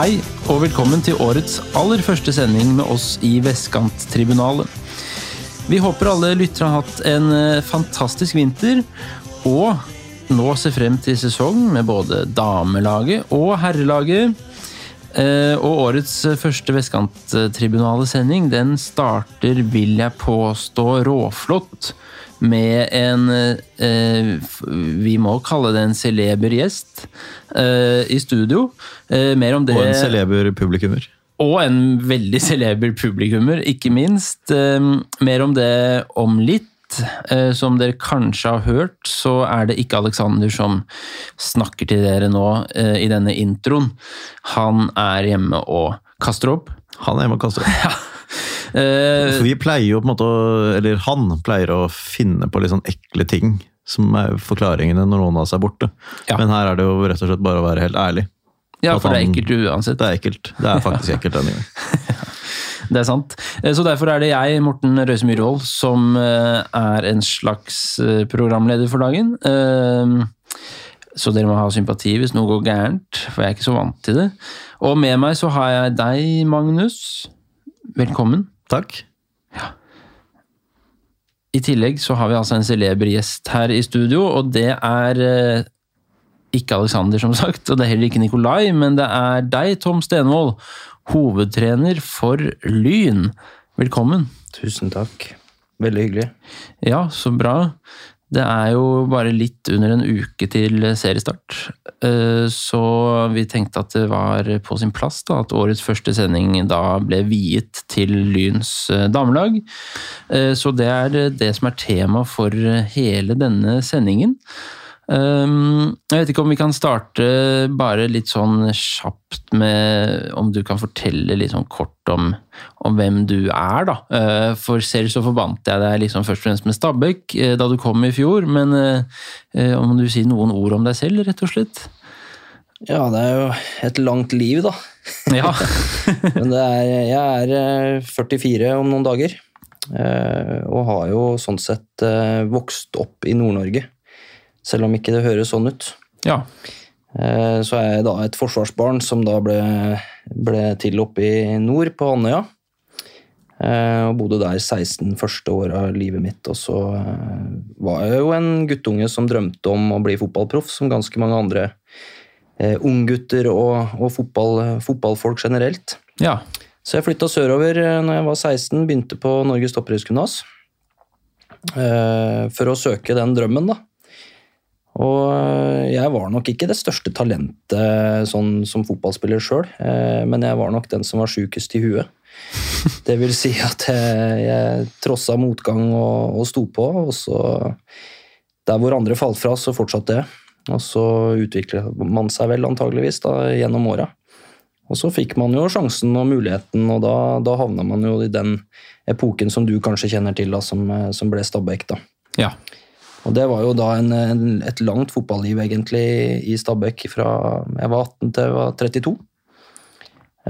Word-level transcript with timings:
Hei, 0.00 0.14
og 0.48 0.62
velkommen 0.62 1.02
til 1.04 1.18
årets 1.20 1.58
aller 1.76 2.00
første 2.00 2.32
sending 2.32 2.70
med 2.78 2.86
oss 2.88 3.18
i 3.20 3.34
Vestkanttribunalet. 3.44 4.64
Vi 5.68 5.76
håper 5.76 6.08
alle 6.08 6.30
lyttere 6.40 6.70
har 6.70 6.80
hatt 6.80 7.02
en 7.04 7.26
eh, 7.36 7.58
fantastisk 7.60 8.38
vinter, 8.38 8.80
og 9.44 9.76
nå 10.32 10.54
ser 10.56 10.72
frem 10.72 10.96
til 11.04 11.18
sesong 11.20 11.66
med 11.74 11.84
både 11.90 12.22
damelaget 12.32 13.28
og 13.28 13.58
herrelaget. 13.60 14.40
Eh, 15.20 15.60
Og 15.60 15.84
årets 15.90 16.16
første 16.40 16.78
Vestkanttribunale-sending 16.78 18.48
den 18.48 18.78
starter, 18.80 19.60
vil 19.68 20.00
jeg 20.00 20.16
påstå, 20.16 20.86
råflott. 21.10 21.92
Med 22.40 22.88
en 22.96 23.26
eh, 23.30 24.30
Vi 25.04 25.16
må 25.20 25.36
kalle 25.44 25.72
det 25.76 25.82
en 25.84 25.94
celeber 25.98 26.54
gjest 26.56 27.06
eh, 27.56 28.06
i 28.08 28.18
studio. 28.22 28.70
Eh, 29.12 29.34
mer 29.36 29.58
om 29.58 29.66
det 29.68 29.76
Og 29.76 29.84
en 29.90 29.94
celeber 29.98 30.50
publikummer. 30.56 31.04
og 31.40 31.62
en 31.62 31.98
veldig 32.04 32.40
celeber 32.40 32.92
publikummer, 32.92 33.62
ikke 33.64 33.92
minst. 33.92 34.50
Eh, 34.50 34.80
mer 35.24 35.40
om 35.46 35.54
det 35.56 36.04
om 36.16 36.38
litt. 36.40 36.66
Eh, 37.30 37.52
som 37.54 37.76
dere 37.78 37.94
kanskje 37.94 38.50
har 38.50 38.64
hørt, 38.66 38.96
så 39.06 39.44
er 39.46 39.68
det 39.70 39.76
ikke 39.78 40.00
Alexander 40.00 40.50
som 40.50 40.80
snakker 41.38 41.86
til 41.86 42.02
dere 42.02 42.26
nå 42.28 42.66
eh, 42.74 42.96
i 43.04 43.06
denne 43.12 43.30
introen. 43.38 43.92
Han 44.56 44.88
er 44.98 45.28
hjemme 45.30 45.60
og 45.70 46.00
kaster 46.20 46.50
opp. 46.56 46.72
Han 47.06 47.16
er 47.20 47.28
hjemme 47.28 47.38
og 47.38 47.44
kaster 47.44 47.62
opp. 47.62 47.70
Eh, 47.70 48.00
For 48.30 49.42
vi 49.42 49.54
pleier 49.58 49.88
jo 49.88 50.00
på 50.00 50.06
en 50.06 50.12
måte 50.12 50.26
å 50.26 50.76
Eller 50.78 51.00
han 51.06 51.24
pleier 51.46 51.72
å 51.74 51.88
finne 51.90 52.46
på 52.50 52.60
litt 52.62 52.70
sånn 52.70 52.84
ekle 52.86 53.26
ting 53.26 53.56
som 53.90 54.12
er 54.14 54.36
forklaringene 54.38 55.02
når 55.02 55.18
noen 55.24 55.38
av 55.40 55.46
oss 55.48 55.54
er 55.56 55.58
borte. 55.62 55.88
Ja. 56.28 56.36
Men 56.38 56.52
her 56.52 56.68
er 56.70 56.76
det 56.78 56.84
jo 56.86 57.00
rett 57.10 57.22
og 57.24 57.30
slett 57.32 57.42
bare 57.42 57.58
å 57.58 57.64
være 57.66 57.82
helt 57.88 57.98
ærlig. 57.98 58.26
ja, 58.84 58.92
for 58.94 59.08
for 59.08 59.16
det 59.16 59.22
er 59.24 59.26
ekkelt 59.32 59.50
uansett. 59.66 59.98
Det 59.98 60.06
er 60.06 60.18
ekkelt. 60.20 60.52
Det 60.60 60.68
er 60.70 60.84
faktisk 60.84 61.16
ekkelt 61.16 61.34
denne 61.40 61.56
gangen. 61.56 61.66
Det 62.90 62.98
er 62.98 63.06
sant. 63.06 63.34
Eh, 63.62 63.70
Så 63.74 63.84
derfor 63.86 64.08
er 64.10 64.18
det 64.18 64.30
jeg, 64.32 64.62
Morten 64.66 64.98
Røise 65.06 65.26
Myhrvold, 65.26 65.60
som 65.62 66.16
eh, 66.18 66.62
er 66.74 67.04
en 67.06 67.20
slags 67.22 67.98
eh, 68.02 68.24
programleder 68.30 68.88
for 68.90 68.98
dagen. 69.02 69.36
Eh, 69.46 70.14
Så 71.14 71.30
dere 71.34 71.46
må 71.50 71.54
ha 71.58 71.68
sympati 71.70 72.16
hvis 72.18 72.34
noe 72.34 72.46
går 72.50 72.64
gærent, 72.66 73.20
for 73.34 73.42
jeg 73.44 73.50
er 73.52 73.54
ikke 73.58 73.66
så 73.68 73.74
vant 73.76 73.98
til 74.06 74.18
det. 74.18 74.28
Og 74.86 74.96
med 74.98 75.18
meg 75.22 75.36
så 75.38 75.50
har 75.54 75.70
jeg 75.76 75.96
deg, 76.00 76.24
Magnus. 76.50 76.98
Velkommen. 77.98 78.48
Takk. 78.70 79.02
I 81.50 81.60
tillegg 81.66 81.98
så 81.98 82.14
har 82.14 82.30
vi 82.30 82.38
altså 82.38 82.60
en 82.60 82.66
celeber 82.66 83.10
gjest 83.10 83.48
her 83.50 83.72
i 83.74 83.80
studio, 83.82 84.22
og 84.28 84.52
det 84.54 84.68
er 84.76 85.22
eh, 85.24 85.64
ikke 86.54 86.78
Alexander, 86.78 87.18
som 87.18 87.34
sagt, 87.34 87.64
og 87.70 87.78
det 87.78 87.86
er 87.86 87.94
heller 87.94 88.10
ikke 88.10 88.22
Nikolai, 88.22 88.70
men 88.76 88.98
det 88.98 89.08
er 89.08 89.42
deg, 89.50 89.80
Tom 89.82 90.02
Stenvold, 90.04 90.54
hovedtrener 91.10 91.98
for 92.04 92.38
Lyn. 92.68 93.32
Velkommen. 93.80 94.28
Tusen 94.54 94.92
takk. 94.94 95.32
Veldig 95.82 96.06
hyggelig. 96.06 96.28
Ja, 96.86 97.06
så 97.10 97.32
bra. 97.34 97.72
Det 98.30 98.42
er 98.44 98.72
jo 98.76 99.06
bare 99.10 99.32
litt 99.34 99.68
under 99.74 99.96
en 99.96 100.04
uke 100.06 100.46
til 100.50 100.84
seriestart, 100.98 101.70
Eh, 102.00 102.46
så 102.48 102.80
vi 103.34 103.42
tenkte 103.44 103.82
at 103.82 103.92
det 103.92 104.06
var 104.08 104.46
på 104.64 104.76
sin 104.80 104.92
plass 104.94 105.18
da, 105.28 105.42
at 105.42 105.52
årets 105.52 105.82
første 105.84 106.14
sending 106.16 106.54
da 106.70 106.96
ble 107.04 107.18
viet 107.28 107.82
til 107.92 108.14
Lyns 108.32 108.88
eh, 108.94 109.04
damelag. 109.12 109.58
Eh, 110.32 110.54
Så 110.56 110.72
det 110.72 110.88
er 110.88 111.28
det 111.28 111.50
som 111.58 111.68
er 111.68 111.76
tema 111.76 112.24
for 112.24 112.56
hele 112.94 113.36
denne 113.36 113.82
sendingen. 113.84 114.38
Um, 115.10 115.96
Jeg 116.12 116.20
vet 116.20 116.28
ikke 116.30 116.42
om 116.44 116.52
vi 116.52 116.58
kan 116.58 116.70
starte 116.70 117.24
bare 117.74 118.04
litt 118.06 118.30
sånn 118.30 118.68
kjapt 118.70 119.48
med 119.58 120.28
Om 120.38 120.52
du 120.54 120.60
kan 120.66 120.78
fortelle 120.78 121.34
litt 121.34 121.50
sånn 121.50 121.66
kort 121.66 122.12
om, 122.14 122.28
om 122.86 122.98
hvem 122.98 123.24
du 123.26 123.48
er, 123.48 123.88
da. 123.88 123.96
Uh, 124.06 124.52
For 124.60 124.84
selv 124.84 125.10
så 125.10 125.24
forbandt 125.24 125.66
jeg 125.66 125.82
deg 125.82 125.96
liksom 126.04 126.26
først 126.28 126.44
og 126.44 126.46
fremst 126.46 126.68
med 126.68 126.78
Stabæk 126.78 127.34
uh, 127.40 127.56
da 127.58 127.66
du 127.72 127.74
kom 127.82 128.06
i 128.06 128.12
fjor, 128.14 128.46
men 128.46 128.76
uh, 128.76 129.74
om 129.80 129.98
du 129.98 130.06
sier 130.06 130.30
noen 130.30 130.54
ord 130.54 130.78
om 130.78 130.86
deg 130.86 130.94
selv, 130.98 131.24
rett 131.26 131.42
og 131.42 131.50
slett? 131.50 131.82
Ja, 132.86 133.02
det 133.12 133.20
er 133.20 133.34
jo 133.34 133.48
et 133.90 133.98
langt 134.00 134.32
liv, 134.32 134.62
da. 134.64 134.70
Ja. 135.34 135.50
Men 136.38 136.48
det 136.48 136.60
er, 136.62 136.84
jeg 137.10 137.18
er 137.18 137.50
eh, 137.98 138.06
44 138.08 138.70
om 138.80 138.88
noen 138.88 139.04
dager. 139.04 139.34
Og 139.90 140.86
har 140.88 141.10
jo 141.10 141.24
sånn 141.40 141.58
sett 141.60 142.04
vokst 142.48 142.96
opp 143.02 143.28
i 143.28 143.34
Nord-Norge. 143.36 143.84
Selv 144.62 144.84
om 144.84 144.94
ikke 144.94 145.12
det 145.14 145.24
høres 145.24 145.50
sånn 145.54 145.66
ut. 145.70 145.94
ja. 146.26 146.42
Eh, 147.18 147.60
Så 147.66 147.74
er 147.76 147.96
jeg 147.96 148.04
da 148.06 148.12
et 148.22 148.36
forsvarsbarn 148.38 149.00
som 149.02 149.24
da 149.24 149.40
ble, 149.42 149.56
ble 150.30 150.76
til 150.78 151.00
oppe 151.02 151.24
i 151.26 151.58
nord, 151.58 151.96
på 151.98 152.12
Andøya. 152.14 152.44
Eh, 153.60 154.04
Og 154.08 154.16
bodde 154.16 154.38
der 154.38 154.58
16 154.62 155.16
første 155.18 155.50
år 155.52 155.74
av 155.74 155.96
livet 155.96 156.22
mitt. 156.22 156.46
Og 156.48 156.54
så 156.56 156.76
eh, 156.94 157.48
var 157.82 158.04
jeg 158.06 158.18
jo 158.20 158.30
en 158.36 158.66
guttunge 158.70 159.08
som 159.10 159.26
drømte 159.26 159.72
om 159.72 159.90
å 159.92 160.02
bli 160.04 160.16
fotballproff, 160.16 160.70
som 160.70 160.88
ganske 160.92 161.18
mange 161.18 161.34
andre 161.38 161.70
unggutter 162.60 163.46
og, 163.48 163.94
og 163.98 164.10
fotball, 164.12 164.58
fotballfolk 164.84 165.40
generelt. 165.42 165.96
ja. 166.20 166.40
Så 166.84 166.96
jeg 166.96 167.04
flytta 167.04 167.26
sørover 167.28 167.76
når 168.02 168.14
jeg 168.16 168.24
var 168.24 168.36
16, 168.36 168.86
begynte 168.88 169.16
på 169.20 169.30
Norges 169.46 169.72
toppidrettsgymnas. 169.76 170.38
eh, 171.76 172.48
For 172.56 172.70
å 172.72 172.76
søke 172.76 173.14
den 173.14 173.34
drømmen, 173.36 173.66
da. 173.68 173.76
Og 174.98 175.30
eh, 175.30 175.90
jeg 175.94 176.12
var 176.12 176.30
nok 176.32 176.50
ikke 176.50 176.68
det 176.70 176.78
største 176.78 177.12
talentet 177.14 178.28
sånn 178.30 178.64
som 178.66 178.84
fotballspiller 178.86 179.42
sjøl, 179.42 179.68
men 180.26 180.42
jeg 180.44 180.58
var 180.58 180.72
nok 180.74 180.88
den 180.90 181.06
som 181.06 181.22
var 181.22 181.30
sjukest 181.30 181.76
i 181.78 181.84
huet. 181.84 182.10
Det 183.06 183.16
vil 183.20 183.32
si 183.36 183.52
at 183.62 183.86
jeg, 183.90 184.36
jeg 184.46 184.86
trossa 185.02 185.36
motgang 185.40 185.90
og, 185.92 186.38
og 186.40 186.46
sto 186.48 186.64
på, 186.72 186.86
og 187.06 187.12
så 187.14 187.40
Der 188.68 188.78
hvor 188.78 188.94
andre 188.94 189.16
falt 189.18 189.38
fra, 189.40 189.56
så 189.58 189.72
fortsatte 189.74 190.20
jeg. 190.20 190.26
Og 190.70 190.80
så 190.84 191.02
utviklet 191.40 191.96
man 191.96 192.28
seg 192.30 192.50
vel 192.52 192.66
antageligvis 192.68 193.22
da, 193.24 193.32
gjennom 193.56 193.88
åra. 193.90 194.10
Og 194.90 194.98
så 194.98 195.10
fikk 195.14 195.36
man 195.40 195.54
jo 195.54 195.68
sjansen 195.70 196.14
og 196.18 196.28
muligheten, 196.30 196.84
og 196.90 197.00
da, 197.04 197.14
da 197.46 197.56
havna 197.58 197.84
man 197.86 198.04
jo 198.04 198.16
i 198.24 198.30
den 198.30 198.56
epoken 199.10 199.50
som 199.50 199.66
du 199.66 199.76
kanskje 199.82 200.12
kjenner 200.14 200.36
til, 200.36 200.50
da, 200.50 200.60
som, 200.62 200.82
som 201.16 201.30
ble 201.32 201.44
Stabæk. 201.46 201.86
da. 201.90 201.98
ja. 202.38 202.52
Og 203.28 203.34
det 203.36 203.46
var 203.50 203.64
jo 203.64 203.72
da 203.76 203.90
en, 203.98 204.12
en, 204.16 204.44
et 204.64 204.80
langt 204.84 205.12
fotballiv 205.12 205.60
egentlig 205.60 206.04
i 206.48 206.56
Stabæk 206.60 207.04
fra 207.12 207.32
jeg 207.76 207.92
var 207.92 208.06
18 208.06 208.30
til 208.32 208.46
jeg 208.46 208.54
var 208.56 208.78
32. 208.80 209.16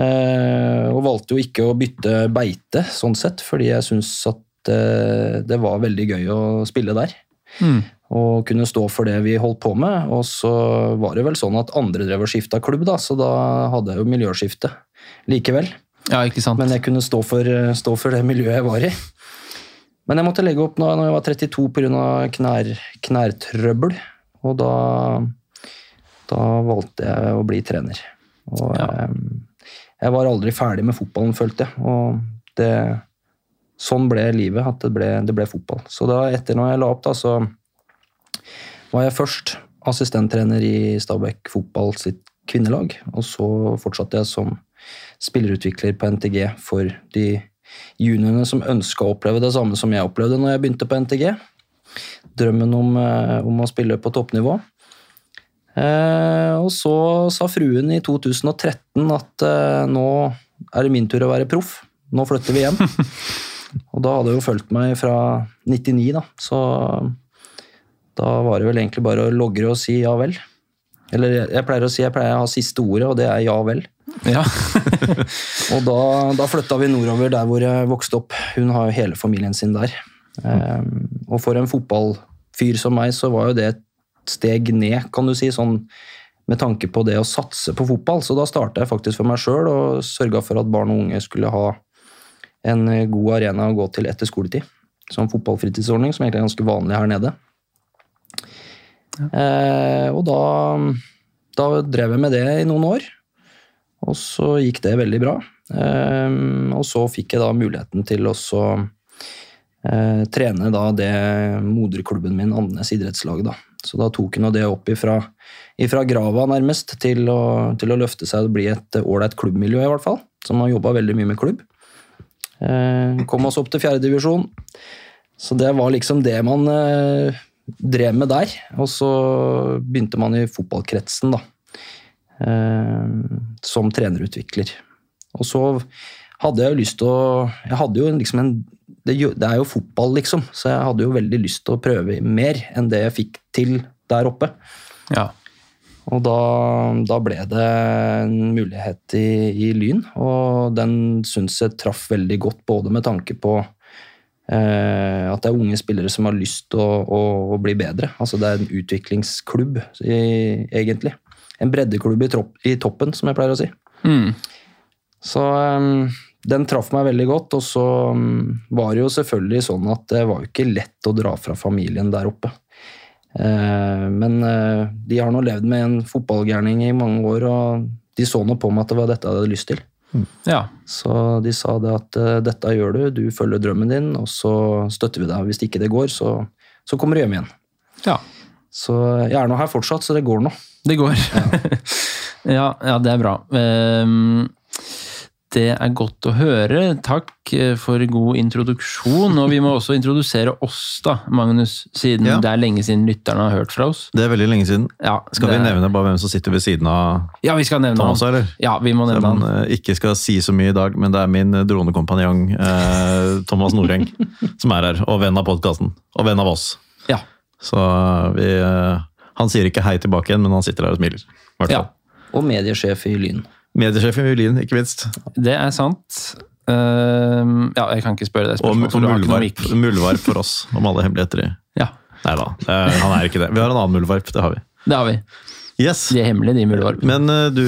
Eh, 0.01 0.87
og 0.91 1.03
valgte 1.05 1.35
jo 1.35 1.43
ikke 1.43 1.67
å 1.67 1.77
bytte 1.79 2.29
beite, 2.33 2.85
sånn 2.95 3.17
sett, 3.19 3.43
fordi 3.43 3.73
jeg 3.73 3.87
syns 3.87 4.13
at 4.31 4.71
eh, 4.71 5.41
det 5.47 5.59
var 5.63 5.83
veldig 5.83 6.07
gøy 6.13 6.31
å 6.31 6.41
spille 6.69 6.95
der. 6.97 7.17
Mm. 7.59 7.83
Og 8.15 8.47
kunne 8.47 8.67
stå 8.67 8.85
for 8.91 9.11
det 9.11 9.19
vi 9.27 9.37
holdt 9.39 9.61
på 9.63 9.75
med. 9.79 10.11
Og 10.15 10.23
så 10.27 10.53
var 11.01 11.19
det 11.19 11.27
vel 11.27 11.39
sånn 11.39 11.59
at 11.59 11.75
andre 11.79 12.07
drev 12.07 12.27
og 12.27 12.31
skifta 12.31 12.63
klubb, 12.63 12.87
da, 12.87 12.97
så 13.03 13.19
da 13.19 13.31
hadde 13.75 13.95
jeg 13.95 14.03
jo 14.03 14.11
miljøskifte 14.15 14.73
likevel. 15.31 15.69
Ja, 16.11 16.23
ikke 16.27 16.43
sant? 16.43 16.59
Men 16.59 16.73
jeg 16.75 16.83
kunne 16.87 17.03
stå 17.05 17.21
for, 17.27 17.47
stå 17.77 17.95
for 17.99 18.15
det 18.15 18.23
miljøet 18.27 18.61
jeg 18.61 18.67
var 18.67 18.87
i. 18.87 18.95
Men 20.11 20.19
jeg 20.19 20.27
måtte 20.27 20.43
legge 20.43 20.65
opp 20.65 20.81
når 20.83 20.97
når 20.99 21.07
jeg 21.07 21.15
var 21.15 21.27
32 21.29 21.67
pga. 21.77 22.07
Knær, 22.35 22.71
knærtrøbbel. 23.07 23.95
Og 24.43 24.57
da, 24.59 24.73
da 26.33 26.41
valgte 26.67 27.07
jeg 27.07 27.37
å 27.39 27.45
bli 27.47 27.61
trener. 27.63 28.01
Og 28.51 28.75
Ja. 28.75 28.89
jeg, 28.99 29.21
jeg 30.01 30.15
var 30.17 30.27
aldri 30.27 30.51
ferdig 30.57 30.83
med 30.89 30.97
fotballen, 30.99 31.37
følte 31.37 31.69
jeg. 31.69 31.85
Og 31.87 32.19
det, 32.59 32.73
sånn 33.81 34.09
ble 34.11 34.27
livet, 34.35 34.67
at 34.67 34.81
det 34.83 34.91
ble, 34.97 35.11
det 35.25 35.37
ble 35.37 35.47
fotball. 35.47 35.85
Så 35.87 36.09
da 36.11 36.25
etter 36.35 36.59
når 36.59 36.73
jeg 36.73 36.81
la 36.83 36.89
opp, 36.91 37.05
da, 37.07 37.15
så 37.15 37.37
var 38.91 39.07
jeg 39.07 39.15
først 39.15 39.55
assistenttrener 39.87 40.65
i 40.65 40.99
Stabæk 41.01 41.53
fotball 41.53 41.95
sitt 41.97 42.25
kvinnelag. 42.51 42.97
Og 43.15 43.23
så 43.25 43.47
fortsatte 43.81 44.21
jeg 44.21 44.29
som 44.29 44.57
spillerutvikler 45.23 45.95
på 46.01 46.11
NTG 46.17 46.43
for 46.59 46.91
de 47.15 47.27
juniorene 48.01 48.47
som 48.49 48.65
ønska 48.65 49.05
å 49.07 49.15
oppleve 49.15 49.43
det 49.43 49.53
samme 49.55 49.79
som 49.79 49.93
jeg 49.95 50.07
opplevde 50.07 50.39
når 50.41 50.55
jeg 50.55 50.63
begynte 50.65 50.89
på 50.89 51.01
NTG. 51.05 51.25
Drømmen 52.41 52.75
om, 52.77 52.97
eh, 53.01 53.39
om 53.47 53.63
å 53.63 53.69
spille 53.69 53.99
på 54.01 54.13
toppnivå. 54.15 54.59
Eh, 55.79 56.55
og 56.59 56.71
så 56.75 56.95
sa 57.31 57.47
fruen 57.51 57.93
i 57.95 58.01
2013 58.03 59.13
at 59.15 59.47
eh, 59.47 59.85
nå 59.91 60.07
er 60.75 60.87
det 60.87 60.93
min 60.93 61.09
tur 61.11 61.25
å 61.27 61.31
være 61.31 61.49
proff. 61.51 61.81
Nå 62.11 62.27
flytter 62.27 62.57
vi 62.57 62.65
hjem. 62.65 62.79
og 63.95 64.03
da 64.05 64.17
hadde 64.19 64.35
hun 64.35 64.45
fulgt 64.45 64.73
meg 64.75 64.97
fra 64.99 65.47
99, 65.71 66.11
da. 66.17 66.25
Så 66.41 66.59
da 68.19 68.31
var 68.45 68.61
det 68.61 68.71
vel 68.71 68.83
egentlig 68.83 69.05
bare 69.07 69.29
å 69.29 69.35
logre 69.35 69.71
og 69.73 69.79
si 69.79 70.01
ja 70.03 70.17
vel. 70.19 70.35
Eller 71.15 71.37
jeg, 71.37 71.47
jeg 71.55 71.67
pleier 71.67 71.87
å 71.87 71.91
si 71.91 72.03
jeg 72.05 72.15
pleier 72.15 72.37
å 72.37 72.45
ha 72.45 72.51
siste 72.51 72.83
ordet, 72.83 73.09
og 73.09 73.17
det 73.19 73.29
er 73.31 73.45
ja 73.47 73.57
vel. 73.67 73.85
Ja. 74.29 74.45
Og 75.75 75.85
da, 75.87 76.01
da 76.39 76.49
flytta 76.51 76.79
vi 76.81 76.91
nordover 76.91 77.33
der 77.33 77.49
hvor 77.49 77.65
jeg 77.65 77.91
vokste 77.91 78.21
opp. 78.21 78.37
Hun 78.57 78.73
har 78.75 78.89
jo 78.89 78.97
hele 78.97 79.19
familien 79.19 79.57
sin 79.57 79.75
der. 79.77 79.93
Um, 80.45 81.09
og 81.29 81.41
for 81.43 81.59
en 81.59 81.69
fotballfyr 81.69 82.79
som 82.81 82.95
meg, 82.97 83.13
så 83.17 83.29
var 83.33 83.51
jo 83.51 83.57
det 83.59 83.67
et 83.73 83.85
steg 84.31 84.71
ned, 84.77 85.09
kan 85.13 85.27
du 85.27 85.35
si, 85.37 85.51
sånn 85.53 85.81
med 86.51 86.59
tanke 86.61 86.89
på 86.91 87.03
det 87.07 87.17
å 87.19 87.27
satse 87.27 87.75
på 87.77 87.87
fotball. 87.87 88.23
Så 88.27 88.35
da 88.39 88.47
starta 88.49 88.83
jeg 88.83 88.91
faktisk 88.91 89.21
for 89.21 89.29
meg 89.29 89.41
sjøl 89.43 89.69
og 89.71 90.03
sørga 90.07 90.43
for 90.45 90.61
at 90.61 90.71
barn 90.71 90.93
og 90.93 91.05
unge 91.05 91.21
skulle 91.23 91.51
ha 91.53 91.67
en 92.71 92.87
god 93.13 93.37
arena 93.39 93.71
å 93.71 93.77
gå 93.79 93.87
til 93.95 94.11
etter 94.11 94.29
skoletid. 94.29 94.67
Som 95.11 95.31
fotballfritidsordning, 95.31 96.15
som 96.15 96.25
egentlig 96.25 96.43
er 96.43 96.49
ganske 96.49 96.67
vanlig 96.67 96.99
her 96.99 97.11
nede. 97.11 97.33
Eh, 99.31 100.09
og 100.11 100.23
da, 100.27 100.43
da 101.59 101.71
drev 101.87 102.15
jeg 102.15 102.23
med 102.23 102.35
det 102.35 102.45
i 102.61 102.69
noen 102.69 102.87
år. 102.93 103.07
Og 104.09 104.17
så 104.17 104.55
gikk 104.63 104.81
det 104.85 104.97
veldig 105.01 105.21
bra. 105.23 105.37
Eh, 105.75 106.39
og 106.77 106.85
så 106.89 107.05
fikk 107.13 107.37
jeg 107.37 107.43
da 107.43 107.51
muligheten 107.57 108.07
til 108.09 108.31
å 108.31 108.35
eh, 109.85 110.23
trene 110.33 110.71
da 110.73 110.87
det 110.97 111.13
moderklubben 111.67 112.37
min, 112.37 112.55
Andenes 112.57 112.93
idrettslag. 112.97 113.45
da. 113.47 113.57
Så 113.85 114.01
da 114.01 114.11
tok 114.13 114.37
hun 114.37 114.51
det 114.53 114.67
opp 114.69 114.89
ifra, 114.93 115.19
ifra 115.81 116.05
grava, 116.09 116.47
nærmest, 116.51 116.99
til 117.01 117.29
å, 117.33 117.41
til 117.81 117.93
å 117.93 118.01
løfte 118.01 118.29
seg 118.29 118.49
og 118.49 118.57
bli 118.57 118.69
et 118.73 119.01
ålreit 119.01 119.37
klubbmiljø, 119.41 119.85
i 119.85 119.93
hvert 119.95 120.05
fall. 120.05 120.21
Som 120.47 120.63
har 120.63 120.73
jobba 120.73 120.97
veldig 121.01 121.17
mye 121.17 121.31
med 121.33 121.41
klubb. 121.41 121.63
Eh, 122.61 123.23
kom 123.29 123.49
oss 123.49 123.59
opp 123.61 123.71
til 123.73 123.83
fjerdedivisjon. 123.83 124.49
Så 125.41 125.57
det 125.57 125.71
var 125.77 125.93
liksom 125.95 126.21
det 126.25 126.37
man 126.45 126.69
eh, 126.69 127.41
drev 127.81 128.19
med 128.21 128.29
der. 128.33 128.53
Og 128.77 128.89
så 128.93 129.11
begynte 129.81 130.21
man 130.21 130.37
i 130.37 130.47
fotballkretsen, 130.51 131.33
da. 131.37 131.41
Eh, 132.41 133.09
som 133.67 133.91
trenerutvikler. 133.93 134.71
Og 135.37 135.45
så 135.45 135.63
hadde 136.41 136.65
jeg 136.65 136.73
jo 136.73 136.79
lyst 136.79 136.97
til 137.01 137.11
å 137.11 137.49
Jeg 137.69 137.77
hadde 137.77 138.01
jo 138.01 138.13
liksom 138.17 138.45
en 138.45 138.53
det, 139.07 139.17
er 139.17 139.57
jo 139.57 139.67
fotball, 139.67 140.13
liksom, 140.19 140.43
så 140.53 140.69
jeg 140.69 140.87
hadde 140.87 141.05
jo 141.07 141.13
veldig 141.15 141.39
lyst 141.41 141.63
til 141.65 141.77
å 141.77 141.81
prøve 141.83 142.19
mer 142.21 142.59
enn 142.77 142.91
det 142.91 143.01
jeg 143.07 143.15
fikk 143.17 143.39
til 143.57 143.71
der 144.11 144.29
oppe. 144.29 144.51
Ja. 145.15 145.31
Og 146.11 146.21
da, 146.27 146.37
da 147.09 147.19
ble 147.23 147.39
det 147.49 147.65
en 147.65 148.35
mulighet 148.57 149.17
i, 149.17 149.25
i 149.67 149.71
Lyn, 149.77 150.03
og 150.21 150.77
den 150.77 151.23
syns 151.27 151.59
jeg 151.63 151.79
traff 151.81 152.05
veldig 152.13 152.39
godt, 152.45 152.61
både 152.69 152.93
med 152.93 153.07
tanke 153.07 153.37
på 153.41 153.57
eh, 153.61 155.27
at 155.31 155.41
det 155.41 155.51
er 155.51 155.57
unge 155.57 155.81
spillere 155.81 156.13
som 156.13 156.29
har 156.29 156.37
lyst 156.37 156.69
til 156.75 156.83
å, 156.85 157.01
å, 157.01 157.23
å 157.57 157.61
bli 157.63 157.77
bedre. 157.81 158.13
Altså 158.21 158.41
det 158.43 158.51
er 158.51 158.61
en 158.61 158.73
utviklingsklubb, 158.83 159.81
i, 160.05 160.21
egentlig. 160.69 161.17
En 161.61 161.71
breddeklubb 161.73 162.23
i, 162.25 162.31
tropp, 162.33 162.57
i 162.65 162.77
toppen, 162.81 163.13
som 163.17 163.31
jeg 163.31 163.39
pleier 163.39 163.55
å 163.55 163.59
si. 163.59 163.69
Mm. 164.07 164.33
Så 165.21 165.43
um, 165.45 166.09
den 166.49 166.65
traff 166.69 166.89
meg 166.97 167.11
veldig 167.11 167.27
godt, 167.29 167.59
og 167.59 167.65
så 167.65 167.85
um, 168.17 168.57
var 168.73 168.95
det 168.95 169.05
jo 169.05 169.13
selvfølgelig 169.13 169.67
sånn 169.67 169.91
at 169.93 170.07
det 170.13 170.25
var 170.29 170.41
jo 170.41 170.49
ikke 170.49 170.71
lett 170.71 171.09
å 171.09 171.15
dra 171.17 171.35
fra 171.37 171.57
familien 171.59 172.13
der 172.13 172.31
oppe. 172.31 172.53
Uh, 173.37 174.09
men 174.09 174.41
uh, 174.43 174.89
de 174.89 175.21
har 175.21 175.31
nå 175.35 175.45
levd 175.45 175.69
med 175.69 175.85
en 175.85 175.99
fotballgærning 176.09 176.87
i 176.89 176.97
mange 176.97 177.21
år, 177.29 177.47
og 177.51 177.89
de 178.17 178.27
så 178.27 178.41
nå 178.45 178.57
på 178.61 178.73
meg 178.73 178.87
at 178.87 178.95
det 178.95 179.01
var 179.03 179.13
dette 179.13 179.29
jeg 179.29 179.41
hadde 179.43 179.53
lyst 179.53 179.71
til. 179.71 179.85
ja. 180.49 180.65
Så 180.91 181.13
de 181.45 181.53
sa 181.55 181.77
det 181.83 181.93
at 181.95 182.17
uh, 182.19 182.33
dette 182.45 182.75
gjør 182.75 182.97
du, 182.97 183.03
du 183.21 183.23
følger 183.35 183.61
drømmen 183.63 183.93
din, 183.93 184.11
og 184.19 184.27
så 184.33 184.55
støtter 184.93 185.27
vi 185.27 185.31
deg. 185.31 185.45
Hvis 185.51 185.61
ikke 185.69 185.83
det 185.83 185.93
går, 185.93 186.09
så, 186.09 186.39
så 186.89 186.99
kommer 186.99 187.17
du 187.17 187.27
hjem 187.27 187.37
igjen. 187.37 187.53
Ja. 188.09 188.17
Så 188.73 188.97
jeg 189.27 189.37
er 189.37 189.51
nå 189.51 189.61
her 189.61 189.69
fortsatt, 189.71 190.07
så 190.07 190.17
det 190.17 190.25
går 190.25 190.41
nå. 190.47 190.57
Det 190.85 190.97
går. 191.01 191.15
Ja, 192.49 192.71
ja, 192.81 192.95
det 193.05 193.11
er 193.13 193.19
bra. 193.21 193.35
Ehm, 193.53 194.47
Det 195.53 195.75
er 195.75 195.91
godt 195.99 196.25
å 196.25 196.33
høre. 196.33 196.95
Takk 197.05 197.51
eh, 197.53 197.75
for 197.77 197.99
god 198.09 198.37
introduksjon. 198.39 199.35
Og 199.43 199.49
vi 199.51 199.59
må 199.61 199.73
også 199.77 199.97
introdusere 199.99 200.55
oss, 200.63 201.01
da, 201.05 201.17
Magnus, 201.29 201.83
siden 201.93 202.25
Ja. 202.31 202.37
det 202.41 202.49
er 202.53 202.61
lenge 202.63 202.85
siden 202.87 203.03
lytterne 203.05 203.49
har 203.51 203.59
hørt 203.59 203.75
fra 203.75 203.89
oss. 203.91 204.07
Det 204.15 204.23
er 204.25 204.31
veldig 204.33 204.47
lenge 204.49 204.65
siden. 204.71 204.87
Ja, 205.05 205.19
Skal 205.35 205.51
det 205.51 205.59
vi 205.59 205.67
er- 205.67 205.75
nevne 205.75 205.91
bare 205.93 206.07
hvem 206.09 206.19
som 206.23 206.31
sitter 206.33 206.51
ved 206.55 206.63
siden 206.65 206.87
av 206.89 207.29
Ja, 207.45 207.57
vi 207.59 207.65
skal 207.69 207.81
nevne 207.83 207.99
Thomas, 207.99 208.21
han. 208.23 208.29
eller? 208.31 208.47
Ja, 208.63 208.79
vi 208.79 208.93
må 208.95 209.07
nevne 209.11 209.27
han. 209.35 209.43
eh, 209.67 209.77
ikke 209.77 209.97
skal 209.97 210.15
si 210.17 210.39
så 210.39 210.55
mye 210.55 210.71
i 210.71 210.79
dag, 210.81 210.97
men 210.97 211.11
det 211.13 211.21
er 211.21 211.27
min 211.27 211.51
dronekompanjong 211.67 212.55
eh, 212.57 213.43
Thomas 213.51 213.75
Noreng 213.75 214.07
som 214.63 214.73
er 214.73 214.83
her, 214.95 215.05
og 215.09 215.21
venn 215.21 215.37
av 215.37 215.45
podkasten. 215.45 215.93
Og 216.17 216.25
venn 216.25 216.41
av 216.41 216.47
oss. 216.55 216.79
Ja. 217.09 217.19
Så 217.61 217.77
eh, 217.77 218.33
vi 218.39 218.49
eh, 218.63 218.99
Han 219.41 219.51
sier 219.53 219.67
ikke 219.69 219.85
hei 219.87 219.97
tilbake 220.03 220.33
igjen, 220.33 220.45
men 220.45 220.53
han 220.55 220.67
sitter 220.67 220.87
der 220.87 220.97
og 220.97 221.01
smiler. 221.01 221.25
i 221.25 221.73
ja. 221.73 221.87
Og 222.37 222.45
mediesjef 222.47 223.07
i 223.11 223.17
Lyn. 223.19 223.41
Mediesjef 223.79 224.21
i 224.21 224.37
Lyn, 224.39 224.61
ikke 224.63 224.77
minst. 224.79 225.09
det 225.39 225.57
er 225.57 225.73
sant. 225.75 226.21
Uh, 226.71 227.71
ja, 227.75 227.89
jeg 227.97 228.05
kan 228.05 228.15
ikke 228.15 228.29
spørre 228.29 228.53
deg 228.53 228.61
spørsmål, 228.61 228.93
og 228.95 229.15
muldvarp, 229.17 229.63
muldvarp 229.75 230.23
for 230.23 230.39
oss, 230.43 230.53
om 230.77 230.87
alle 230.87 231.03
hemmeligheter 231.07 231.43
i 231.43 231.49
Ja, 231.81 231.89
Nei 232.21 232.35
da, 232.37 232.51
eh, 232.69 232.99
han 233.01 233.15
er 233.17 233.31
ikke 233.31 233.41
det. 233.41 233.49
Vi 233.57 233.63
har 233.63 233.73
en 233.73 233.79
annen 233.79 233.97
muldvarp, 233.97 234.29
det 234.29 234.43
har 234.45 234.53
vi. 234.53 234.61
det 234.85 234.97
har 234.97 235.07
vi. 235.09 235.15
Yes. 235.81 236.03
De 236.13 236.21
er 236.21 236.29
hemmelige, 236.29 236.59
de 236.61 236.67
muldvarpene. 236.69 237.09
Men 237.09 237.33
uh, 237.33 237.49
du 237.49 237.65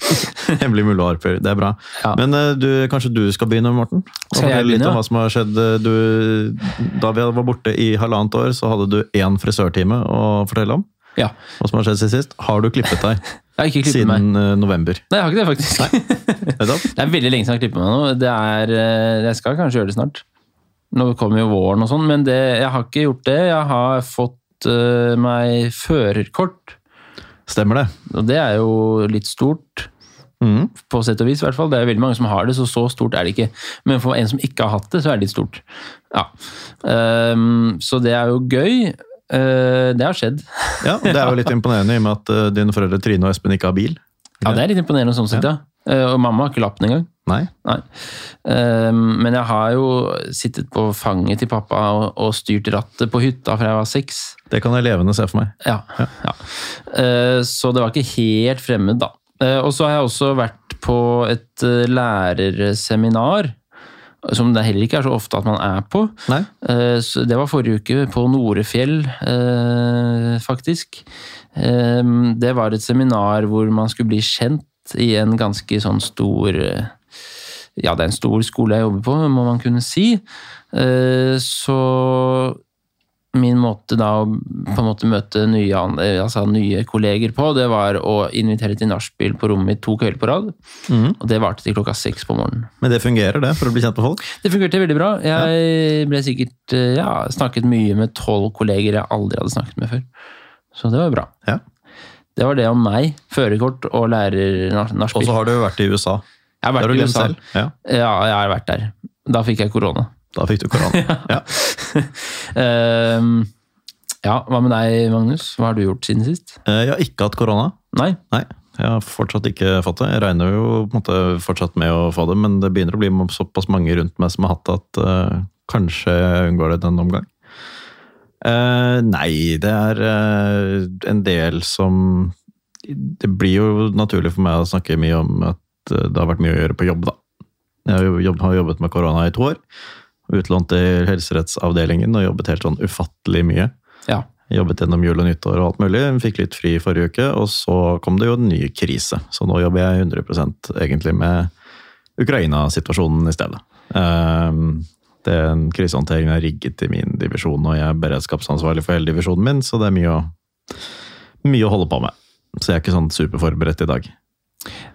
Hemmelig 0.62 0.84
muldvarper, 0.86 1.40
det 1.42 1.50
er 1.50 1.58
bra. 1.58 1.72
Ja. 2.04 2.12
Men 2.18 2.34
uh, 2.34 2.52
du, 2.58 2.68
kanskje 2.90 3.10
du 3.14 3.24
skal 3.34 3.50
begynne, 3.50 3.72
Morten? 3.74 4.04
Skal 4.30 4.52
jeg 4.52 4.62
begynne? 4.62 4.78
litt 4.78 4.86
om 4.86 4.94
hva 4.98 5.02
som 5.06 5.18
har 5.18 5.34
skjedd. 5.34 5.58
Du, 5.82 5.90
da 7.02 7.10
vi 7.16 7.26
var 7.26 7.46
borte 7.46 7.74
i 7.74 7.92
halvannet 7.98 8.38
år, 8.38 8.54
så 8.54 8.70
hadde 8.70 8.88
du 8.94 9.18
én 9.18 9.38
frisørtime 9.42 9.98
å 10.06 10.22
fortelle 10.50 10.78
om. 10.78 10.86
Ja. 11.20 11.28
Hva 11.60 11.68
som 11.70 11.78
har 11.80 11.86
skjedd 11.88 12.00
siden 12.00 12.12
sist. 12.16 12.34
Har 12.48 12.64
du 12.64 12.70
klippet 12.72 13.04
deg 13.04 13.20
Jeg 13.60 13.60
har 13.60 13.68
ikke 13.70 13.84
klippet 13.84 14.08
meg. 14.08 14.24
siden 14.24 14.40
eh, 14.40 14.50
november? 14.56 15.00
Nei, 15.12 15.20
jeg 15.20 15.24
har 15.26 15.30
ikke 15.34 15.40
det, 15.42 15.48
faktisk. 15.52 15.80
Det 16.96 17.04
er 17.04 17.12
veldig 17.12 17.30
lenge 17.34 17.44
siden 17.44 17.52
jeg 17.52 17.58
har 17.58 17.62
klippet 17.66 17.80
meg 17.80 17.90
nå. 17.92 18.12
Det 18.20 18.30
er, 18.32 18.74
eh, 18.80 19.28
jeg 19.28 19.38
skal 19.38 19.58
kanskje 19.58 19.82
gjøre 19.82 19.92
det 19.92 19.96
snart. 19.98 20.22
Nå 20.96 21.12
kommer 21.20 21.42
jo 21.42 21.50
våren 21.52 21.84
og 21.84 21.90
sånn, 21.92 22.06
men 22.08 22.24
det, 22.26 22.38
jeg 22.62 22.70
har 22.74 22.86
ikke 22.88 23.04
gjort 23.04 23.22
det. 23.28 23.38
Jeg 23.46 23.66
har 23.70 24.00
fått 24.02 24.66
uh, 24.66 25.12
meg 25.20 25.68
førerkort, 25.76 26.76
Stemmer 27.50 27.80
det. 27.80 27.84
og 28.14 28.26
det 28.26 28.38
er 28.38 28.56
jo 28.58 28.72
litt 29.10 29.26
stort. 29.26 29.88
Mm. 30.40 30.70
På 30.90 31.02
sett 31.04 31.20
og 31.20 31.28
vis, 31.28 31.42
i 31.42 31.46
hvert 31.46 31.56
fall. 31.58 31.68
Det 31.70 31.78
er 31.78 31.86
veldig 31.88 32.02
mange 32.02 32.16
som 32.18 32.26
har 32.30 32.46
det, 32.48 32.56
så 32.56 32.64
så 32.66 32.86
stort 32.90 33.14
er 33.18 33.26
det 33.26 33.34
ikke. 33.34 33.48
Men 33.86 34.00
for 34.02 34.16
en 34.16 34.30
som 34.30 34.40
ikke 34.42 34.66
har 34.66 34.78
hatt 34.78 34.88
det, 34.94 35.02
så 35.04 35.12
er 35.12 35.18
det 35.20 35.26
litt 35.28 35.34
stort. 35.34 35.60
Ja. 36.14 36.26
Um, 36.82 37.76
så 37.82 38.00
det 38.02 38.14
er 38.16 38.32
jo 38.32 38.40
gøy. 38.50 38.90
Eh, 39.30 39.90
det 39.94 40.06
har 40.06 40.16
skjedd. 40.16 40.42
Ja, 40.86 40.96
Det 41.02 41.14
er 41.14 41.28
jo 41.28 41.38
litt 41.38 41.50
imponerende 41.52 41.94
i 41.94 42.00
og 42.00 42.06
med 42.06 42.18
at 42.18 42.32
eh, 42.34 42.46
dine 42.56 42.74
foreldre 42.74 42.98
Trine 43.02 43.28
og 43.28 43.34
Espen 43.34 43.54
ikke 43.54 43.70
har 43.70 43.76
bil. 43.76 43.98
Ja, 44.40 44.54
det 44.56 44.62
er 44.62 44.72
litt 44.72 44.80
imponerende 44.80 45.14
sånn 45.16 45.28
sett, 45.30 45.44
ja. 45.44 45.58
Eh, 45.88 46.06
og 46.08 46.18
mamma 46.22 46.46
har 46.46 46.54
ikke 46.54 46.64
lappen 46.64 46.88
engang. 46.88 47.06
Nei? 47.30 47.44
Nei. 47.68 47.76
Men 48.90 49.36
jeg 49.36 49.46
har 49.46 49.74
jo 49.76 49.84
sittet 50.34 50.66
på 50.74 50.88
fanget 50.96 51.38
til 51.38 51.50
pappa 51.50 51.78
og, 52.08 52.32
styrt 52.34 52.66
rattet 52.74 53.12
på 53.12 53.20
hytta 53.22 53.54
fra 53.60 53.68
jeg 53.68 53.78
var 53.78 53.86
seks. 53.86 54.18
Det 54.50 54.58
kan 54.64 54.74
jeg 54.74 54.88
levende 54.88 55.14
se 55.14 55.28
for 55.30 55.44
meg. 55.44 55.52
Ja. 55.62 55.76
ja. 56.00 56.34
Eh, 56.98 57.38
så 57.46 57.70
det 57.76 57.84
var 57.84 57.94
ikke 57.94 58.16
helt 58.16 58.64
fremmed, 58.64 58.98
da. 59.04 59.12
Og 59.62 59.70
så 59.72 59.86
har 59.86 59.94
jeg 59.94 60.08
også 60.08 60.34
vært 60.36 60.74
på 60.84 60.98
et 61.30 61.62
lærerseminar. 61.88 63.52
Som 64.36 64.52
det 64.52 64.66
heller 64.66 64.84
ikke 64.84 64.98
er 65.00 65.06
så 65.06 65.14
ofte 65.16 65.38
at 65.38 65.46
man 65.48 65.56
er 65.64 65.80
på. 65.88 66.02
Eh, 66.68 66.98
så 67.00 67.22
det 67.24 67.38
var 67.38 67.48
forrige 67.48 67.80
uke, 67.80 68.06
på 68.12 68.26
Norefjell, 68.28 68.98
eh, 69.06 70.34
faktisk. 70.44 71.00
Eh, 71.56 72.02
Det 72.36 72.54
var 72.56 72.72
et 72.72 72.82
seminar 72.84 73.48
hvor 73.48 73.70
man 73.72 73.88
skulle 73.88 74.08
bli 74.12 74.20
kjent 74.20 74.66
i 74.98 75.14
en 75.16 75.36
ganske 75.38 75.80
sånn 75.80 76.00
stor 76.00 76.52
Ja, 77.80 77.94
det 77.94 78.02
er 78.02 78.08
en 78.10 78.12
stor 78.12 78.42
skole 78.42 78.74
jeg 78.76 78.82
jobber 78.82 79.02
på, 79.06 79.14
må 79.30 79.44
man 79.46 79.60
kunne 79.62 79.80
si. 79.80 80.18
Så 81.40 81.76
min 83.38 83.58
måte 83.62 83.94
da 83.94 84.08
å 84.18 84.24
på 84.26 84.74
en 84.80 84.86
måte 84.88 85.06
møte 85.06 85.44
nye, 85.46 85.82
eh, 86.02 86.16
altså 86.18 86.42
nye 86.50 86.80
kolleger 86.88 87.30
på, 87.36 87.52
det 87.54 87.68
var 87.70 87.94
å 88.02 88.14
invitere 88.34 88.74
til 88.78 88.90
nachspiel 88.90 89.36
på 89.38 89.52
rommet 89.52 89.68
mitt 89.70 89.82
to 89.86 89.94
kvelder 90.00 90.18
på 90.18 90.26
rad. 90.30 90.48
Mm. 90.90 91.12
Og 91.14 91.26
det 91.30 91.38
varte 91.42 91.62
til 91.62 91.76
klokka 91.76 91.94
seks 91.94 92.26
på 92.26 92.34
morgenen. 92.34 92.66
Men 92.82 92.90
det 92.90 92.98
fungerer, 93.04 93.38
det, 93.44 93.52
for 93.60 93.70
å 93.70 93.74
bli 93.76 93.84
kjent 93.84 94.00
med 94.00 94.08
folk? 94.08 94.24
Det 94.42 94.50
fungerte 94.50 94.82
veldig 94.82 94.98
bra. 94.98 95.10
Jeg 95.22 96.08
ble 96.10 96.22
sikkert 96.26 96.74
eh, 96.74 96.96
ja, 96.98 97.12
snakket 97.30 97.68
mye 97.70 97.94
med 98.02 98.16
tolv 98.18 98.50
kolleger 98.58 98.98
jeg 98.98 99.06
aldri 99.14 99.38
hadde 99.38 99.54
snakket 99.54 99.78
med 99.78 99.94
før. 99.94 100.02
Så 100.74 100.90
det 100.90 100.98
var 101.04 101.14
bra. 101.14 101.28
Ja. 101.46 101.60
Det 102.38 102.46
var 102.46 102.58
det 102.58 102.66
om 102.70 102.82
meg. 102.82 103.14
Førerkort 103.30 103.86
og 103.90 104.04
Og 104.04 104.10
lærer-nachspiel. 104.10 105.26
så 105.26 105.34
har 105.38 105.46
du 105.46 105.54
vært 105.60 105.80
i 105.82 105.90
USA. 105.90 106.20
Jeg 106.60 106.72
har 106.72 106.76
vært 106.82 106.96
i 106.96 107.04
USA. 107.06 107.28
Ja, 107.54 107.68
Ja, 107.86 108.10
jeg 108.26 108.34
har 108.38 108.50
vært 108.58 108.66
der. 108.70 108.88
Da 109.30 109.42
fikk 109.46 109.62
jeg 109.62 109.70
korona. 109.70 110.08
Da 110.36 110.46
fikk 110.46 110.64
du 110.64 110.68
korona. 110.72 111.18
Ja. 111.34 111.40
Ehm, 112.60 113.42
ja, 114.20 114.40
hva 114.46 114.60
med 114.62 114.72
deg, 114.74 115.10
Magnus? 115.12 115.52
Hva 115.58 115.70
har 115.70 115.78
du 115.78 115.84
gjort 115.84 116.06
siden 116.06 116.26
sist? 116.26 116.58
Eh, 116.66 116.84
Jeg 116.84 116.92
har 116.92 117.02
ikke 117.02 117.28
hatt 117.28 117.38
korona. 117.40 117.70
Nei? 117.98 118.12
Nei, 118.34 118.44
jeg 118.76 118.86
har 118.86 119.04
fortsatt 119.04 119.48
ikke 119.50 119.78
fått 119.86 120.02
det. 120.02 120.10
Jeg 120.12 120.22
regner 120.24 120.52
jo 120.54 120.66
måte 120.92 121.16
fortsatt 121.42 121.78
med 121.80 121.90
å 121.90 122.10
få 122.14 122.26
det, 122.30 122.36
men 122.38 122.58
det 122.62 122.70
begynner 122.74 122.98
å 122.98 123.00
bli 123.00 123.10
såpass 123.34 123.70
mange 123.72 123.96
rundt 123.98 124.14
meg 124.22 124.32
som 124.34 124.46
har 124.46 124.54
hatt 124.54 124.68
det, 124.68 124.76
at 124.78 125.00
uh, 125.02 125.40
kanskje 125.72 126.14
jeg 126.14 126.52
unngår 126.52 126.74
det 126.74 126.82
den 126.84 127.02
omgang. 127.02 127.26
Uh, 128.40 129.00
nei, 129.04 129.58
det 129.60 129.72
er 129.72 129.98
uh, 130.00 130.86
en 131.10 131.18
del 131.26 131.58
som 131.66 132.30
Det 132.80 133.28
blir 133.28 133.58
jo 133.58 133.88
naturlig 133.92 134.32
for 134.32 134.46
meg 134.46 134.62
å 134.62 134.68
snakke 134.68 134.96
mye 134.96 135.18
om 135.18 135.42
at 135.50 135.92
det 135.92 136.16
har 136.16 136.30
vært 136.30 136.40
mye 136.40 136.54
å 136.54 136.60
gjøre 136.62 136.78
på 136.78 136.86
jobb, 136.88 137.04
da. 137.08 137.16
Jeg 137.90 138.36
har 138.40 138.54
jobbet 138.54 138.80
med 138.80 138.92
korona 138.92 139.26
i 139.26 139.34
to 139.34 139.50
år. 139.50 139.58
Utlånt 140.36 140.70
til 140.70 141.08
helserettsavdelingen 141.08 142.14
og 142.16 142.26
jobbet 142.28 142.52
helt 142.52 142.66
sånn 142.66 142.78
ufattelig 142.82 143.42
mye. 143.48 143.70
Ja. 144.10 144.22
Jobbet 144.50 144.82
gjennom 144.82 145.04
jul 145.06 145.18
og 145.18 145.26
nyttår 145.28 145.58
og 145.60 145.66
alt 145.68 145.82
mulig. 145.82 146.02
Fikk 146.24 146.40
litt 146.40 146.56
fri 146.58 146.74
forrige 146.82 147.10
uke, 147.12 147.26
og 147.38 147.46
så 147.52 147.76
kom 148.02 148.18
det 148.18 148.30
jo 148.30 148.36
en 148.38 148.48
ny 148.50 148.64
krise. 148.74 149.20
Så 149.30 149.46
nå 149.46 149.60
jobber 149.62 149.84
jeg 149.84 150.06
100% 150.08 150.72
egentlig 150.82 151.14
med 151.18 151.50
Ukraina-situasjonen 152.20 153.30
i 153.30 153.34
stedet. 153.36 153.60
Um, 153.94 154.80
den 155.26 155.68
krisehåndteringen 155.74 156.34
er 156.34 156.42
rigget 156.42 156.78
til 156.80 156.90
min 156.92 157.14
divisjon, 157.20 157.66
og 157.66 157.78
jeg 157.78 157.86
er 157.86 158.02
beredskapsansvarlig 158.02 158.84
for 158.86 158.96
hele 158.96 159.10
divisjonen 159.10 159.46
min, 159.46 159.62
så 159.62 159.78
det 159.80 159.90
er 159.90 159.96
mye 159.96 160.16
å, 160.16 160.20
mye 161.46 161.66
å 161.66 161.72
holde 161.74 161.90
på 161.90 162.00
med. 162.02 162.16
Så 162.58 162.72
jeg 162.72 162.78
er 162.78 162.82
ikke 162.82 162.96
sånn 162.96 163.12
superforberedt 163.14 163.84
i 163.84 163.90
dag. 163.90 164.10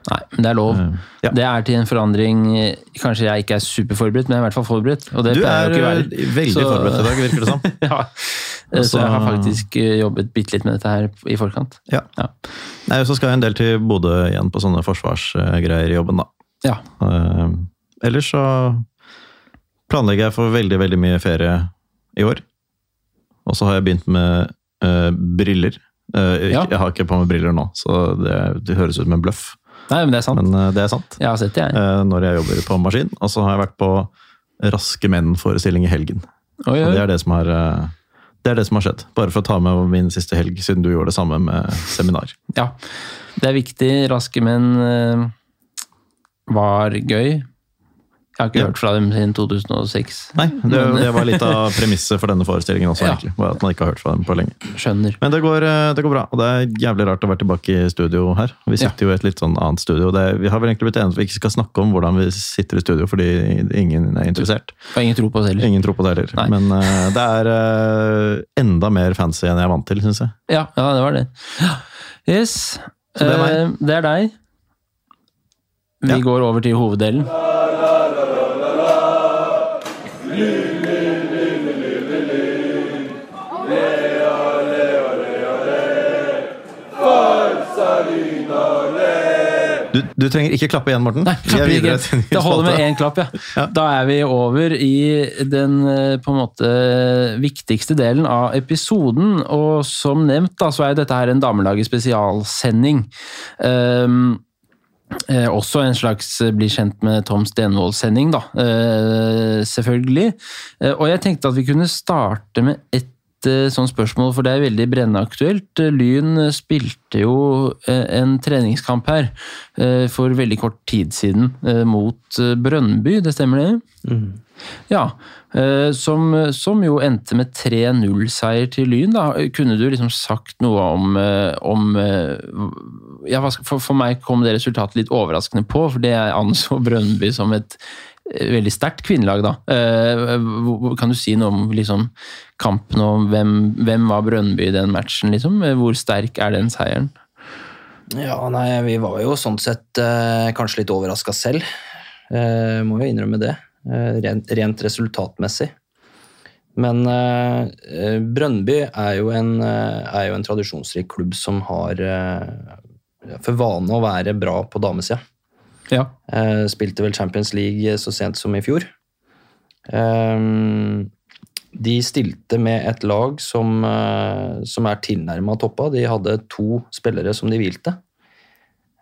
Nei, 0.05 0.19
men 0.35 0.45
det 0.45 0.49
er 0.51 0.57
lov. 0.59 0.77
Uh, 0.77 1.05
ja. 1.25 1.31
Det 1.33 1.45
er 1.49 1.63
til 1.65 1.79
en 1.79 1.87
forandring 1.89 2.41
Kanskje 3.01 3.25
jeg 3.25 3.45
ikke 3.45 3.55
er 3.57 3.63
superforberedt, 3.65 4.27
men 4.29 4.35
jeg 4.35 4.37
er 4.37 4.43
i 4.43 4.45
hvert 4.45 4.57
fall 4.59 4.67
forberedt. 4.67 5.07
Og 5.15 5.25
det 5.25 5.33
Du 5.39 5.41
er 5.49 5.73
ikke 5.73 6.35
veldig 6.35 6.53
Så- 6.53 6.65
forberedt 6.67 6.99
i 6.99 7.07
dag, 7.07 7.21
virker 7.23 7.39
det 7.41 7.49
som. 7.49 7.61
ja. 7.89 8.83
Så 8.83 8.99
jeg 8.99 9.09
har 9.09 9.25
faktisk 9.25 9.77
eh, 9.81 9.95
jobbet 10.01 10.33
bitte 10.35 10.53
litt 10.55 10.65
med 10.65 10.77
dette 10.77 10.89
her 10.91 11.09
i 11.31 11.37
forkant. 11.39 11.79
Ja. 11.91 12.01
Ja. 12.17 12.27
Nei, 12.91 12.99
så 13.07 13.17
skal 13.17 13.31
jeg 13.31 13.39
en 13.39 13.45
del 13.45 13.57
til 13.57 13.79
Bodø 13.79 14.13
igjen 14.27 14.51
på 14.53 14.61
sånne 14.61 14.83
forsvarsgreier 14.85 15.89
i 15.89 15.97
jobben, 15.97 16.21
da. 16.21 16.27
Ja. 16.65 16.77
Uh, 17.01 17.53
ellers 18.05 18.29
så 18.33 18.43
planlegger 19.91 20.27
jeg 20.27 20.35
for 20.37 20.53
veldig, 20.53 20.79
veldig 20.81 20.99
mye 21.01 21.21
ferie 21.23 21.55
i 22.17 22.25
år. 22.25 22.41
Og 23.45 23.57
så 23.57 23.67
har 23.69 23.77
jeg 23.79 23.85
begynt 23.89 24.07
med 24.09 24.53
uh, 24.85 25.11
briller. 25.13 25.77
Eh, 26.13 26.51
Ja. 26.51 26.65
Jeg 26.69 26.77
har 26.77 26.91
ikke 26.93 27.07
på 27.09 27.17
meg 27.19 27.27
briller 27.31 27.53
nå, 27.55 27.69
så 27.73 28.15
det, 28.19 28.35
det 28.67 28.77
høres 28.77 28.99
ut 28.99 29.05
som 29.07 29.15
en 29.17 29.23
bløff. 29.23 29.55
Nei, 29.89 30.01
men 30.05 30.11
det 30.13 30.19
er 30.21 30.25
sant. 30.27 30.41
Men 30.41 30.53
eh, 30.59 30.71
det 30.75 30.83
er 30.85 30.91
sant. 30.93 31.17
Jeg 31.19 31.27
har 31.29 31.37
sett 31.41 31.53
det, 31.57 31.65
jeg. 31.65 31.75
Eh, 31.81 32.03
når 32.09 32.27
jeg 32.27 32.39
jobber 32.39 32.61
på 32.67 32.77
maskin. 32.83 33.09
Og 33.21 33.29
så 33.33 33.43
har 33.45 33.55
jeg 33.55 33.63
vært 33.65 33.77
på 33.81 33.91
Raske 34.71 35.09
menn-forestilling 35.11 35.83
i 35.83 35.91
helgen. 35.91 36.21
Oi, 36.65 36.77
oi. 36.79 36.91
det 36.95 37.01
er 37.03 37.09
det 37.11 37.17
som 37.19 37.33
har 37.35 37.49
det 38.45 38.51
er 38.51 38.55
det 38.59 38.63
som 38.67 38.77
har 38.77 38.85
skjedd. 38.85 39.01
Bare 39.17 39.33
for 39.33 39.41
å 39.41 39.45
ta 39.49 39.57
med 39.59 39.89
min 39.89 40.07
siste 40.13 40.37
helg, 40.37 40.59
siden 40.63 40.83
du 40.85 40.91
gjorde 40.93 41.09
det 41.09 41.15
samme 41.17 41.39
med 41.41 41.73
seminar. 41.89 42.29
Ja. 42.55 42.69
Det 43.41 43.49
er 43.49 43.55
viktig. 43.57 43.89
Raske 44.11 44.39
menn 44.45 44.69
var 46.53 46.93
gøy. 46.93 47.41
Jeg 48.35 48.43
har 48.43 48.49
ikke 48.51 48.59
Ja. 48.59 48.65
hørt 48.67 48.77
fra 48.81 48.89
dem 48.97 49.05
siden 49.15 49.33
2006. 49.33 50.17
Nei, 50.35 50.47
det, 50.67 50.79
det 50.99 51.11
var 51.15 51.23
litt 51.23 51.41
av 51.45 51.71
premisset 51.71 52.19
for 52.19 52.27
denne 52.27 52.43
forestillingen 52.43 52.89
også, 52.91 53.05
Ja. 53.07 53.13
egentlig. 53.15 53.31
Var 53.39 53.53
at 53.55 53.61
man 53.63 53.71
ikke 53.71 53.85
har 53.85 53.93
hørt 53.93 54.01
fra 54.03 54.11
dem 54.11 54.25
på 54.27 54.35
lenge. 54.35 54.51
Skjønner. 54.75 55.15
Men 55.21 55.31
det 55.31 55.39
går, 55.45 55.63
eh, 55.63 55.93
det 55.95 56.03
går 56.03 56.11
bra, 56.11 56.23
og 56.29 56.41
det 56.41 56.49
er 56.51 56.65
jævlig 56.83 57.05
rart 57.07 57.23
å 57.23 57.29
være 57.31 57.39
tilbake 57.45 57.77
i 57.85 57.89
studio 57.93 58.33
her. 58.35 58.51
Vi 58.67 58.75
sitter 58.81 59.07
jo 59.07 59.13
i 59.13 59.15
et 59.15 59.23
litt 59.23 59.39
sånn 59.39 59.55
annet 59.63 59.79
studio. 59.79 60.11
Det, 60.11 60.25
vi 60.43 60.51
har 60.51 60.59
vel 60.59 60.73
egentlig 60.73 60.89
blitt 60.91 60.99
enige 60.99 61.13
om 61.13 61.15
at 61.15 61.21
vi 61.21 61.27
ikke 61.29 61.37
skal 61.39 61.55
snakke 61.55 61.79
om 61.85 61.95
hvordan 61.95 62.19
vi 62.19 62.27
sitter 62.35 62.75
i 62.75 62.83
studio, 62.83 63.07
fordi 63.07 63.29
ingen 63.71 64.11
er 64.19 64.27
interessert. 64.27 64.75
Og 64.97 64.99
ingen 65.05 65.15
tror 65.15 65.31
på 65.31 65.39
det 65.45 65.53
heller. 65.53 65.69
Ingen 65.71 65.81
tror 65.87 65.95
på 65.95 66.03
det 66.03 66.17
heller. 66.17 66.35
Nei. 66.35 66.47
Men 66.51 66.67
uh, 66.75 67.09
det 67.15 67.25
er 67.39 67.51
uh, 67.55 68.43
enda 68.59 68.91
mer 68.91 69.15
fancy 69.15 69.47
enn 69.47 69.55
jeg 69.63 69.63
er 69.69 69.71
vant 69.71 69.87
til, 69.87 70.03
syns 70.03 70.19
jeg. 70.25 70.29
Ja, 70.51 70.65
ja, 70.75 70.91
det 70.99 71.07
var 71.07 71.15
det. 71.21 71.25
Yes. 72.27 72.57
Så 73.15 73.23
det 73.23 73.31
er 73.31 73.39
meg. 73.39 73.55
Uh, 73.55 73.85
det 73.87 73.95
er 74.01 74.01
deg. 74.11 74.31
Vi 76.05 76.11
Ja. 76.11 76.19
går 76.19 76.43
over 76.43 76.59
til 76.61 76.75
hoveddelen. 76.75 77.23
Du, 89.95 89.99
du 90.19 90.27
trenger 90.31 90.55
ikke 90.55 90.69
klappe 90.75 90.91
igjen, 90.91 91.03
Morten. 91.05 91.25
Nei, 91.27 91.35
Vi 91.41 91.49
er 91.49 91.55
klapper 91.55 91.71
videre 91.73 91.97
ikke. 91.97 92.05
til 92.05 92.21
ny 92.21 92.29
Det 92.31 92.43
holder 92.45 92.67
med 92.69 92.85
én 92.85 92.97
klapp, 92.99 93.21
ja. 93.21 93.27
Ja. 93.55 93.65
Da 93.79 93.85
er 94.01 94.09
vi 94.09 94.17
over 94.27 94.75
i 94.75 94.93
den 95.55 95.77
eh, 95.91 96.15
på 96.23 96.33
en 96.33 96.41
måte 96.43 96.71
viktigste 97.43 97.97
delen 97.97 98.27
av 98.29 98.55
episoden. 98.57 99.37
Og 99.45 99.85
som 99.87 100.25
nevnt, 100.27 100.57
da, 100.61 100.71
så 100.75 100.89
er 100.89 100.97
dette 100.99 101.15
her 101.15 101.31
en 101.31 101.43
Damelaget 101.43 101.87
spesialsending. 101.91 103.05
Um, 103.63 104.35
Eh, 105.29 105.45
også 105.47 105.83
en 105.85 105.95
slags 105.95 106.27
eh, 106.41 106.49
bli 106.51 106.67
kjent 106.71 107.03
med 107.05 107.27
Tom 107.29 107.45
Stenvold-sending, 107.47 108.31
da. 108.33 108.41
Eh, 108.59 109.59
selvfølgelig. 109.67 110.31
Eh, 110.81 110.95
og 110.95 111.07
jeg 111.11 111.21
tenkte 111.23 111.51
at 111.51 111.55
vi 111.59 111.65
kunne 111.67 111.87
starte 111.87 112.63
med 112.65 112.81
ett 112.91 113.11
eh, 113.49 113.67
sånt 113.73 113.91
spørsmål, 113.91 114.31
for 114.35 114.45
det 114.45 114.53
er 114.55 114.65
veldig 114.65 114.87
brennende 114.91 115.21
aktuelt. 115.25 115.67
Eh, 115.81 115.93
Lyn 115.93 116.37
eh, 116.45 116.53
spilte 116.55 117.21
jo 117.21 117.35
en 117.87 118.37
treningskamp 118.43 119.07
her 119.09 119.29
for 120.11 120.31
veldig 120.35 120.57
kort 120.59 120.77
tid 120.87 121.13
siden 121.15 121.49
mot 121.87 122.37
Brønnby, 122.63 123.17
det 123.23 123.33
stemmer 123.35 123.59
det? 123.59 123.69
Mm. 124.07 124.29
Ja, 124.91 125.03
som, 125.95 126.33
som 126.55 126.83
jo 126.83 126.97
endte 127.03 127.35
med 127.39 127.51
3-0-seier 127.55 128.69
til 128.71 128.89
Lyn. 128.91 129.15
Da. 129.15 129.25
Kunne 129.55 129.77
du 129.79 129.85
liksom 129.91 130.11
sagt 130.11 130.59
noe 130.63 130.87
om, 130.95 131.15
om 131.15 131.97
ja, 133.27 133.43
for, 133.43 133.79
for 133.83 133.99
meg 133.99 134.23
kom 134.23 134.43
det 134.45 134.55
resultatet 134.57 134.99
litt 134.99 135.13
overraskende 135.15 135.65
på, 135.67 135.87
for 135.93 136.03
det 136.03 136.15
jeg 136.15 136.35
anså 136.39 136.79
Brønnby 136.83 137.31
som 137.35 137.55
et 137.55 137.77
veldig 138.25 138.73
sterkt 138.73 139.03
kvinnelag. 139.05 139.43
da. 139.43 139.53
Eh, 139.71 140.95
Kan 140.97 141.09
du 141.09 141.15
si 141.15 141.35
noe 141.35 141.51
om 141.53 141.71
liksom, 141.71 142.09
kampen 142.57 143.01
og 143.01 143.29
hvem, 143.29 143.75
hvem 143.85 144.07
var 144.09 144.25
Brønnby 144.25 144.69
i 144.69 144.73
den 144.73 144.91
matchen? 144.91 145.31
liksom? 145.31 145.61
Eh, 145.63 145.75
Hvor 145.75 145.93
sterk 145.95 146.39
er 146.39 146.51
den 146.51 146.69
seieren? 146.69 147.11
Ja, 148.13 148.37
nei, 148.49 148.81
vi 148.85 148.97
var 149.01 149.19
jo 149.21 149.35
sånn 149.35 149.57
sett 149.59 149.97
eh, 149.97 150.51
kanskje 150.53 150.83
litt 150.83 150.93
overraska 150.93 151.33
selv. 151.33 151.63
Må 152.25 152.97
jo 152.97 153.05
innrømme 153.05 153.37
det. 153.37 153.51
Rent, 153.85 154.49
rent 154.57 154.79
resultatmessig. 154.81 155.67
Men 156.81 157.03
Brønnby 158.33 158.79
er 158.89 159.11
jo, 159.19 159.29
en, 159.29 159.61
er 159.61 160.31
jo 160.31 160.33
en 160.33 160.43
tradisjonsrik 160.43 161.05
klubb 161.13 161.35
som 161.37 161.61
har 161.69 162.01
for 163.45 163.53
vane 163.61 163.93
å 163.93 164.01
være 164.01 164.33
bra 164.33 164.63
på 164.65 164.81
damesida. 164.81 165.21
Ja. 165.91 166.07
Eh, 166.31 166.65
spilte 166.71 167.05
vel 167.05 167.15
Champions 167.15 167.53
League 167.53 167.97
så 168.01 168.13
sent 168.15 168.39
som 168.39 168.55
i 168.57 168.63
fjor. 168.65 168.85
Eh, 169.91 170.39
de 171.75 171.95
stilte 172.05 172.59
med 172.61 172.87
et 172.87 173.03
lag 173.03 173.41
som, 173.43 173.83
eh, 173.83 174.63
som 174.63 174.87
er 174.87 175.01
tilnærma 175.03 175.57
toppa. 175.59 175.91
De 175.91 176.05
hadde 176.07 176.39
to 176.49 176.83
spillere 176.91 177.33
som 177.35 177.49
de 177.51 177.59
hvilte. 177.59 177.97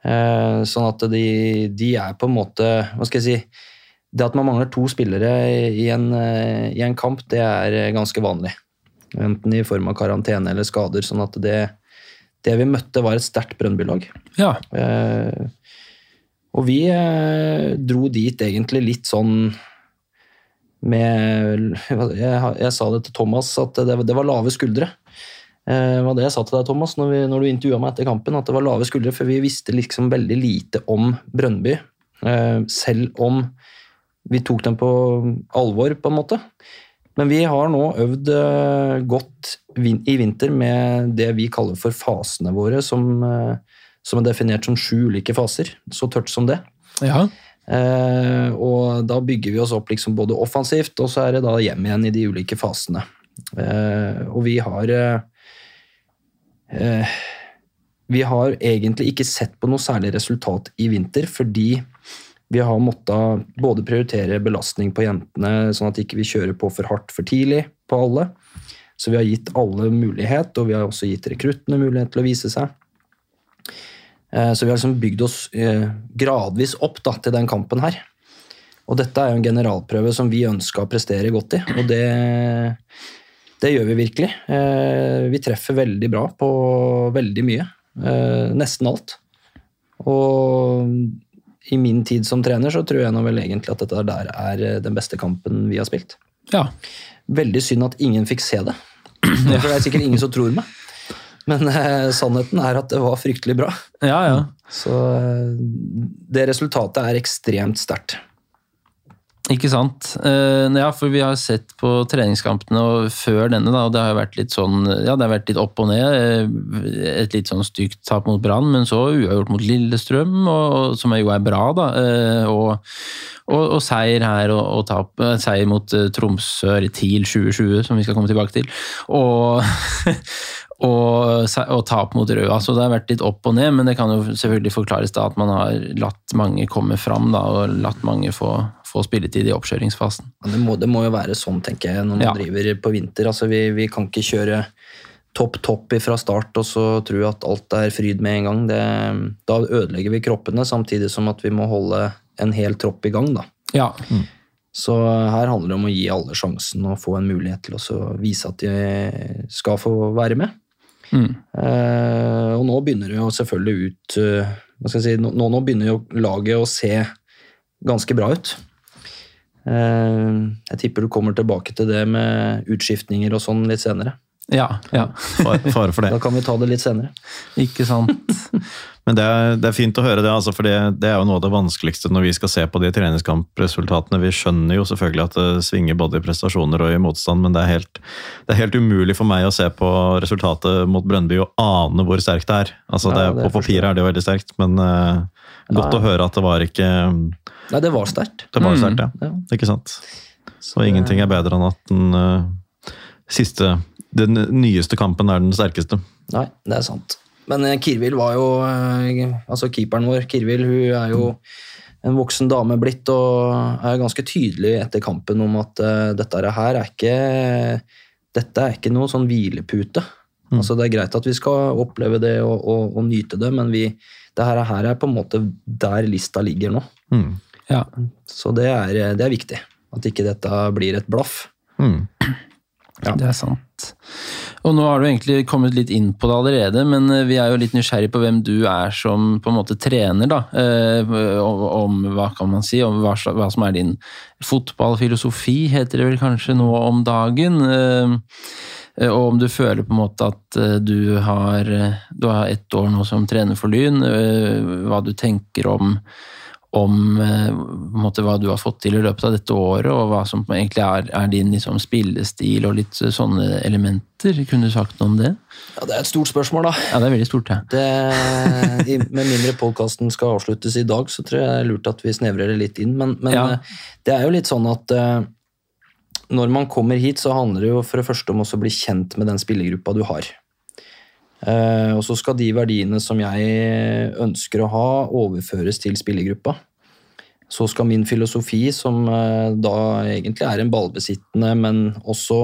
Eh, 0.03 0.63
sånn 0.67 0.89
at 0.89 1.05
de, 1.11 1.67
de 1.69 1.93
er 1.95 2.17
på 2.19 2.27
en 2.27 2.33
måte 2.35 2.65
Hva 2.91 3.05
skal 3.07 3.21
jeg 3.21 3.23
si 3.23 3.61
Det 4.11 4.25
at 4.25 4.33
man 4.35 4.49
mangler 4.49 4.67
to 4.67 4.83
spillere 4.91 5.29
i 5.71 5.85
en, 5.93 6.09
i 6.11 6.81
en 6.83 6.93
kamp, 6.93 7.21
det 7.31 7.39
er 7.39 7.93
ganske 7.95 8.21
vanlig. 8.21 8.51
Enten 9.17 9.55
i 9.55 9.63
form 9.65 9.87
av 9.89 9.95
karantene 9.97 10.51
eller 10.51 10.67
skader. 10.67 11.01
Sånn 11.05 11.23
at 11.23 11.37
det, 11.41 11.57
det 12.45 12.57
vi 12.59 12.67
møtte, 12.69 13.01
var 13.01 13.17
et 13.17 13.25
sterkt 13.25 13.57
Brønnby-lag. 13.57 14.05
ja. 14.37 14.53
Eh, 14.75 15.49
og 16.53 16.65
vi 16.67 16.79
eh, 16.93 17.73
dro 17.81 18.09
dit 18.13 18.41
egentlig 18.45 18.83
litt 18.85 19.09
sånn 19.09 19.51
med 20.83 21.77
Jeg, 21.87 22.39
jeg 22.59 22.73
sa 22.75 22.89
det 22.91 23.05
til 23.05 23.15
Thomas, 23.15 23.53
at 23.61 23.79
det, 23.87 23.95
det 24.03 24.15
var 24.17 24.27
lave 24.27 24.51
skuldre. 24.53 24.89
Eh, 25.63 25.95
Det 25.95 26.03
var 26.05 26.17
det 26.17 26.25
jeg 26.27 26.35
sa 26.35 26.43
til 26.43 26.57
deg, 26.59 26.67
Thomas, 26.67 26.97
når, 26.99 27.11
vi, 27.13 27.21
når 27.31 27.43
du 27.43 27.49
intervjua 27.49 27.79
meg 27.79 27.93
etter 27.93 28.09
kampen. 28.09 28.35
At 28.35 28.49
det 28.49 28.55
var 28.57 28.65
lave 28.67 28.87
skuldre, 28.89 29.13
for 29.15 29.29
vi 29.29 29.39
visste 29.43 29.75
liksom 29.75 30.11
veldig 30.11 30.37
lite 30.39 30.83
om 30.91 31.13
Brønnby. 31.31 31.77
eh, 32.27 32.59
Selv 32.67 33.15
om 33.23 33.45
vi 34.29 34.39
tok 34.43 34.63
dem 34.63 34.75
på 34.79 34.89
alvor, 35.59 35.95
på 35.99 36.11
en 36.11 36.19
måte. 36.19 36.39
Men 37.19 37.29
vi 37.29 37.43
har 37.45 37.67
nå 37.69 37.81
øvd 38.01 38.29
godt 39.07 39.51
i 39.77 40.15
vinter 40.17 40.49
med 40.49 41.11
det 41.15 41.27
vi 41.37 41.45
kaller 41.51 41.77
for 41.77 41.93
fasene 41.93 42.53
våre, 42.55 42.79
som, 42.81 43.21
som 44.03 44.19
er 44.19 44.27
definert 44.27 44.67
som 44.67 44.77
sju 44.79 45.07
ulike 45.09 45.35
faser. 45.35 45.71
Så 45.91 46.09
tørt 46.11 46.31
som 46.31 46.47
det. 46.49 46.59
ja. 47.01 47.27
Eh, 47.63 48.49
og 48.59 49.05
da 49.07 49.21
bygger 49.23 49.53
vi 49.55 49.59
oss 49.63 49.71
opp 49.75 49.93
liksom 49.93 50.17
både 50.17 50.35
offensivt, 50.35 50.97
og 50.99 51.07
så 51.11 51.27
er 51.27 51.37
det 51.37 51.45
da 51.45 51.55
hjem 51.63 51.85
igjen 51.87 52.09
i 52.09 52.11
de 52.11 52.25
ulike 52.27 52.57
fasene. 52.59 53.05
Eh, 53.57 54.19
og 54.27 54.43
vi 54.45 54.57
har 54.61 54.91
eh, 54.93 55.21
eh, 56.75 57.13
Vi 58.13 58.21
har 58.27 58.57
egentlig 58.59 59.13
ikke 59.13 59.25
sett 59.25 59.55
på 59.57 59.69
noe 59.71 59.81
særlig 59.81 60.11
resultat 60.13 60.69
i 60.77 60.89
vinter, 60.91 61.25
fordi 61.25 61.79
vi 62.53 62.61
har 62.61 62.81
måttet 62.83 63.47
både 63.57 63.85
prioritere 63.87 64.37
belastning 64.43 64.91
på 64.93 65.07
jentene, 65.07 65.71
sånn 65.73 65.89
at 65.89 66.01
ikke 66.03 66.19
vi 66.19 66.27
kjører 66.27 66.53
på 66.53 66.69
for 66.69 66.85
hardt 66.91 67.15
for 67.15 67.25
tidlig 67.25 67.63
på 67.89 67.97
alle. 68.05 68.27
Så 68.99 69.09
vi 69.09 69.17
har 69.17 69.25
gitt 69.25 69.49
alle 69.57 69.87
mulighet, 69.89 70.51
og 70.59 70.67
vi 70.69 70.75
har 70.75 70.85
også 70.85 71.09
gitt 71.09 71.25
rekruttene 71.31 71.79
mulighet 71.81 72.11
til 72.13 72.21
å 72.21 72.27
vise 72.27 72.51
seg. 72.53 72.69
Eh, 74.33 74.53
Så 74.53 74.65
vi 74.65 74.71
har 74.71 74.77
liksom 74.79 74.97
bygd 74.99 75.21
oss 75.21 75.37
eh, 75.53 75.85
gradvis 76.17 76.75
opp 76.81 77.01
da, 77.05 77.13
til 77.21 77.35
den 77.35 77.47
kampen 77.47 77.83
her. 77.83 77.99
Og 78.89 78.97
dette 78.99 79.15
er 79.21 79.31
jo 79.31 79.39
en 79.39 79.45
generalprøve 79.45 80.11
som 80.13 80.29
vi 80.31 80.41
ønska 80.49 80.83
å 80.83 80.89
prestere 80.91 81.29
godt 81.31 81.53
i, 81.55 81.61
og 81.77 81.85
det, 81.87 82.01
det 83.63 83.69
gjør 83.71 83.85
vi 83.93 83.99
virkelig. 84.01 84.31
Eh, 84.51 85.29
Vi 85.31 85.39
treffer 85.39 85.77
veldig 85.77 86.09
bra 86.11 86.25
på 86.39 86.49
veldig 87.15 87.45
mye. 87.47 87.67
Nesten 88.57 88.87
alt. 88.89 89.19
Og 90.09 90.89
i 91.71 91.77
min 91.79 92.01
tid 92.03 92.25
som 92.27 92.41
trener 92.43 92.73
så 92.73 92.81
tror 92.83 93.03
jeg 93.05 93.13
nå 93.15 93.21
vel 93.23 93.39
egentlig 93.43 93.71
at 93.71 93.83
dette 93.85 94.01
der 94.09 94.31
er 94.33 94.63
den 94.83 94.97
beste 94.97 95.15
kampen 95.21 95.67
vi 95.69 95.77
har 95.79 95.85
spilt. 95.89 96.17
ja. 96.51 96.67
Veldig 97.23 97.61
synd 97.63 97.85
at 97.85 97.93
ingen 98.03 98.25
fikk 98.27 98.41
se 98.43 98.57
det. 98.67 98.73
For 99.23 99.69
det 99.69 99.75
er 99.77 99.83
sikkert 99.85 100.03
ingen 100.03 100.19
som 100.19 100.27
tror 100.33 100.49
meg. 100.51 100.65
Men 101.49 101.67
eh, 101.67 102.09
sannheten 102.15 102.61
er 102.63 102.79
at 102.79 102.91
det 102.93 103.01
var 103.03 103.17
fryktelig 103.19 103.57
bra. 103.59 103.71
Ja, 104.03 104.19
ja. 104.29 104.37
Så 104.71 104.93
eh, 105.17 105.55
det 106.33 106.47
resultatet 106.51 107.03
er 107.03 107.19
ekstremt 107.19 107.81
sterkt. 107.81 108.15
Ikke 109.51 109.67
sant. 109.67 110.13
Eh, 110.23 110.69
ja, 110.79 110.87
for 110.95 111.11
vi 111.11 111.19
har 111.19 111.35
sett 111.35 111.73
på 111.81 111.89
treningskampene 112.07 112.79
og 112.79 113.09
før 113.11 113.49
denne, 113.51 113.73
da, 113.75 113.81
og 113.89 113.91
det 113.91 113.99
har 113.99 114.15
vært 114.15 114.37
litt 114.39 114.53
sånn 114.55 114.85
Ja, 115.03 115.17
det 115.19 115.25
har 115.25 115.33
vært 115.33 115.49
litt 115.51 115.59
opp 115.59 115.81
og 115.83 115.89
ned. 115.91 116.15
eh, 116.15 117.17
Et 117.25 117.35
litt 117.35 117.51
sånn 117.51 117.65
stygt 117.67 117.99
tap 118.07 118.23
mot 118.29 118.39
Brann, 118.41 118.69
men 118.71 118.87
så 118.87 119.01
uavgjort 119.11 119.51
mot 119.51 119.61
Lillestrøm, 119.67 120.47
og, 120.47 120.95
som 120.97 121.11
jo 121.19 121.27
er 121.35 121.43
bra, 121.43 121.65
da. 121.75 121.89
eh, 121.99 122.47
Og, 122.47 122.71
og, 123.51 123.65
og 123.75 123.81
seier 123.83 124.23
her, 124.23 124.55
og, 124.55 124.63
og 124.79 124.87
tap, 124.87 125.11
seier 125.43 125.67
mot 125.67 125.91
Tromsø, 126.15 126.77
eller 126.77 126.95
TIL 126.95 127.27
2020, 127.27 127.83
som 127.83 127.99
vi 127.99 128.07
skal 128.07 128.15
komme 128.15 128.31
tilbake 128.31 128.55
til. 128.61 128.71
Og 129.11 129.59
og, 130.83 131.45
og 131.73 131.81
tap 131.87 132.13
mot 132.17 132.29
Røa. 132.29 132.57
Så 132.61 132.73
det 132.75 132.83
har 132.83 132.91
vært 132.93 133.09
litt 133.13 133.23
opp 133.23 133.45
og 133.49 133.55
ned, 133.55 133.71
men 133.77 133.87
det 133.87 133.95
kan 133.99 134.11
jo 134.11 134.23
selvfølgelig 134.35 134.73
forklares 134.75 135.13
da 135.15 135.27
at 135.29 135.37
man 135.39 135.51
har 135.53 135.77
latt 136.01 136.35
mange 136.35 136.67
komme 136.71 136.97
fram 136.99 137.31
da, 137.35 137.39
og 137.39 137.77
latt 137.83 138.03
mange 138.03 138.33
få, 138.35 138.51
få 138.89 139.03
spilletid 139.07 139.47
i 139.47 139.55
oppkjøringsfasen. 139.55 140.27
Men 140.43 140.55
Det 140.57 140.61
må, 140.65 140.75
det 140.81 140.89
må 140.91 141.05
jo 141.07 141.13
være 141.15 141.37
sånn, 141.39 141.61
tenker 141.65 141.93
jeg, 141.95 142.05
når 142.09 142.19
man 142.19 142.27
Ja. 142.27 142.35
driver 142.37 142.73
på 142.83 142.93
vinter. 142.97 143.31
Altså, 143.31 143.47
vi, 143.51 143.69
vi 143.75 143.87
kan 143.87 144.09
ikke 144.11 144.25
kjøre 144.33 144.65
topp 145.33 145.57
topp 145.65 145.95
fra 146.03 146.13
start 146.21 146.59
og 146.61 146.65
så 146.67 146.83
tro 147.07 147.23
at 147.25 147.41
alt 147.49 147.73
er 147.73 147.89
fryd 147.89 148.19
med 148.21 148.43
en 148.43 148.45
gang. 148.49 148.59
Det, 148.69 148.81
da 149.49 149.55
ødelegger 149.65 150.13
vi 150.13 150.21
kroppene, 150.21 150.61
samtidig 150.67 151.09
som 151.09 151.27
at 151.31 151.41
vi 151.41 151.49
må 151.49 151.65
holde 151.71 152.11
en 152.43 152.51
hel 152.53 152.75
tropp 152.77 153.05
i 153.09 153.13
gang. 153.13 153.31
da. 153.33 153.47
Ja, 153.73 153.91
Så 154.73 154.93
her 155.29 155.47
handler 155.49 155.69
det 155.69 155.75
om 155.75 155.85
å 155.85 155.91
gi 155.93 156.07
alle 156.09 156.33
sjansen 156.37 156.85
og 156.89 156.97
få 157.01 157.17
en 157.19 157.27
mulighet 157.29 157.61
til 157.67 157.75
å 157.77 158.17
vise 158.17 158.49
at 158.49 158.57
de 158.57 159.45
skal 159.53 159.77
få 159.77 159.91
være 160.17 160.37
med. 160.39 160.49
Mm. 161.13 161.31
Eh, 161.63 162.51
og 162.57 162.65
nå 162.67 162.79
begynner 162.85 163.11
det 163.13 163.19
jo 163.19 163.29
selvfølgelig 163.33 163.91
ut 163.91 164.17
hva 164.83 164.89
skal 164.91 164.99
jeg 164.99 165.15
si, 165.15 165.23
nå, 165.23 165.31
nå 165.31 165.59
begynner 165.63 165.87
jo 165.93 165.99
laget 166.19 166.59
å 166.59 166.67
se 166.67 166.91
ganske 167.87 168.15
bra 168.17 168.33
ut. 168.35 168.51
Eh, 169.63 170.39
jeg 170.73 170.81
tipper 170.81 171.05
du 171.05 171.11
kommer 171.11 171.35
tilbake 171.35 171.75
til 171.77 171.87
det 171.87 172.03
med 172.09 172.67
utskiftninger 172.71 173.31
og 173.35 173.43
sånn 173.43 173.63
litt 173.69 173.83
senere. 173.83 174.17
ja, 174.51 174.67
ja. 174.91 175.05
Fare 175.71 175.93
for 175.95 176.03
det. 176.03 176.11
Da 176.11 176.19
kan 176.19 176.35
vi 176.35 176.43
ta 176.43 176.57
det 176.59 176.67
litt 176.73 176.83
senere. 176.83 177.13
ikke 177.63 177.87
sant. 177.87 178.11
Men 179.05 179.17
det 179.17 179.23
er, 179.27 179.57
det 179.59 179.67
er 179.67 179.75
fint 179.75 179.97
å 179.99 180.03
høre 180.05 180.21
det, 180.23 180.29
altså, 180.31 180.53
for 180.55 180.63
det, 180.63 180.73
det 181.01 181.09
er 181.09 181.17
jo 181.19 181.25
noe 181.27 181.35
av 181.35 181.41
det 181.43 181.49
vanskeligste 181.51 182.07
når 182.13 182.23
vi 182.23 182.29
skal 182.37 182.51
se 182.53 182.61
på 182.71 182.79
de 182.79 182.91
treningskampresultatene. 182.95 184.19
Vi 184.23 184.29
skjønner 184.31 184.77
jo 184.77 184.85
selvfølgelig 184.87 185.23
at 185.25 185.35
det 185.35 185.65
svinger 185.67 185.97
både 185.99 186.21
i 186.21 186.23
prestasjoner 186.23 186.79
og 186.85 186.93
i 186.95 187.01
motstand, 187.03 187.43
men 187.43 187.51
det 187.55 187.65
er, 187.65 187.71
helt, 187.75 187.99
det 188.47 188.55
er 188.55 188.61
helt 188.61 188.77
umulig 188.79 189.15
for 189.19 189.27
meg 189.27 189.43
å 189.43 189.51
se 189.51 189.67
på 189.75 189.89
resultatet 190.23 190.87
mot 190.87 191.03
Brøndby 191.03 191.41
og 191.43 191.51
ane 191.59 192.05
hvor 192.07 192.23
sterkt 192.23 192.47
det 192.47 192.59
er. 192.63 192.71
Altså, 192.87 193.11
Ja, 193.11 193.25
det 193.35 193.43
på 193.43 193.51
papiret 193.57 193.89
er 193.89 193.97
det 193.97 194.03
jo 194.05 194.07
veldig 194.07 194.23
sterkt, 194.23 194.55
men 194.61 194.79
uh, 194.79 195.25
godt 195.67 195.89
Nei. 195.91 195.97
å 195.99 196.03
høre 196.07 196.27
at 196.29 196.39
det 196.39 196.43
var 196.47 196.63
ikke 196.63 196.89
Nei, 197.73 197.79
det 197.83 197.91
var 197.95 198.07
sterkt. 198.11 198.45
Det 198.51 198.61
var 198.63 198.75
Mm. 198.75 198.81
sterkt, 198.83 198.99
ja. 199.03 199.27
Ja. 199.27 199.33
Ikke 199.55 199.67
sant? 199.67 199.97
Så 200.63 200.79
Og 200.79 200.87
ingenting 200.87 201.19
er 201.23 201.27
bedre 201.31 201.55
enn 201.59 201.67
at 201.67 201.79
den 201.91 202.15
uh, 202.15 202.93
siste 203.27 203.75
Den 204.15 204.35
nyeste 204.61 204.95
kampen 204.99 205.27
er 205.33 205.39
den 205.43 205.51
sterkeste. 205.55 205.97
Nei, 206.31 206.45
det 206.69 206.75
er 206.77 206.83
sant. 206.85 207.17
Men 207.51 207.65
eh, 207.67 207.79
Kirvil 207.83 208.15
var 208.19 208.35
jo 208.37 208.47
eh, 208.65 209.35
Altså 209.47 209.69
keeperen 209.73 210.07
vår, 210.09 210.27
Kirvil, 210.31 210.65
hun 210.67 210.97
er 210.99 211.13
jo 211.13 211.29
en 212.03 212.17
voksen 212.17 212.49
dame 212.51 212.75
blitt 212.81 213.07
og 213.13 213.53
er 213.87 214.01
ganske 214.01 214.25
tydelig 214.27 214.73
etter 214.81 215.03
kampen 215.03 215.39
om 215.45 215.55
at 215.61 215.79
eh, 215.79 216.09
dette 216.19 216.41
her 216.57 216.79
er 216.81 216.89
ikke 216.89 217.13
Dette 218.33 218.65
er 218.65 218.75
ikke 218.75 218.89
noe 218.89 219.05
sånn 219.11 219.27
hvilepute. 219.29 220.01
Altså 220.53 220.73
Det 220.77 220.87
er 220.87 220.93
greit 220.95 221.15
at 221.17 221.27
vi 221.27 221.33
skal 221.37 221.77
oppleve 221.81 222.17
det 222.21 222.39
og, 222.41 222.55
og, 222.57 222.95
og 222.97 223.05
nyte 223.05 223.37
det, 223.37 223.51
men 223.53 223.69
vi, 223.73 223.83
det 224.33 224.47
her, 224.47 224.61
her 224.65 224.87
er 224.89 224.97
på 224.97 225.05
en 225.09 225.13
måte 225.13 225.41
der 225.65 226.07
lista 226.09 226.41
ligger 226.41 226.73
nå. 226.73 226.81
Mm. 227.13 227.29
Ja. 227.69 227.83
Så 228.29 228.49
det 228.57 228.65
er, 228.69 228.93
det 229.17 229.25
er 229.25 229.33
viktig. 229.33 229.59
At 229.93 230.09
ikke 230.09 230.25
dette 230.25 230.63
blir 230.73 230.97
et 230.97 231.09
blaff. 231.13 231.43
Mm. 231.77 232.07
Det 233.03 233.27
er 233.27 233.35
sant. 233.35 233.93
Og 234.63 234.71
nå 234.77 234.83
har 234.87 235.01
du 235.01 235.07
egentlig 235.09 235.43
kommet 235.49 235.75
litt 235.75 235.91
inn 235.91 236.11
på 236.15 236.29
det 236.29 236.35
allerede, 236.35 236.83
men 236.87 237.09
eh, 237.11 237.25
vi 237.27 237.37
er 237.41 237.51
jo 237.51 237.59
litt 237.59 237.73
nysgjerrig 237.75 238.11
på 238.13 238.21
hvem 238.23 238.39
du 238.47 238.63
er 238.69 238.93
som 238.95 239.37
på 239.43 239.51
en 239.51 239.57
måte 239.57 239.75
trener, 239.79 240.29
da. 240.31 240.43
Eh, 240.55 241.09
om, 241.43 241.63
om 241.67 241.97
hva 242.15 242.29
kan 242.37 242.51
man 242.53 242.63
si, 242.65 242.79
om 242.85 243.01
hva, 243.03 243.15
hva 243.35 243.49
som 243.51 243.65
er 243.67 243.75
din 243.75 243.97
fotballfilosofi, 244.43 245.57
heter 245.73 245.99
det 245.99 246.13
vel 246.13 246.21
kanskje 246.21 246.55
nå 246.59 246.69
om 246.79 247.03
dagen. 247.07 247.59
Eh, 247.67 248.15
og 249.09 249.33
om 249.33 249.41
du 249.41 249.47
føler 249.49 249.83
på 249.83 249.89
en 249.89 250.03
måte 250.03 250.27
at 250.29 250.57
du 250.85 251.17
har, 251.25 251.65
du 252.13 252.27
har 252.29 252.45
ett 252.45 252.75
år 252.77 252.91
nå 252.93 253.01
som 253.09 253.23
trener 253.25 253.57
for 253.57 253.73
Lyn, 253.73 253.97
hva 254.85 254.99
du 255.01 255.15
tenker 255.17 255.65
om 255.71 255.95
om 256.73 257.19
eh, 257.21 257.51
måte, 258.01 258.23
hva 258.25 258.39
du 258.41 258.47
har 258.49 258.57
fått 258.57 258.79
til 258.81 258.95
i 258.97 259.01
løpet 259.03 259.27
av 259.27 259.35
dette 259.35 259.53
året, 259.53 259.91
og 259.93 260.07
hva 260.09 260.23
som 260.25 260.41
egentlig 260.49 260.81
er, 260.81 261.09
er 261.13 261.27
din 261.29 261.51
liksom, 261.53 261.77
spillestil 261.79 262.65
og 262.65 262.79
litt 262.79 262.97
sånne 262.97 263.59
elementer. 263.67 264.39
Kunne 264.49 264.65
du 264.71 264.73
sagt 264.73 264.97
noe 264.97 265.11
om 265.11 265.17
det? 265.19 265.29
Ja, 265.77 265.85
Det 265.85 265.93
er 265.93 265.99
et 266.01 266.09
stort 266.09 266.31
spørsmål, 266.31 266.65
da. 266.71 266.73
Ja, 266.89 266.97
det 267.03 267.11
er 267.11 267.13
veldig 267.13 267.29
stort, 267.29 267.51
ja. 267.53 267.59
Det, 267.69 267.85
i- 268.89 268.97
med 269.05 269.29
mindre 269.29 269.53
podkasten 269.61 270.09
skal 270.11 270.33
avsluttes 270.39 270.75
i 270.81 270.85
dag, 270.89 271.13
så 271.13 271.21
tror 271.21 271.39
jeg 271.43 271.47
det 271.51 271.61
er 271.61 271.69
lurt 271.69 271.87
at 271.93 272.01
vi 272.01 272.15
snevrer 272.17 272.49
det 272.53 272.57
litt 272.63 272.79
inn. 272.81 272.97
Men, 272.97 273.17
men 273.21 273.33
Ja. 273.37 273.45
eh, 273.53 273.57
det 274.05 274.13
er 274.17 274.23
jo 274.25 274.33
litt 274.33 274.49
sånn 274.49 274.65
at 274.71 274.91
eh, 274.97 275.21
når 276.33 276.49
man 276.49 276.65
kommer 276.71 276.97
hit, 276.97 277.21
så 277.21 277.33
handler 277.37 277.61
det 277.61 277.69
jo 277.69 277.83
for 277.85 278.01
det 278.01 278.07
første 278.09 278.33
om 278.33 278.41
å 278.41 278.59
bli 278.59 278.69
kjent 278.73 279.17
med 279.21 279.27
den 279.29 279.37
spillergruppa 279.37 279.93
du 279.93 280.01
har. 280.09 280.25
Eh, 281.43 281.91
og 281.91 282.03
så 282.05 282.15
skal 282.19 282.37
de 282.39 282.49
verdiene 282.55 283.01
som 283.03 283.19
jeg 283.19 284.13
ønsker 284.23 284.63
å 284.63 284.69
ha, 284.71 284.87
overføres 285.11 285.81
til 285.83 285.97
spillergruppa. 285.99 286.55
Så 287.51 287.67
skal 287.69 287.89
min 287.89 288.05
filosofi, 288.09 288.65
som 288.73 289.03
eh, 289.11 289.51
da 289.59 289.75
egentlig 290.15 290.47
er 290.47 290.63
en 290.63 290.71
ballbesittende, 290.73 291.53
men 291.59 291.83
også 291.99 292.39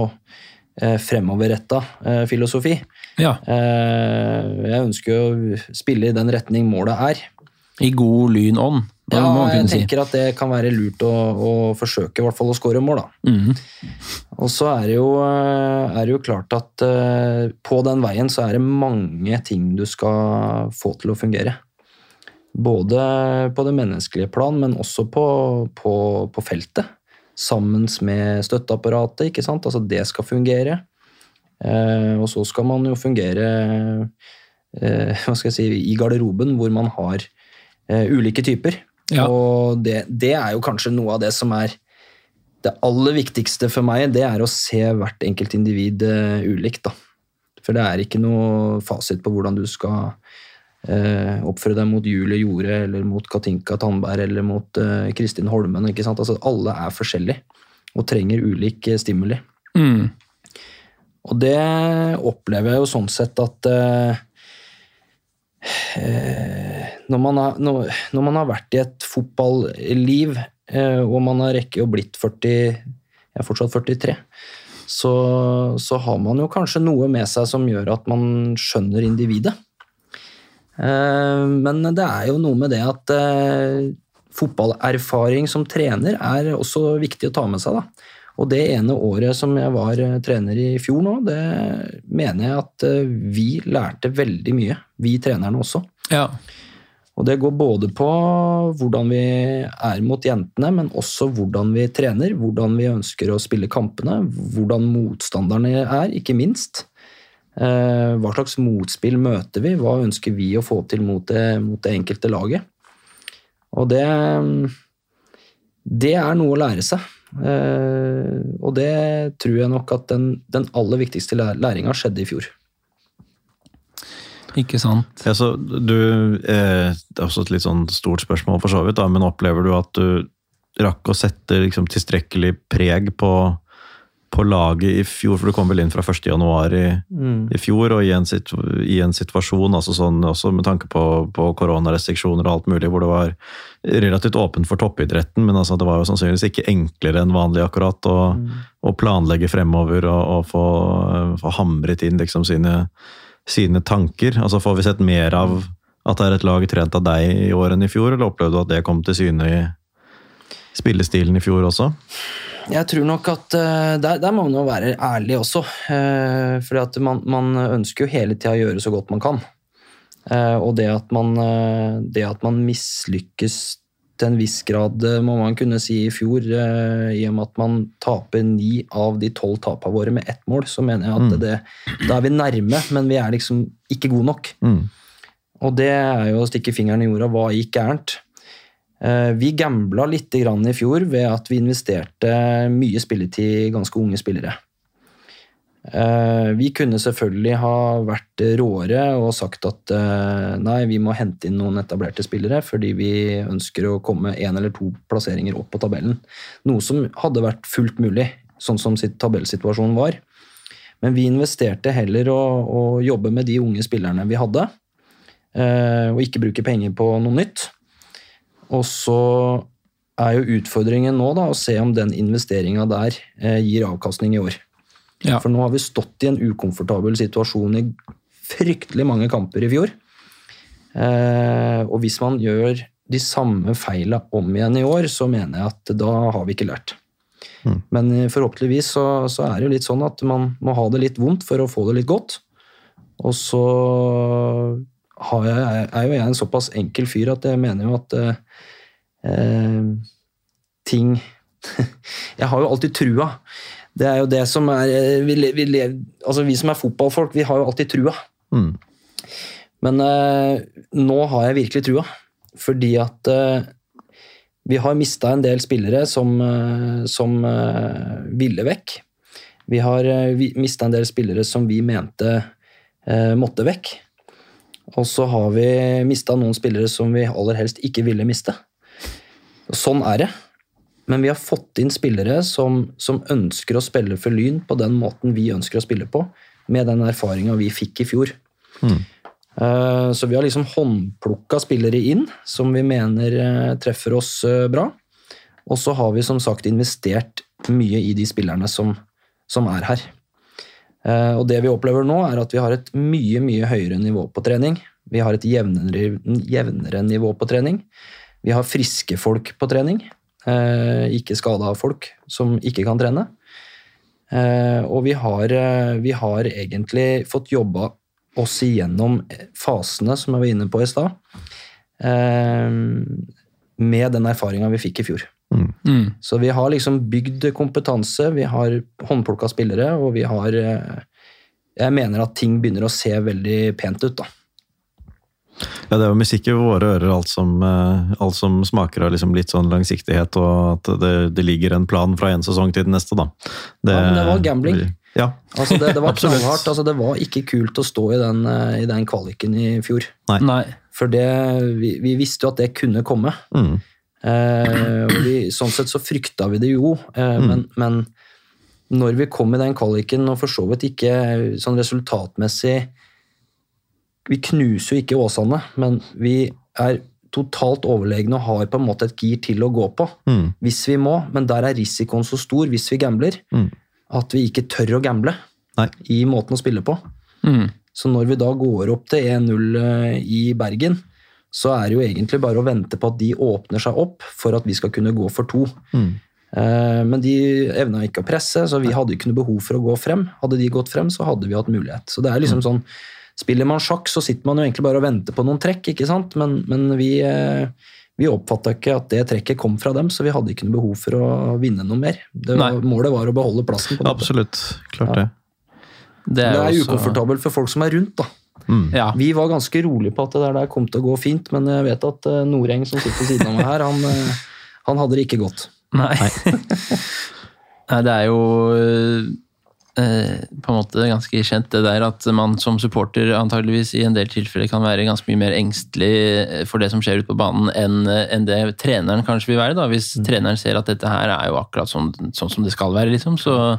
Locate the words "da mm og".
13.01-14.51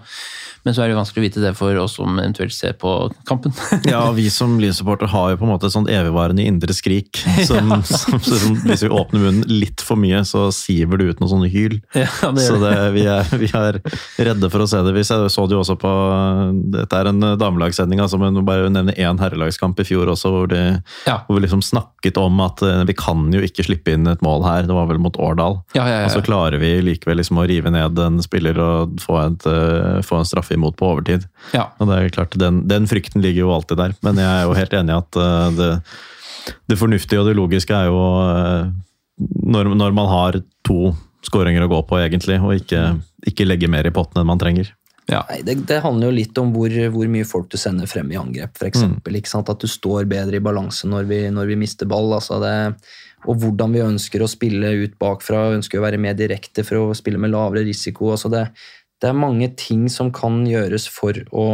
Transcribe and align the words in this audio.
men 0.64 0.74
så 0.76 0.82
er 0.84 0.90
det 0.90 0.98
vanskelig 0.98 1.22
å 1.22 1.26
vite 1.28 1.42
det 1.44 1.52
for 1.58 1.76
oss 1.80 1.96
som 1.98 2.18
eventuelt 2.18 2.54
ser 2.54 2.74
på 2.80 2.92
kampen. 3.28 3.54
Ja, 3.90 4.02
vi 4.14 4.28
som 4.32 4.58
Lyn-supporter 4.60 5.08
har 5.10 5.32
jo 5.32 5.38
på 5.40 5.46
en 5.46 5.52
måte 5.54 5.68
et 5.70 5.74
sånt 5.74 5.88
evigvarende 5.90 6.44
indre 6.46 6.74
skrik. 6.76 7.22
Som, 7.48 7.72
som, 7.88 8.20
som, 8.20 8.58
hvis 8.66 8.84
vi 8.84 8.90
åpner 8.92 9.24
munnen 9.24 9.46
litt 9.50 9.82
for 9.84 9.98
mye, 10.00 10.22
så 10.28 10.48
siver 10.54 11.00
det 11.00 11.08
ut 11.14 11.22
noen 11.22 11.32
sånne 11.32 11.50
hyl. 11.52 11.78
ja, 11.96 12.08
det 12.36 12.44
Så 12.44 12.58
det. 12.62 12.74
vi, 12.96 13.06
er, 13.08 13.30
vi 13.40 13.48
er 13.56 13.80
redde 14.20 14.50
for 14.52 14.64
å 14.64 14.68
se 14.70 14.82
det. 14.84 14.94
Vi 14.96 15.04
så 15.10 15.46
det 15.48 15.56
jo 15.56 15.62
også 15.62 15.78
på 15.80 15.90
Dette 16.76 16.98
er 17.00 17.08
en 17.10 17.24
damelagssending, 17.40 18.00
altså, 18.02 18.18
men 18.20 18.36
bare 18.46 18.68
nevne 18.72 18.94
én 19.00 19.18
herrelagskamp 19.20 19.80
i 19.82 19.86
fjor 19.88 20.12
også, 20.12 20.30
hvor, 20.34 20.50
de, 20.52 20.60
Ja. 21.08 21.20
hvor 21.26 21.38
vi 21.38 21.44
liksom 21.46 21.62
snakket 21.64 22.18
om 22.20 22.40
at 22.44 22.62
eh, 22.66 22.82
vi 22.88 22.94
kan 22.98 23.26
jo 23.34 23.42
ikke 23.44 23.64
slippe 23.66 23.94
inn 23.96 24.06
et 24.10 24.22
mål 24.24 24.44
her. 24.46 24.68
Det 24.68 24.76
var 24.76 24.88
vel 24.90 25.00
mot 25.02 25.16
Årdal. 25.20 25.60
Ja, 25.76 25.86
ja, 25.88 26.04
Og 26.06 26.14
så 26.14 26.22
klarer 26.24 26.60
vi 26.62 26.76
likevel 26.84 27.20
liksom 27.20 27.40
å 27.40 27.46
rive 27.48 27.72
ned 27.72 27.98
en 28.00 28.20
spiller 28.24 28.58
og 28.62 29.00
få, 29.02 29.18
et, 29.24 29.46
eh, 29.50 30.00
få 30.06 30.20
en 30.20 30.28
straffe 30.28 30.49
imot 30.56 30.76
på 30.78 30.88
overtid. 30.94 31.26
ja. 31.56 31.68
Og 31.78 31.90
det 31.90 31.98
er 31.98 32.14
klart, 32.14 32.38
den, 32.40 32.64
den 32.70 32.88
frykten 32.90 33.22
ligger 33.24 33.46
jo 33.46 33.54
alltid 33.54 33.80
der, 33.80 33.96
men 34.06 34.20
jeg 34.20 34.30
er 34.30 34.48
jo 34.48 34.56
helt 34.58 34.76
enig 34.76 34.94
i 34.94 35.00
at 35.00 35.20
eh, 35.20 35.50
det, 35.58 35.70
det 36.70 36.80
fornuftige 36.80 37.22
og 37.22 37.30
det 37.30 37.36
logiske 37.38 37.76
er 37.76 37.90
jo 37.90 38.02
eh, 38.24 38.70
når, 39.20 39.74
når 39.76 39.96
man 39.96 40.10
har 40.10 40.40
to 40.66 40.92
skåringer 41.26 41.66
å 41.66 41.70
gå 41.70 41.80
på, 41.88 41.98
egentlig, 42.00 42.38
og 42.40 42.54
ikke, 42.56 42.84
ikke 43.28 43.48
legge 43.48 43.68
mer 43.70 43.88
i 43.88 43.92
potten 43.94 44.22
enn 44.22 44.30
man 44.30 44.40
trenger. 44.40 44.72
ja. 45.10 45.20
Nei, 45.28 45.42
det, 45.44 45.58
det 45.68 45.82
handler 45.84 46.08
jo 46.08 46.16
litt 46.16 46.38
om 46.40 46.54
hvor, 46.54 46.72
hvor 46.94 47.12
mye 47.12 47.28
folk 47.28 47.50
du 47.52 47.58
sender 47.60 47.90
frem 47.90 48.08
i 48.14 48.18
angrep, 48.20 48.56
f.eks. 48.56 48.86
Mm. 48.86 49.42
At 49.42 49.60
du 49.60 49.68
står 49.68 50.08
bedre 50.10 50.40
i 50.40 50.44
balanse 50.44 50.88
når 50.88 51.08
vi, 51.10 51.20
når 51.34 51.52
vi 51.52 51.60
mister 51.60 51.88
ball. 51.90 52.14
Altså 52.16 52.40
det, 52.40 52.54
og 53.28 53.42
hvordan 53.42 53.74
vi 53.76 53.84
ønsker 53.84 54.22
å 54.24 54.30
spille 54.30 54.72
ut 54.84 54.96
bakfra. 55.00 55.50
Ønsker 55.58 55.80
å 55.80 55.84
være 55.84 56.00
mer 56.00 56.16
direkte 56.16 56.64
for 56.64 56.80
å 56.80 56.96
spille 56.96 57.20
med 57.20 57.34
lavere 57.34 57.66
risiko. 57.68 58.14
Altså 58.14 58.32
det, 58.32 58.46
det 59.00 59.08
er 59.08 59.16
mange 59.16 59.48
ting 59.56 59.88
som 59.92 60.10
kan 60.12 60.42
gjøres 60.48 60.86
for 60.92 61.16
å 61.32 61.46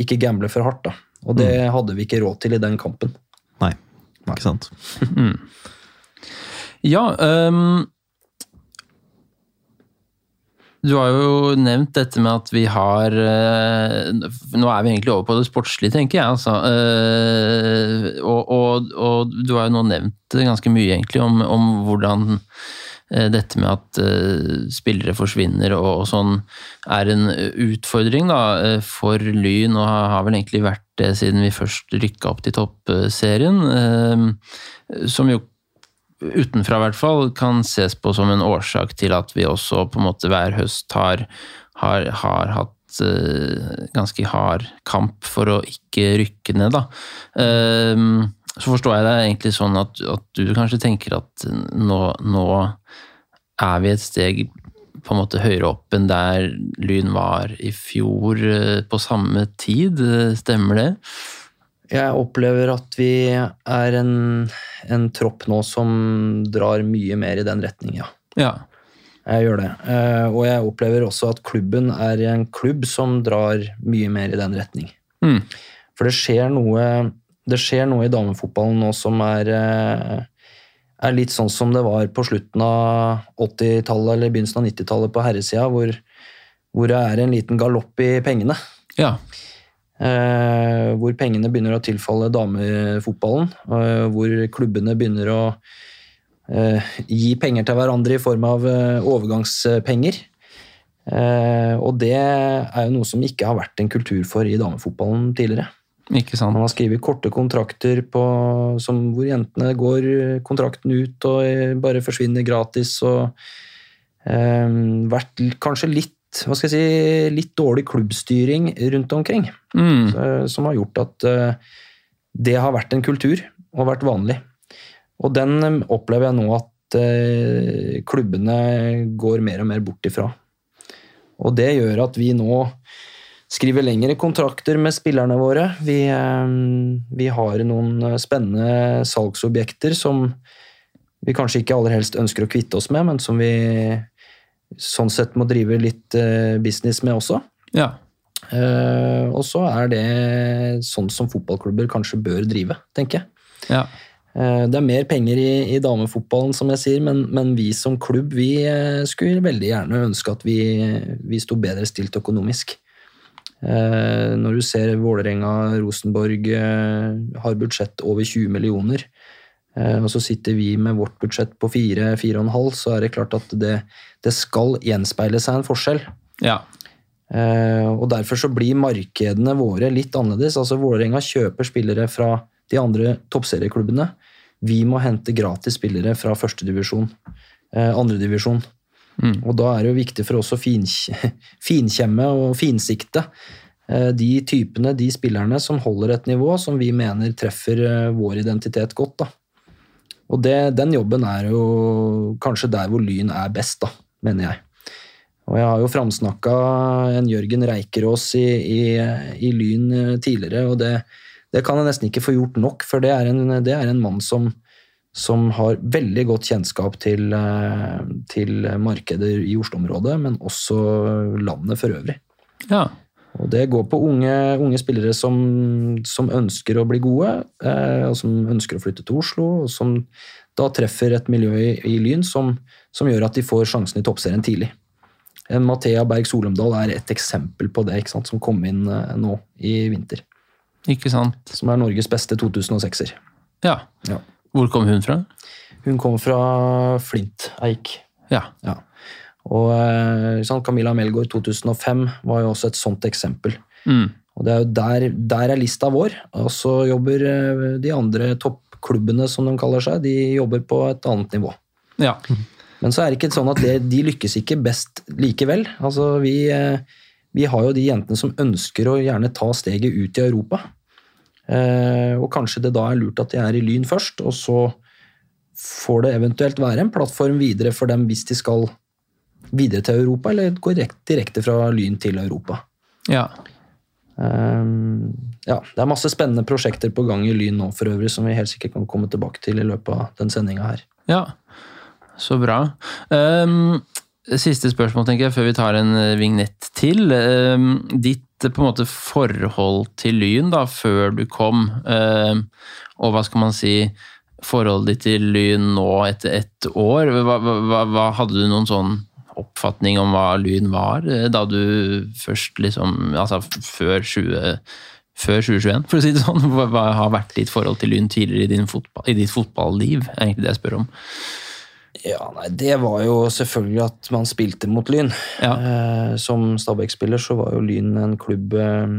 ikke 0.00 0.20
gamble 0.20 0.48
for 0.52 0.64
hardt. 0.64 0.82
Da. 0.88 0.94
Og 1.28 1.36
det 1.36 1.52
hadde 1.74 1.96
vi 1.96 2.06
ikke 2.06 2.22
råd 2.22 2.40
til 2.40 2.56
i 2.56 2.62
den 2.62 2.78
kampen. 2.80 3.12
Nei, 3.60 3.74
ikke 4.28 4.46
sant? 4.46 4.70
Ja, 6.80 7.02
um, 7.20 7.82
du 10.80 10.94
har 10.96 11.10
jo 11.12 11.32
nevnt 11.60 11.92
dette 11.92 12.22
med 12.24 12.38
at 12.38 12.52
vi 12.54 12.62
har 12.72 13.12
uh, 13.12 14.06
Nå 14.56 14.70
er 14.72 14.86
vi 14.86 14.94
egentlig 14.94 15.12
over 15.12 15.26
på 15.28 15.36
det 15.36 15.44
sportslige, 15.50 15.92
tenker 15.92 16.22
jeg. 16.22 16.38
Altså. 16.38 16.54
Uh, 16.64 18.06
og, 18.24 18.48
og, 18.48 18.94
og 18.96 19.34
du 19.44 19.58
har 19.58 19.68
jo 19.68 19.74
nå 19.76 19.84
nevnt 19.90 20.38
ganske 20.40 20.72
mye 20.72 20.94
egentlig 20.94 21.20
om, 21.20 21.42
om 21.44 21.68
hvordan 21.90 22.40
dette 23.10 23.58
med 23.58 23.68
at 23.72 24.00
øh, 24.02 24.66
spillere 24.70 25.16
forsvinner 25.18 25.74
og, 25.74 26.06
sånn 26.06 26.36
er 26.86 27.10
en 27.10 27.26
utfordring 27.66 28.30
da, 28.30 28.40
øh, 28.66 28.82
for 28.86 29.18
Lyn, 29.18 29.74
og 29.74 29.86
har, 29.86 30.26
vel 30.26 30.38
egentlig 30.38 30.62
vært 30.62 30.86
det 31.00 31.14
siden 31.18 31.42
vi 31.42 31.54
først 31.54 31.96
rykka 31.96 32.30
opp 32.30 32.44
til 32.44 32.54
toppserien. 32.58 33.62
som 35.08 35.30
jo 35.32 35.40
utenfra 36.20 36.76
i 36.76 36.84
hvert 36.84 36.98
fall, 36.98 37.30
kan 37.36 37.64
ses 37.66 37.96
på 37.96 38.12
som 38.16 38.30
en 38.32 38.44
årsak 38.44 38.92
til 38.98 39.14
at 39.16 39.32
vi 39.36 39.48
også 39.48 39.86
på 39.90 40.00
en 40.00 40.08
måte 40.10 40.30
hver 40.30 40.54
høst 40.58 40.92
har, 40.92 41.24
har, 41.80 42.10
har 42.22 42.52
hatt 42.52 43.00
eh, 43.04 43.86
ganske 43.96 44.26
hard 44.28 44.66
kamp 44.88 45.24
for 45.24 45.48
å 45.48 45.60
ikke 45.64 46.12
rykke 46.20 46.56
ned, 46.60 46.76
da. 46.76 46.84
Så 48.56 48.66
forstår 48.66 48.96
jeg 48.96 49.06
det 49.06 49.16
egentlig 49.24 49.52
sånn 49.54 49.78
at, 49.78 50.00
at 50.10 50.24
du 50.36 50.54
kanskje 50.56 50.80
tenker 50.82 51.20
at 51.20 51.46
nå, 51.76 52.00
nå 52.18 52.46
er 53.60 53.82
vi 53.84 53.92
et 53.92 54.02
steg 54.02 54.46
på 55.00 55.14
en 55.14 55.20
måte 55.20 55.40
høyere 55.40 55.68
opp 55.70 55.94
enn 55.96 56.08
der 56.10 56.50
Lyn 56.82 57.12
var 57.14 57.52
i 57.62 57.70
fjor 57.72 58.40
eh, 58.42 58.80
på 58.88 59.00
samme 59.00 59.46
tid. 59.60 60.00
Stemmer 60.38 60.80
det? 60.80 60.88
Jeg 61.90 62.14
opplever 62.14 62.70
at 62.70 62.94
vi 62.98 63.12
er 63.34 63.96
en, 63.98 64.12
en 64.86 65.06
tropp 65.14 65.48
nå 65.50 65.62
som 65.66 65.88
drar 66.46 66.84
mye 66.86 67.16
mer 67.18 67.40
i 67.40 67.46
den 67.46 67.64
retning, 67.64 67.96
ja. 67.98 68.10
Ja. 68.38 68.52
Jeg 69.26 69.46
gjør 69.46 69.60
det. 69.60 69.70
Eh, 69.90 70.26
og 70.30 70.44
jeg 70.46 70.68
opplever 70.68 71.06
også 71.06 71.32
at 71.34 71.42
klubben 71.46 71.90
er 71.94 72.22
en 72.30 72.46
klubb 72.54 72.86
som 72.88 73.20
drar 73.26 73.62
mye 73.82 74.10
mer 74.12 74.32
i 74.32 74.38
den 74.38 74.54
retning. 74.58 74.92
Mm. 75.24 75.42
For 75.98 76.08
det 76.08 76.14
skjer 76.16 76.52
noe, 76.54 76.84
det 77.48 77.58
skjer 77.60 77.88
noe 77.88 78.06
i 78.06 78.12
damefotballen 78.12 78.80
nå 78.82 78.90
som 78.96 79.20
er, 79.24 79.48
eh, 79.48 80.56
er 81.00 81.16
litt 81.16 81.32
sånn 81.32 81.50
som 81.52 81.72
det 81.72 81.82
var 81.86 82.10
på 82.12 82.24
slutten 82.28 82.64
av 82.64 83.24
80-tallet 83.40 84.16
eller 84.16 84.32
begynnelsen 84.32 84.60
av 84.60 84.66
90-tallet 84.68 85.14
på 85.14 85.24
herresida, 85.24 85.68
hvor, 85.72 85.94
hvor 86.76 86.90
det 86.90 86.98
er 87.00 87.22
en 87.22 87.32
liten 87.36 87.60
galopp 87.60 88.00
i 88.00 88.18
pengene. 88.24 88.58
ja. 89.00 89.16
Eh, 90.00 90.94
hvor 90.96 91.12
pengene 91.12 91.50
begynner 91.52 91.74
å 91.76 91.82
tilfalle 91.84 92.30
damefotballen. 92.32 93.50
Eh, 93.68 94.06
hvor 94.08 94.32
klubbene 94.56 94.94
begynner 94.96 95.28
å 95.28 95.40
eh, 96.48 96.94
gi 97.04 97.34
penger 97.36 97.66
til 97.68 97.76
hverandre 97.76 98.16
i 98.16 98.22
form 98.22 98.46
av 98.48 98.64
eh, 98.64 99.04
overgangspenger. 99.04 100.22
Eh, 101.10 101.74
og 101.76 101.98
det 102.00 102.14
er 102.16 102.86
jo 102.86 102.94
noe 102.94 103.08
som 103.08 103.20
ikke 103.24 103.50
har 103.50 103.58
vært 103.58 103.82
en 103.82 103.92
kultur 103.92 104.24
for 104.28 104.48
i 104.48 104.56
damefotballen 104.60 105.34
tidligere. 105.36 105.68
Ikke 106.10 106.38
sant? 106.38 106.54
Man 106.56 106.64
har 106.64 106.72
skrevet 106.72 107.02
korte 107.04 107.30
kontrakter 107.30 108.02
på, 108.02 108.22
som, 108.82 109.02
hvor 109.14 109.28
jentene 109.28 109.74
går 109.78 110.08
kontrakten 110.46 110.94
ut 110.94 111.26
og 111.30 111.44
eh, 111.46 111.74
bare 111.78 112.02
forsvinner 112.02 112.46
gratis. 112.46 112.96
og 113.06 113.30
eh, 114.26 114.80
vært 115.10 115.44
kanskje 115.62 115.92
litt 115.92 116.16
hva 116.30 116.54
skal 116.54 116.70
jeg 116.70 116.74
si, 116.74 117.30
litt 117.34 117.56
dårlig 117.58 117.82
klubbstyring 117.90 118.70
rundt 118.94 119.14
omkring. 119.16 119.48
Mm. 119.74 120.04
Så, 120.12 120.26
som 120.54 120.68
har 120.68 120.76
gjort 120.78 121.00
at 121.02 121.26
eh, 121.26 121.72
det 122.38 122.54
har 122.62 122.74
vært 122.74 122.94
en 122.94 123.02
kultur 123.02 123.42
og 123.74 123.88
vært 123.88 124.06
vanlig. 124.06 124.38
Og 125.20 125.34
den 125.34 125.58
eh, 125.66 125.80
opplever 125.92 126.30
jeg 126.30 126.38
nå 126.38 126.46
at 126.56 126.98
eh, 127.00 127.98
klubbene 128.06 128.60
går 129.20 129.42
mer 129.46 129.64
og 129.64 129.70
mer 129.72 129.82
bort 129.84 130.06
ifra. 130.06 130.28
Og 131.40 131.56
det 131.56 131.72
gjør 131.78 132.04
at 132.06 132.20
vi 132.20 132.30
nå 132.36 132.62
skriver 133.50 133.84
lengre 133.84 134.14
kontrakter 134.18 134.78
med 134.78 134.94
spillerne 134.94 135.36
våre. 135.38 135.72
Vi, 135.82 136.04
eh, 136.06 136.52
vi 137.16 137.30
har 137.34 137.64
noen 137.66 138.02
eh, 138.06 138.18
spennende 138.22 139.06
salgsobjekter 139.08 139.96
som 139.98 140.28
vi 141.26 141.34
kanskje 141.36 141.64
ikke 141.64 141.76
aller 141.76 141.98
helst 141.98 142.16
ønsker 142.16 142.46
å 142.46 142.50
kvitte 142.50 142.78
oss 142.78 142.88
med, 142.94 143.04
men 143.10 143.18
som 143.20 143.40
vi 143.40 143.50
sånn 144.80 145.10
sett 145.10 145.34
må 145.36 145.44
drive 145.50 145.80
litt 145.82 146.14
eh, 146.16 146.56
business 146.62 147.02
med 147.02 147.18
også. 147.18 147.40
Ja. 147.76 147.92
Eh, 148.54 149.26
og 149.28 149.42
så 149.44 149.66
er 149.68 149.90
det 149.90 150.04
sånn 150.86 151.10
som 151.12 151.28
fotballklubber 151.30 151.90
kanskje 151.90 152.22
bør 152.22 152.46
drive, 152.48 152.78
tenker 152.96 153.20
jeg. 153.20 153.28
Ja. 153.70 153.84
Det 154.30 154.78
er 154.78 154.84
mer 154.86 155.02
penger 155.10 155.40
i, 155.42 155.74
i 155.74 155.80
damefotballen, 155.82 156.52
som 156.54 156.68
jeg 156.70 156.78
sier, 156.78 157.00
men, 157.02 157.24
men 157.34 157.50
vi 157.58 157.72
som 157.74 157.96
klubb 158.00 158.30
vi 158.38 158.62
skulle 159.10 159.42
veldig 159.42 159.66
gjerne 159.72 160.02
ønske 160.06 160.30
at 160.30 160.44
vi, 160.46 160.54
vi 161.26 161.40
sto 161.42 161.58
bedre 161.58 161.82
stilt 161.90 162.14
økonomisk. 162.16 162.76
Eh, 163.60 164.32
når 164.40 164.56
du 164.56 164.64
ser 164.64 164.94
Vålerenga, 165.00 165.76
Rosenborg 165.82 166.48
eh, 166.56 167.20
har 167.44 167.60
budsjett 167.60 168.04
over 168.06 168.24
20 168.24 168.48
millioner, 168.52 169.04
eh, 169.76 169.98
og 170.00 170.08
så 170.12 170.22
sitter 170.24 170.56
vi 170.56 170.72
med 170.80 170.96
vårt 171.00 171.18
budsjett 171.20 171.56
på 171.60 171.68
4-4,5, 171.72 172.70
så 172.76 172.96
er 172.96 173.04
det 173.04 173.14
klart 173.16 173.36
at 173.36 173.52
det, 173.60 173.80
det 174.24 174.34
skal 174.36 174.78
gjenspeile 174.84 175.42
seg 175.42 175.60
en 175.60 175.66
forskjell. 175.68 176.04
ja. 176.44 176.62
Eh, 177.30 177.86
og 177.86 178.08
Derfor 178.10 178.38
så 178.40 178.50
blir 178.50 178.78
markedene 178.78 179.54
våre 179.58 179.90
litt 179.92 180.16
annerledes. 180.18 180.56
Altså 180.58 180.80
Vålerenga 180.80 181.20
kjøper 181.22 181.68
spillere 181.68 182.08
fra 182.10 182.32
de 182.70 182.80
andre 182.80 183.16
toppserieklubbene. 183.30 184.08
Vi 184.66 184.82
må 184.88 185.00
hente 185.00 185.34
gratis 185.36 185.78
spillere 185.78 186.16
fra 186.18 186.34
førstedivisjon, 186.36 187.08
eh, 187.76 187.92
andredivisjon. 187.94 188.60
Mm. 189.20 189.42
Og 189.44 189.56
da 189.58 189.74
er 189.74 189.84
det 189.84 189.92
jo 189.92 189.98
viktig 189.98 190.24
for 190.26 190.40
oss 190.40 190.54
å 190.56 190.60
finkjemme 191.68 192.28
og 192.32 192.56
finsikte 192.58 193.26
eh, 193.88 194.10
de 194.16 194.30
typene, 194.48 194.94
de 194.96 195.10
spillerne 195.12 195.60
som 195.62 195.80
holder 195.82 196.16
et 196.16 196.30
nivå 196.30 196.56
som 196.60 196.80
vi 196.80 196.90
mener 196.96 197.36
treffer 197.36 197.84
eh, 197.84 198.08
vår 198.16 198.42
identitet 198.44 198.96
godt. 198.96 199.24
da. 199.24 199.30
Og 200.30 200.42
det, 200.44 200.56
den 200.78 200.94
jobben 200.94 201.26
er 201.26 201.50
jo 201.50 201.62
kanskje 202.42 202.70
der 202.70 202.90
hvor 202.90 203.02
Lyn 203.02 203.32
er 203.34 203.50
best, 203.52 203.82
da, 203.82 203.90
mener 204.26 204.46
jeg. 204.46 204.60
Og 205.50 205.56
jeg 205.58 205.66
har 205.66 205.80
jo 205.82 205.90
framsnakka 205.90 206.56
en 207.18 207.26
Jørgen 207.26 207.66
Reikerås 207.66 208.28
i, 208.38 208.46
i, 208.46 208.82
i 209.42 209.50
Lyn 209.50 209.90
eh, 209.90 210.16
tidligere, 210.22 210.68
og 210.70 210.78
det, 210.82 210.94
det, 211.50 211.64
kan 211.66 211.80
jeg 211.80 211.90
nesten 211.90 212.08
ikke 212.08 212.22
få 212.22 212.36
gjort 212.36 212.60
nok, 212.62 212.86
for 212.86 213.02
det 213.02 213.10
er 213.14 213.32
en, 213.32 213.58
det 213.66 213.74
er 213.74 213.90
en 213.90 214.02
mann 214.02 214.22
som, 214.22 214.52
som 215.16 215.48
har 215.56 215.80
veldig 215.82 216.24
godt 216.28 216.48
kjennskap 216.52 216.96
til, 217.02 217.32
eh, 217.34 218.00
til 218.30 218.66
markeder 218.78 219.42
i 219.42 219.56
Oslo-området, 219.58 220.16
men 220.20 220.38
også 220.38 221.40
landet 221.42 221.78
for 221.78 221.90
øvrig. 221.90 222.20
Ja. 222.70 222.88
Og 223.38 223.50
det 223.50 223.68
går 223.70 223.86
på 223.90 223.98
unge, 224.08 224.58
unge 224.58 224.78
spillere 224.78 225.14
som, 225.14 225.98
som, 226.06 226.30
ønsker 226.30 226.78
å 226.78 226.86
bli 226.86 226.98
gode, 227.02 227.44
eh, 227.62 228.06
og 228.08 228.16
som 228.18 228.46
ønsker 228.50 228.78
å 228.78 228.82
flytte 228.82 229.04
til 229.06 229.20
Oslo, 229.22 229.48
og 229.64 229.70
som 229.70 230.04
da 230.58 230.68
treffer 230.74 231.14
et 231.14 231.30
miljø 231.30 231.54
i, 231.58 231.70
i 231.86 231.98
Lyn 232.02 232.24
som, 232.26 232.56
som, 232.92 233.08
gjør 233.08 233.28
at 233.28 233.38
de 233.38 233.46
får 233.46 233.70
sjansen 233.70 234.02
i 234.02 234.06
toppserien 234.06 234.42
tidlig. 234.42 234.72
En 235.50 235.64
Mathea 235.66 236.04
Berg 236.06 236.26
Solumdal 236.30 236.74
er 236.78 236.94
et 236.94 237.10
eksempel 237.10 237.70
på 237.74 237.82
det, 237.86 238.02
ikke 238.02 238.14
sant, 238.14 238.30
som 238.30 238.42
kom 238.42 238.62
inn 238.66 238.84
nå 238.86 239.38
i 239.58 239.88
vinter. 239.90 240.22
Ikke 240.90 241.10
sant. 241.12 241.38
Som 241.50 241.72
er 241.72 241.80
Norges 241.80 242.08
beste 242.10 242.38
2006-er. 242.38 243.16
Ja. 243.66 243.80
ja. 244.08 244.20
Hvor 244.56 244.70
kom 244.72 244.88
hun 244.88 245.02
fra? 245.04 245.20
Hun 245.86 245.98
kom 246.00 246.16
fra 246.20 246.38
Flint 247.02 247.50
Eik. 247.64 247.96
Ja. 248.32 248.50
ja. 248.66 248.76
Og 249.50 249.70
sånn, 250.46 250.62
Camilla 250.66 250.92
Melgaard 250.96 251.30
2005 251.32 252.02
var 252.28 252.42
jo 252.44 252.50
også 252.52 252.70
et 252.70 252.78
sånt 252.78 253.06
eksempel. 253.08 253.56
Mm. 253.88 254.10
Og 254.38 254.46
det 254.46 254.52
er 254.52 254.62
jo 254.62 254.70
der, 254.76 255.08
der 255.34 255.52
er 255.52 255.60
lista 255.60 255.90
vår. 255.92 256.14
Og 256.40 256.48
så 256.54 256.74
jobber 256.88 257.24
uh, 257.26 257.66
de 257.82 257.92
andre 257.94 258.32
toppklubbene, 258.40 259.28
som 259.28 259.48
de 259.48 259.56
kaller 259.60 259.84
seg, 259.84 260.00
de 260.04 260.14
jobber 260.38 260.64
på 260.64 260.84
et 260.88 261.10
annet 261.10 261.36
nivå. 261.36 261.52
Ja. 262.00 262.16
Men 262.80 262.94
så 262.94 263.04
er 263.04 263.12
det 263.12 263.20
ikke 263.20 263.34
sånn 263.34 263.50
at 263.52 263.60
det, 263.60 263.76
de 263.92 264.02
lykkes 264.06 264.38
ikke 264.40 264.56
best 264.64 265.02
likevel. 265.20 265.66
Altså, 265.84 266.14
vi, 266.22 266.48
eh, 266.48 266.80
vi, 267.36 267.44
har 267.52 267.66
jo 267.66 267.74
de 267.76 267.84
jentene 267.84 268.16
som 268.16 268.32
ønsker 268.40 268.88
å 268.88 268.96
gjerne 269.02 269.28
ta 269.36 269.50
steget 269.52 269.92
ut 269.92 270.16
i 270.16 270.24
Europa. 270.24 270.62
Eh, 271.50 272.14
og 272.14 272.28
kanskje 272.32 272.62
det 272.62 272.74
da 272.76 272.86
er 272.90 273.00
lurt 273.00 273.20
at 273.22 273.32
de 273.32 273.40
er 273.42 273.58
i 273.58 273.62
Lyn 273.64 273.86
først, 273.88 274.22
og 274.22 274.34
så 274.36 274.58
får 275.60 276.06
det 276.06 276.12
eventuelt 276.16 276.60
være 276.62 276.84
en 276.84 276.92
plattform 276.94 277.40
videre 277.40 277.72
for 277.76 277.90
dem 277.90 278.06
hvis 278.08 278.24
de 278.28 278.36
skal 278.38 278.68
videre 279.50 279.82
til 279.84 280.04
Europa, 280.04 280.30
eller 280.30 280.54
gå 280.62 280.74
direkte 280.76 281.42
fra 281.42 281.70
Lyn 281.74 281.98
til 282.00 282.20
Europa. 282.22 282.62
Ja. 283.10 283.26
Um, 284.20 285.10
ja, 285.48 285.58
Det 285.58 285.80
er 285.80 285.88
masse 285.88 286.10
spennende 286.12 286.44
prosjekter 286.46 286.92
på 286.94 287.06
gang 287.08 287.24
i 287.26 287.34
Lyn 287.34 287.58
nå 287.58 287.70
for 287.74 287.90
øvrig, 287.90 288.12
som 288.12 288.28
vi 288.28 288.36
helt 288.36 288.52
sikkert 288.52 288.76
kan 288.76 288.86
komme 288.86 289.10
tilbake 289.10 289.42
til 289.42 289.58
i 289.58 289.66
løpet 289.66 289.94
av 289.96 290.10
den 290.20 290.30
sendinga 290.30 290.68
her. 290.68 290.84
Ja, 291.10 291.24
så 292.20 292.36
bra. 292.38 292.62
Um, 293.10 293.80
siste 294.28 294.70
spørsmål, 294.70 295.08
tenker 295.08 295.28
jeg, 295.28 295.34
før 295.34 295.48
vi 295.48 295.56
tar 295.56 295.78
en 295.80 295.94
eh, 295.96 296.18
vignett 296.20 296.68
til. 296.76 297.08
Um, 297.10 297.70
ditt 297.90 298.26
på 298.48 298.62
en 298.62 298.70
måte 298.70 298.86
forhold 298.88 299.90
til 300.00 300.16
Lyn 300.22 300.48
da, 300.54 300.64
før 300.70 301.12
du 301.12 301.26
kom, 301.28 301.66
um, 301.84 302.46
og 303.00 303.12
hva 303.14 303.24
skal 303.26 303.44
man 303.44 303.54
si 303.56 303.74
Forholdet 304.40 304.94
ditt 304.94 305.02
til 305.04 305.24
Lyn 305.34 305.74
nå 305.76 305.88
etter 306.06 306.32
ett 306.38 306.66
år. 306.72 307.10
Hva, 307.12 307.34
hva, 307.44 307.80
hva, 307.84 308.04
hadde 308.16 308.38
du 308.38 308.46
noen 308.48 308.64
sånn 308.64 308.94
oppfatning 309.36 309.98
om 310.00 310.14
hva 310.14 310.38
Lyn 310.40 310.70
var 310.72 311.04
eh, 311.04 311.26
da 311.28 311.42
du 311.44 312.06
først 312.16 312.56
liksom 312.60 313.12
Altså 313.20 313.42
før 313.44 314.00
20 314.00 314.56
før 315.20 315.42
2021, 315.44 315.84
for 315.90 315.98
å 315.98 316.04
si 316.04 316.14
det 316.16 316.22
sånn. 316.24 316.46
Hva 316.54 316.84
har 316.96 317.12
vært 317.12 317.34
ditt 317.36 317.52
forhold 317.52 317.80
til 317.82 317.92
Lyn 317.92 318.08
tidligere 318.08 318.56
i, 318.56 318.66
fotball, 318.70 319.04
i 319.10 319.16
ditt 319.18 319.32
fotballiv? 319.32 320.06
er 320.14 320.30
egentlig 320.30 320.46
det 320.46 320.52
jeg 320.54 320.60
spør 320.62 320.78
om. 320.78 320.86
Ja, 322.04 322.30
nei, 322.36 322.48
Det 322.48 322.76
var 322.80 323.02
jo 323.04 323.16
selvfølgelig 323.32 323.82
at 323.84 324.10
man 324.14 324.26
spilte 324.28 324.68
mot 324.70 324.88
Lyn. 324.92 325.10
Ja. 325.42 325.52
Eh, 325.52 326.12
som 326.20 326.54
Stabæk-spiller 326.60 327.20
så 327.20 327.36
var 327.38 327.54
jo 327.54 327.64
Lyn 327.64 327.96
en 328.00 328.16
klubb 328.20 328.54
eh, 328.56 328.94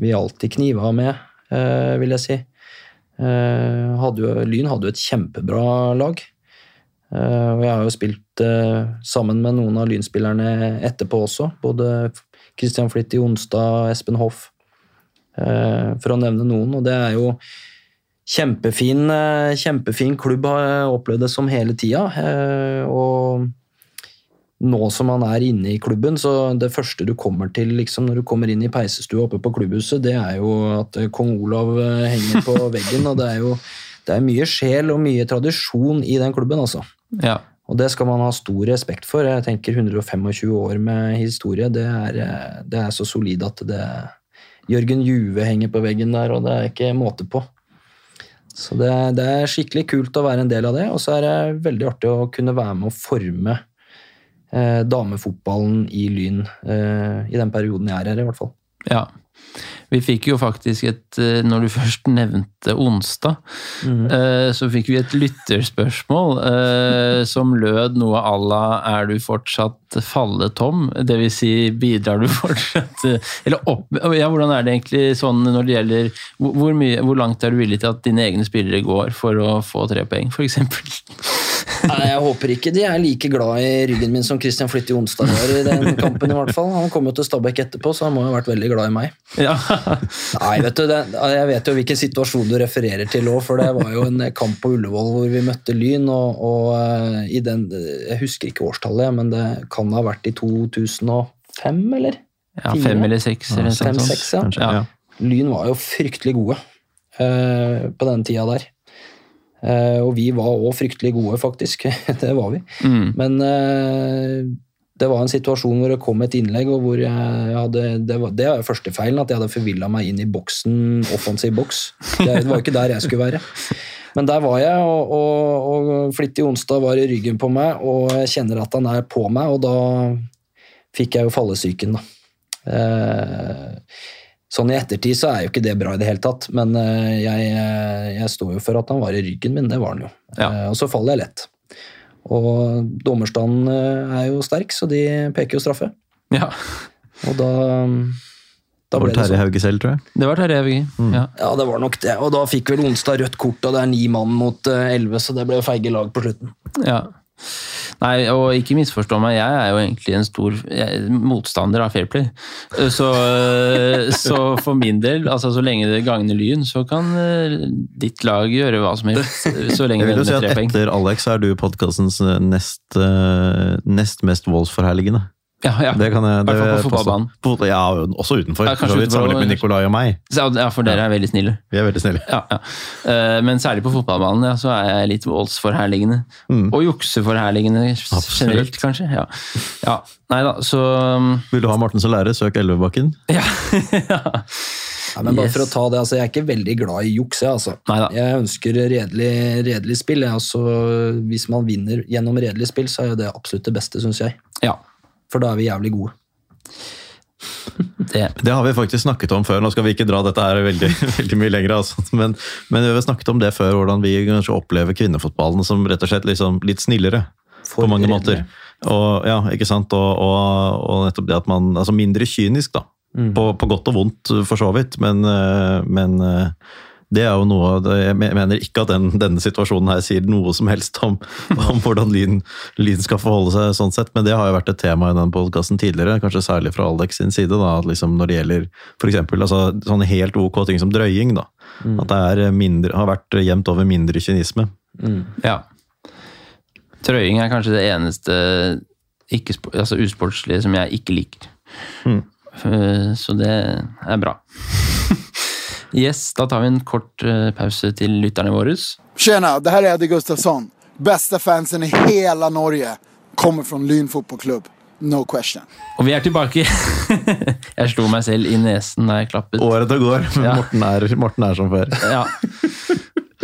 vi 0.00 0.12
alltid 0.12 0.56
kniva 0.56 0.90
med, 0.92 1.14
eh, 1.50 1.94
vil 2.00 2.14
jeg 2.16 2.22
si. 2.24 2.38
Eh, 3.20 3.90
hadde 4.00 4.24
jo, 4.24 4.32
Lyn 4.48 4.70
hadde 4.70 4.88
jo 4.88 4.94
et 4.94 5.02
kjempebra 5.02 5.66
lag. 5.98 6.22
Eh, 7.14 7.50
og 7.52 7.62
jeg 7.62 7.70
har 7.70 7.84
jo 7.84 7.92
spilt 7.94 8.42
eh, 8.42 8.80
sammen 9.06 9.42
med 9.44 9.60
noen 9.60 9.78
av 9.78 9.90
Lynspillerne 9.90 10.80
etterpå 10.86 11.20
også. 11.28 11.52
Både 11.62 12.10
Christian 12.58 12.90
Flitti 12.90 13.20
Onstad, 13.22 13.92
Espen 13.92 14.18
Hoff, 14.18 14.48
for 15.34 16.14
å 16.14 16.16
nevne 16.20 16.44
noen. 16.46 16.76
Og 16.78 16.84
det 16.86 16.92
er 16.94 17.16
jo 17.16 17.32
kjempefin, 18.24 19.10
eh, 19.10 19.56
kjempefin 19.56 20.16
klubb, 20.16 20.46
har 20.48 20.64
jeg 20.64 20.96
opplevd 20.96 21.20
det 21.26 21.30
som 21.30 21.48
hele 21.48 21.76
tida. 21.76 22.06
Eh, 22.16 22.88
og 22.88 23.48
nå 24.64 24.90
som 24.90 25.10
man 25.12 25.22
er 25.28 25.44
inne 25.44 25.74
i 25.74 25.78
klubben, 25.78 26.16
så 26.16 26.56
det 26.58 26.72
første 26.72 27.04
du 27.04 27.14
kommer 27.14 27.52
til 27.52 27.74
liksom, 27.76 28.06
når 28.08 28.20
du 28.20 28.22
kommer 28.22 28.48
inn 28.48 28.62
i 28.64 28.72
peisestua 28.72 29.26
oppe 29.26 29.40
på 29.42 29.52
klubbhuset, 29.52 30.00
det 30.02 30.14
er 30.16 30.38
jo 30.38 30.80
at 30.80 30.96
eh, 30.96 31.10
kong 31.12 31.36
Olav 31.44 31.76
henger 32.08 32.44
på 32.46 32.56
veggen. 32.76 33.06
Og 33.06 33.18
det 33.20 33.28
er 33.28 33.42
jo 33.44 33.56
det 34.04 34.12
er 34.12 34.24
mye 34.24 34.44
sjel 34.48 34.92
og 34.92 35.00
mye 35.00 35.24
tradisjon 35.24 36.02
i 36.04 36.18
den 36.20 36.32
klubben, 36.32 36.60
altså. 36.60 36.82
Ja. 37.22 37.38
Og 37.64 37.78
det 37.80 37.88
skal 37.92 38.04
man 38.04 38.20
ha 38.20 38.28
stor 38.36 38.66
respekt 38.68 39.06
for. 39.08 39.24
Jeg 39.24 39.44
tenker 39.46 39.72
125 39.72 40.50
år 40.52 40.76
med 40.76 41.16
historie, 41.16 41.70
det 41.72 41.86
er, 41.88 42.18
det 42.68 42.82
er 42.82 42.92
så 42.92 43.06
solid 43.08 43.40
at 43.46 43.62
det 43.64 43.80
Jørgen 44.68 45.00
Juve 45.04 45.44
henger 45.44 45.72
på 45.72 45.80
veggen 45.84 46.12
der, 46.12 46.32
og 46.36 46.44
det 46.44 46.52
er 46.52 46.68
ikke 46.68 46.92
måte 46.96 47.24
på. 47.24 47.40
Så 48.54 48.76
det, 48.78 48.90
det, 49.18 49.24
er 49.26 49.50
skikkelig 49.50 49.84
kult 49.90 50.18
å 50.20 50.24
være 50.28 50.44
en 50.44 50.50
del 50.50 50.68
av 50.68 50.76
det, 50.78 50.86
og 50.94 51.00
så 51.02 51.16
er 51.16 51.24
det 51.24 51.62
veldig 51.64 51.88
artig 51.90 52.10
å 52.10 52.28
kunne 52.34 52.54
være 52.54 52.76
med 52.78 52.90
å 52.92 52.94
forme 52.94 53.56
eh, 54.54 54.82
damefotballen 54.86 55.88
i 55.90 56.06
Lyn 56.14 56.44
eh, 56.46 57.26
i 57.32 57.40
den 57.40 57.50
perioden 57.54 57.90
jeg 57.90 57.98
er 57.98 58.12
her, 58.12 58.22
i 58.22 58.28
hvert 58.28 58.38
fall. 58.38 58.52
Ja, 58.86 59.08
vi 59.92 60.00
fikk 60.02 60.28
jo 60.32 60.38
faktisk 60.40 60.86
et 60.88 61.18
eh, 61.22 61.42
Når 61.46 61.64
du 61.64 61.68
først 61.78 62.08
nevnte 62.10 62.74
onsdag, 62.80 63.36
mm. 63.84 64.06
så 64.56 64.68
fikk 64.72 64.88
vi 64.88 64.96
et 64.98 65.14
lytterspørsmål 65.14 66.40
eh, 66.48 67.20
som 67.34 67.54
lød 67.60 67.98
noe 68.00 68.22
à 68.22 68.34
la 68.40 68.64
Er 68.94 69.10
du 69.10 69.18
fortsatt 69.22 69.98
falletom? 70.02 70.88
Det 71.06 71.18
vil 71.20 71.32
si, 71.32 71.52
bidrar 71.70 72.22
du 72.22 72.28
fortsatt 72.42 73.06
Eller 73.44 73.60
opp, 73.70 73.86
ja, 73.92 74.30
hvordan 74.30 74.54
er 74.56 74.66
det 74.66 74.78
egentlig 74.78 75.04
sånn 75.20 75.44
når 75.46 75.68
det 75.68 75.76
gjelder 75.78 76.12
hvor, 76.42 76.74
mye, 76.76 77.00
hvor 77.04 77.20
langt 77.20 77.44
er 77.44 77.54
du 77.54 77.60
villig 77.60 77.82
til 77.82 77.92
at 77.92 78.04
dine 78.06 78.24
egne 78.26 78.46
spillere 78.48 78.82
går 78.84 79.14
for 79.16 79.38
å 79.38 79.58
få 79.64 79.86
tre 79.90 80.06
poeng, 80.08 80.32
f.eks.? 80.34 81.43
Nei, 81.88 82.00
Jeg 82.08 82.20
håper 82.24 82.52
ikke 82.54 82.72
de 82.74 82.84
er 82.88 83.00
like 83.00 83.28
glad 83.32 83.60
i 83.62 83.70
ryggen 83.90 84.12
min 84.14 84.24
som 84.26 84.38
Christian 84.40 84.70
Flytte 84.70 84.94
Onsdag 84.96 85.30
var 85.30 85.52
i 85.52 85.62
den 85.66 85.96
kampen. 85.98 86.32
i 86.32 86.38
hvert 86.38 86.52
fall. 86.56 86.70
Han 86.74 86.90
kom 86.92 87.08
jo 87.08 87.14
til 87.16 87.26
Stabæk 87.28 87.62
etterpå, 87.66 87.92
så 87.96 88.08
han 88.08 88.16
må 88.16 88.24
ha 88.26 88.32
vært 88.34 88.50
veldig 88.52 88.70
glad 88.72 88.90
i 88.90 88.94
meg. 88.94 89.14
Ja. 89.40 89.54
Nei, 90.42 90.56
vet 90.64 90.78
du, 90.78 90.84
det, 90.90 91.00
Jeg 91.34 91.48
vet 91.50 91.70
jo 91.70 91.76
hvilken 91.78 92.00
situasjon 92.00 92.50
du 92.50 92.56
refererer 92.60 93.10
til 93.10 93.30
òg, 93.32 93.40
for 93.46 93.60
det 93.60 93.70
var 93.76 93.94
jo 93.94 94.06
en 94.08 94.26
kamp 94.36 94.60
på 94.62 94.74
Ullevål 94.76 95.10
hvor 95.14 95.32
vi 95.32 95.44
møtte 95.44 95.76
Lyn. 95.76 96.08
og, 96.12 96.42
og 96.50 96.68
uh, 96.76 97.22
i 97.28 97.40
den, 97.44 97.66
Jeg 98.10 98.20
husker 98.22 98.52
ikke 98.52 98.68
årstallet, 98.68 99.14
men 99.16 99.32
det 99.34 99.46
kan 99.74 99.92
ha 99.96 100.04
vært 100.06 100.28
i 100.30 100.34
2005, 100.36 101.82
eller? 102.00 102.20
Ja, 102.60 102.76
fem 102.78 103.02
eller 103.02 103.18
seks. 103.22 103.56
Eller 103.58 103.74
fem, 103.74 103.98
seks, 103.98 104.30
ja. 104.36 104.70
ja. 104.80 104.84
Lyn 105.22 105.50
var 105.50 105.66
jo 105.70 105.74
fryktelig 105.78 106.36
gode 106.36 106.58
uh, 107.18 107.90
på 107.94 108.10
den 108.10 108.24
tida 108.26 108.46
der. 108.52 108.68
Uh, 109.64 110.04
og 110.04 110.12
vi 110.18 110.28
var 110.36 110.50
òg 110.52 110.76
fryktelig 110.76 111.14
gode, 111.16 111.40
faktisk. 111.40 111.88
det 112.22 112.34
var 112.36 112.52
vi. 112.52 112.60
Mm. 112.84 113.08
Men 113.16 113.40
det 114.94 115.08
var 115.10 115.24
en 115.24 115.30
situasjon 115.30 115.80
hvor 115.80 115.90
det 115.90 116.02
kom 116.04 116.22
et 116.22 116.36
innlegg, 116.38 116.68
og 116.70 116.84
hvor 116.84 117.00
jeg 117.00 117.56
hadde 117.56 117.86
Det 118.06 118.18
var, 118.20 118.34
det 118.36 118.46
var 118.50 118.66
første 118.66 118.92
feilen, 118.94 119.18
at 119.22 119.32
jeg 119.32 119.40
hadde 119.40 119.50
forvilla 119.50 119.88
meg 119.90 120.10
inn 120.10 120.22
i 120.22 120.28
boksen, 120.30 120.76
offensiv 121.16 121.56
boks. 121.56 121.88
Det 122.20 122.44
var 122.46 122.62
ikke 122.62 122.76
der 122.76 122.94
jeg 122.94 123.06
skulle 123.06 123.32
være. 123.32 123.42
Men 124.14 124.28
der 124.30 124.42
var 124.44 124.60
jeg, 124.62 124.78
og, 124.78 125.10
og, 125.10 125.62
og 125.70 126.14
Flittig 126.14 126.44
Onsdag 126.46 126.82
var 126.84 127.00
i 127.00 127.06
ryggen 127.10 127.38
på 127.40 127.50
meg, 127.50 127.82
og 127.82 128.12
jeg 128.20 128.30
kjenner 128.36 128.62
at 128.62 128.76
han 128.78 128.86
er 128.92 129.02
på 129.10 129.26
meg, 129.26 129.50
og 129.50 129.64
da 129.64 129.74
fikk 130.94 131.18
jeg 131.18 131.26
jo 131.26 131.34
fallesyken, 131.34 131.96
da. 131.96 132.04
Eh, 132.64 133.72
sånn 134.54 134.70
i 134.70 134.76
ettertid 134.78 135.18
så 135.18 135.32
er 135.32 135.44
jo 135.44 135.52
ikke 135.52 135.64
det 135.64 135.74
bra 135.80 135.94
i 135.94 136.00
det 136.00 136.06
hele 136.08 136.22
tatt, 136.22 136.46
men 136.54 136.76
eh, 136.78 137.24
jeg, 137.24 137.48
jeg 138.20 138.30
står 138.36 138.54
jo 138.56 138.62
for 138.62 138.78
at 138.80 138.92
han 138.92 139.02
var 139.02 139.16
i 139.16 139.24
ryggen 139.26 139.56
min, 139.56 139.70
det 139.70 139.80
var 139.82 139.96
han 139.96 140.06
jo. 140.06 140.12
Ja. 140.38 140.48
Eh, 140.48 140.68
og 140.70 140.78
så 140.78 140.90
faller 140.90 141.16
jeg 141.16 141.24
lett. 141.24 141.46
Og 142.34 142.92
dommerstanden 143.04 143.68
eh, 143.72 144.14
er 144.20 144.28
jo 144.30 144.44
sterk, 144.46 144.72
så 144.74 144.88
de 144.90 145.02
peker 145.36 145.58
jo 145.58 145.64
straffe. 145.64 145.90
Ja. 146.34 146.52
Og 147.28 147.36
da 147.38 147.50
ble 147.50 148.14
det 148.94 149.00
var 149.00 149.12
Terje 149.16 149.32
sånn. 149.32 149.40
Hauge 149.42 149.62
selv, 149.62 149.82
tror 149.82 149.94
jeg. 149.94 150.14
Det 150.14 150.30
var 150.30 150.38
Terje 150.38 150.60
Hauge, 150.60 150.86
mm. 150.98 151.12
ja. 151.16 151.24
ja. 151.40 151.50
det 151.58 151.66
var 151.66 151.82
nok 151.82 151.98
det. 152.04 152.14
Og 152.22 152.32
da 152.34 152.44
fikk 152.46 152.74
vel 152.74 152.84
Onsdag 152.86 153.20
rødt 153.24 153.38
kort, 153.40 153.60
og 153.66 153.74
det 153.74 153.82
er 153.82 153.90
ni 153.90 154.06
mann 154.12 154.32
mot 154.38 154.70
eh, 154.70 154.94
elleve, 154.94 155.20
så 155.22 155.34
det 155.36 155.46
ble 155.50 155.58
feige 155.66 155.92
lag 155.94 156.12
på 156.14 156.24
slutten. 156.24 156.54
Ja. 156.86 157.02
Nei, 158.00 158.26
og 158.32 158.54
ikke 158.56 158.76
misforstå 158.78 159.18
meg, 159.22 159.36
jeg 159.36 159.58
er 159.58 159.70
jo 159.70 159.80
egentlig 159.80 160.16
en 160.18 160.26
stor 160.26 160.56
motstander 161.10 161.84
av 161.84 161.94
Fair 161.94 162.08
Play. 162.10 162.28
Så, 162.92 163.08
så, 164.18 164.38
for 164.64 164.78
min 164.78 165.00
del, 165.02 165.28
altså 165.30 165.52
så 165.54 165.62
lenge 165.64 165.88
det 165.90 166.02
gagner 166.06 166.38
Lyn, 166.38 166.66
så 166.68 166.84
kan 166.88 167.12
eh, 167.18 167.56
ditt 168.00 168.24
lag 168.26 168.50
gjøre 168.52 168.82
hva 168.82 168.94
som 169.00 169.12
helst. 169.12 169.46
Så 169.78 169.88
lenge 169.90 170.08
det 170.08 170.18
er 170.20 170.42
tre 170.42 170.54
poeng. 170.56 170.72
Etter 170.72 170.92
Alex 170.92 171.28
er 171.30 171.42
du 171.42 171.50
podkastens 171.58 172.20
nest, 172.44 172.84
eh, 172.98 173.78
nest 173.84 174.24
mest 174.26 174.50
voldsforherligende. 174.50 175.26
Ja, 175.64 175.72
ja. 175.80 175.92
Det 175.96 176.10
kan 176.12 176.24
jeg, 176.28 176.44
det 176.46 176.54
på 176.60 176.90
fotballbanen. 176.90 177.28
På, 177.44 177.54
ja, 177.66 177.80
også 178.20 178.36
utenfor. 178.42 178.68
Ja, 178.68 178.74
kanskje 178.76 178.94
så 178.94 179.00
vidt, 179.00 179.08
utenfor 179.08 179.22
Sammenlignet 179.24 179.48
med. 179.48 179.52
Nikolai 179.56 179.80
og 179.86 179.92
meg. 179.94 180.18
Ja, 180.36 180.68
for 180.74 180.86
dere 180.86 181.06
er 181.06 181.12
veldig 181.14 181.30
snille. 181.32 181.54
Vi 181.72 181.80
er 181.80 181.86
veldig 181.88 182.02
snille. 182.04 182.20
Ja, 182.28 182.42
ja. 182.52 182.58
Eh, 183.10 183.38
Men 183.46 183.62
særlig 183.62 183.84
på 183.86 183.92
fotballbanen 183.94 184.44
ja, 184.50 184.54
så 184.60 184.72
er 184.74 184.90
jeg 184.90 185.12
litt 185.14 185.28
voldsforherligende. 185.28 186.20
Mm. 186.52 186.66
Og 186.74 186.84
jukseforherligende 186.84 187.86
generelt, 187.96 188.76
kanskje. 188.82 189.08
Ja. 189.08 189.24
ja. 189.86 189.98
Nei 190.32 190.40
da, 190.46 190.54
så 190.64 190.80
um, 191.18 191.34
Vil 191.52 191.62
du 191.64 191.68
ha 191.70 191.76
Morten 191.80 192.00
som 192.02 192.12
lærer, 192.12 192.36
søk 192.36 192.56
Elvebakken. 192.60 193.12
Ja. 193.32 193.44
ja. 194.12 194.20
Ja, 195.14 195.22
men 195.22 195.36
bare 195.36 195.46
Yes. 195.46 195.52
for 195.54 195.62
å 195.62 195.68
ta 195.70 195.82
det, 195.92 195.98
altså, 196.00 196.16
Jeg 196.16 196.24
er 196.24 196.30
ikke 196.32 196.46
veldig 196.48 196.74
glad 196.80 197.06
i 197.06 197.12
juks. 197.14 197.42
Jeg, 197.44 197.52
altså. 197.54 197.76
Neida. 197.88 198.08
jeg 198.16 198.40
ønsker 198.40 198.78
redelig, 198.90 199.28
redelig 199.68 199.98
spill. 200.00 200.24
Jeg, 200.26 200.32
altså, 200.40 200.62
hvis 201.28 201.46
man 201.52 201.68
vinner 201.68 202.02
gjennom 202.10 202.40
redelig 202.42 202.68
spill, 202.72 202.88
så 202.90 203.04
er 203.04 203.12
jo 203.12 203.20
det 203.20 203.30
absolutt 203.30 203.68
det 203.68 203.76
beste, 203.78 204.02
syns 204.04 204.20
jeg. 204.24 204.36
ja. 204.64 204.74
For 205.32 205.42
da 205.42 205.52
er 205.52 205.60
vi 205.60 205.70
jævlig 205.70 205.94
gode. 205.94 206.14
Det. 207.98 208.28
Det 208.42 208.52
har 208.52 208.62
vi 208.62 208.74
faktisk 208.76 209.02
snakket 209.02 209.32
om 209.34 209.44
før. 209.46 209.62
Nå 209.62 209.70
skal 209.74 209.86
vi 209.86 209.94
ikke 209.94 210.06
dra 210.06 210.20
dette 210.22 210.42
her 210.42 210.60
veldig, 210.62 210.90
veldig 211.18 211.38
mye 211.40 211.50
lenger, 211.50 211.72
altså. 211.80 212.04
men, 212.14 212.36
men 212.70 212.84
vi 212.86 212.92
har 212.94 213.02
snakket 213.02 213.32
om 213.32 213.40
det 213.42 213.50
før, 213.56 213.72
hvordan 213.80 214.04
vi 214.04 214.12
kanskje 214.28 214.54
opplever 214.54 214.94
kvinnefotballen 214.96 215.66
som 215.66 215.82
rett 215.90 216.04
og 216.04 216.12
slett 216.12 216.28
liksom 216.28 216.60
litt 216.66 216.84
snillere. 216.84 217.24
For 217.64 217.86
på 217.86 217.90
mange 217.90 218.10
måter. 218.10 218.44
Og, 218.84 219.24
ja, 219.26 219.38
ikke 219.54 219.66
sant? 219.68 219.92
Og, 219.96 220.10
og, 220.20 220.82
og 220.84 221.06
nettopp 221.06 221.30
det 221.30 221.38
at 221.38 221.46
man 221.48 221.72
Altså 221.80 221.94
mindre 221.96 222.28
kynisk, 222.28 222.74
da. 222.76 222.84
Mm. 223.16 223.30
På, 223.36 223.46
på 223.56 223.68
godt 223.70 223.88
og 223.92 223.96
vondt, 223.96 224.32
for 224.44 224.60
så 224.60 224.70
vidt. 224.76 224.98
Men, 225.02 225.22
eh, 225.24 225.86
men 225.86 226.18
eh, 226.20 226.74
det 227.14 227.22
er 227.24 227.32
jo 227.38 227.44
noe 227.48 227.68
av 227.76 227.82
det- 227.86 227.98
Jeg 228.04 228.16
mener 228.18 228.58
ikke 228.60 228.82
at 228.82 228.88
den, 228.90 229.10
denne 229.18 229.40
situasjonen 229.42 229.88
her 229.92 230.00
sier 230.04 230.24
noe 230.28 230.52
som 230.56 230.68
helst 230.70 230.98
om, 231.06 231.18
om 231.56 231.80
hvordan 231.84 232.10
Lyn, 232.12 232.40
Lyn 232.78 233.02
skal 233.04 233.18
forholde 233.22 233.52
seg, 233.54 233.74
sånn 233.78 233.92
sett, 233.94 234.10
men 234.14 234.24
det 234.26 234.34
har 234.36 234.48
jo 234.50 234.56
vært 234.58 234.68
et 234.74 234.78
tema 234.82 235.10
i 235.10 235.16
den 235.18 235.32
podkasten 235.34 235.78
tidligere, 235.80 236.20
kanskje 236.22 236.42
særlig 236.44 236.74
fra 236.74 236.88
Alex 236.90 237.16
sin 237.22 237.30
side. 237.34 237.48
da, 237.54 237.78
at 237.78 237.84
liksom 237.88 238.16
Når 238.18 238.26
det 238.30 238.38
gjelder 238.40 238.66
for 239.00 239.08
eksempel, 239.10 239.40
altså, 239.46 239.60
sånne 239.84 240.06
helt 240.10 240.36
ok 240.36 240.66
ting 240.66 240.78
som 240.78 240.90
drøying. 240.92 241.34
da, 241.34 241.46
At 242.00 242.08
det 242.08 242.46
er 242.46 242.52
mindre, 242.52 242.92
har 242.94 243.06
vært 243.06 243.30
jevnt 243.44 243.68
over 243.68 243.84
mindre 243.84 244.20
kynisme. 244.20 244.68
Mm. 245.02 245.24
Ja. 245.42 245.62
Trøying 247.04 247.40
er 247.42 247.50
kanskje 247.52 247.74
det 247.74 247.84
eneste 247.92 248.36
ikke, 249.32 249.56
altså 249.74 249.98
usportslige 250.00 250.62
som 250.62 250.74
jeg 250.74 251.00
ikke 251.00 251.14
liker. 251.16 251.48
Mm. 252.06 252.22
Så 253.18 253.34
det 253.36 253.50
er 253.50 254.16
bra. 254.22 254.36
Yes, 255.94 256.32
da 256.34 256.46
tar 256.50 256.60
vi 256.60 256.66
en 256.72 256.80
kort 256.80 257.22
eh, 257.22 257.50
pause 257.54 257.92
til 257.94 258.18
lytterne 258.22 258.50
våre. 258.50 258.74
Tjena, 259.16 259.56
det 259.62 259.70
her 259.70 259.84
er 259.84 259.94
Eddie 259.94 260.10
Gustafsson. 260.10 260.66
Beste 260.98 261.38
fansen 261.38 261.86
i 261.86 261.90
hele 261.90 262.48
Norge 262.50 262.96
kommer 263.38 263.66
fra 263.66 263.78
Lyn 263.78 264.08
fotballklubb. 264.10 264.66
No 265.04 265.24
question. 265.28 265.62
Og 265.98 266.06
vi 266.06 266.14
er 266.16 266.22
tilbake. 266.24 266.64
jeg 267.78 267.92
slo 267.92 268.06
meg 268.10 268.24
selv 268.26 268.48
i 268.50 268.58
nesen 268.58 269.10
da 269.10 269.20
jeg 269.20 269.30
klappet. 269.34 269.62
Året 269.62 269.90
det 269.90 269.98
går, 270.02 270.26
men 270.36 270.46
Ja. 270.48 270.54
Morten, 270.58 270.84
er, 270.86 271.06
Morten 271.20 271.46
er 271.46 271.58
som 271.58 271.70
før. 271.72 271.90
Ja. 272.10 272.24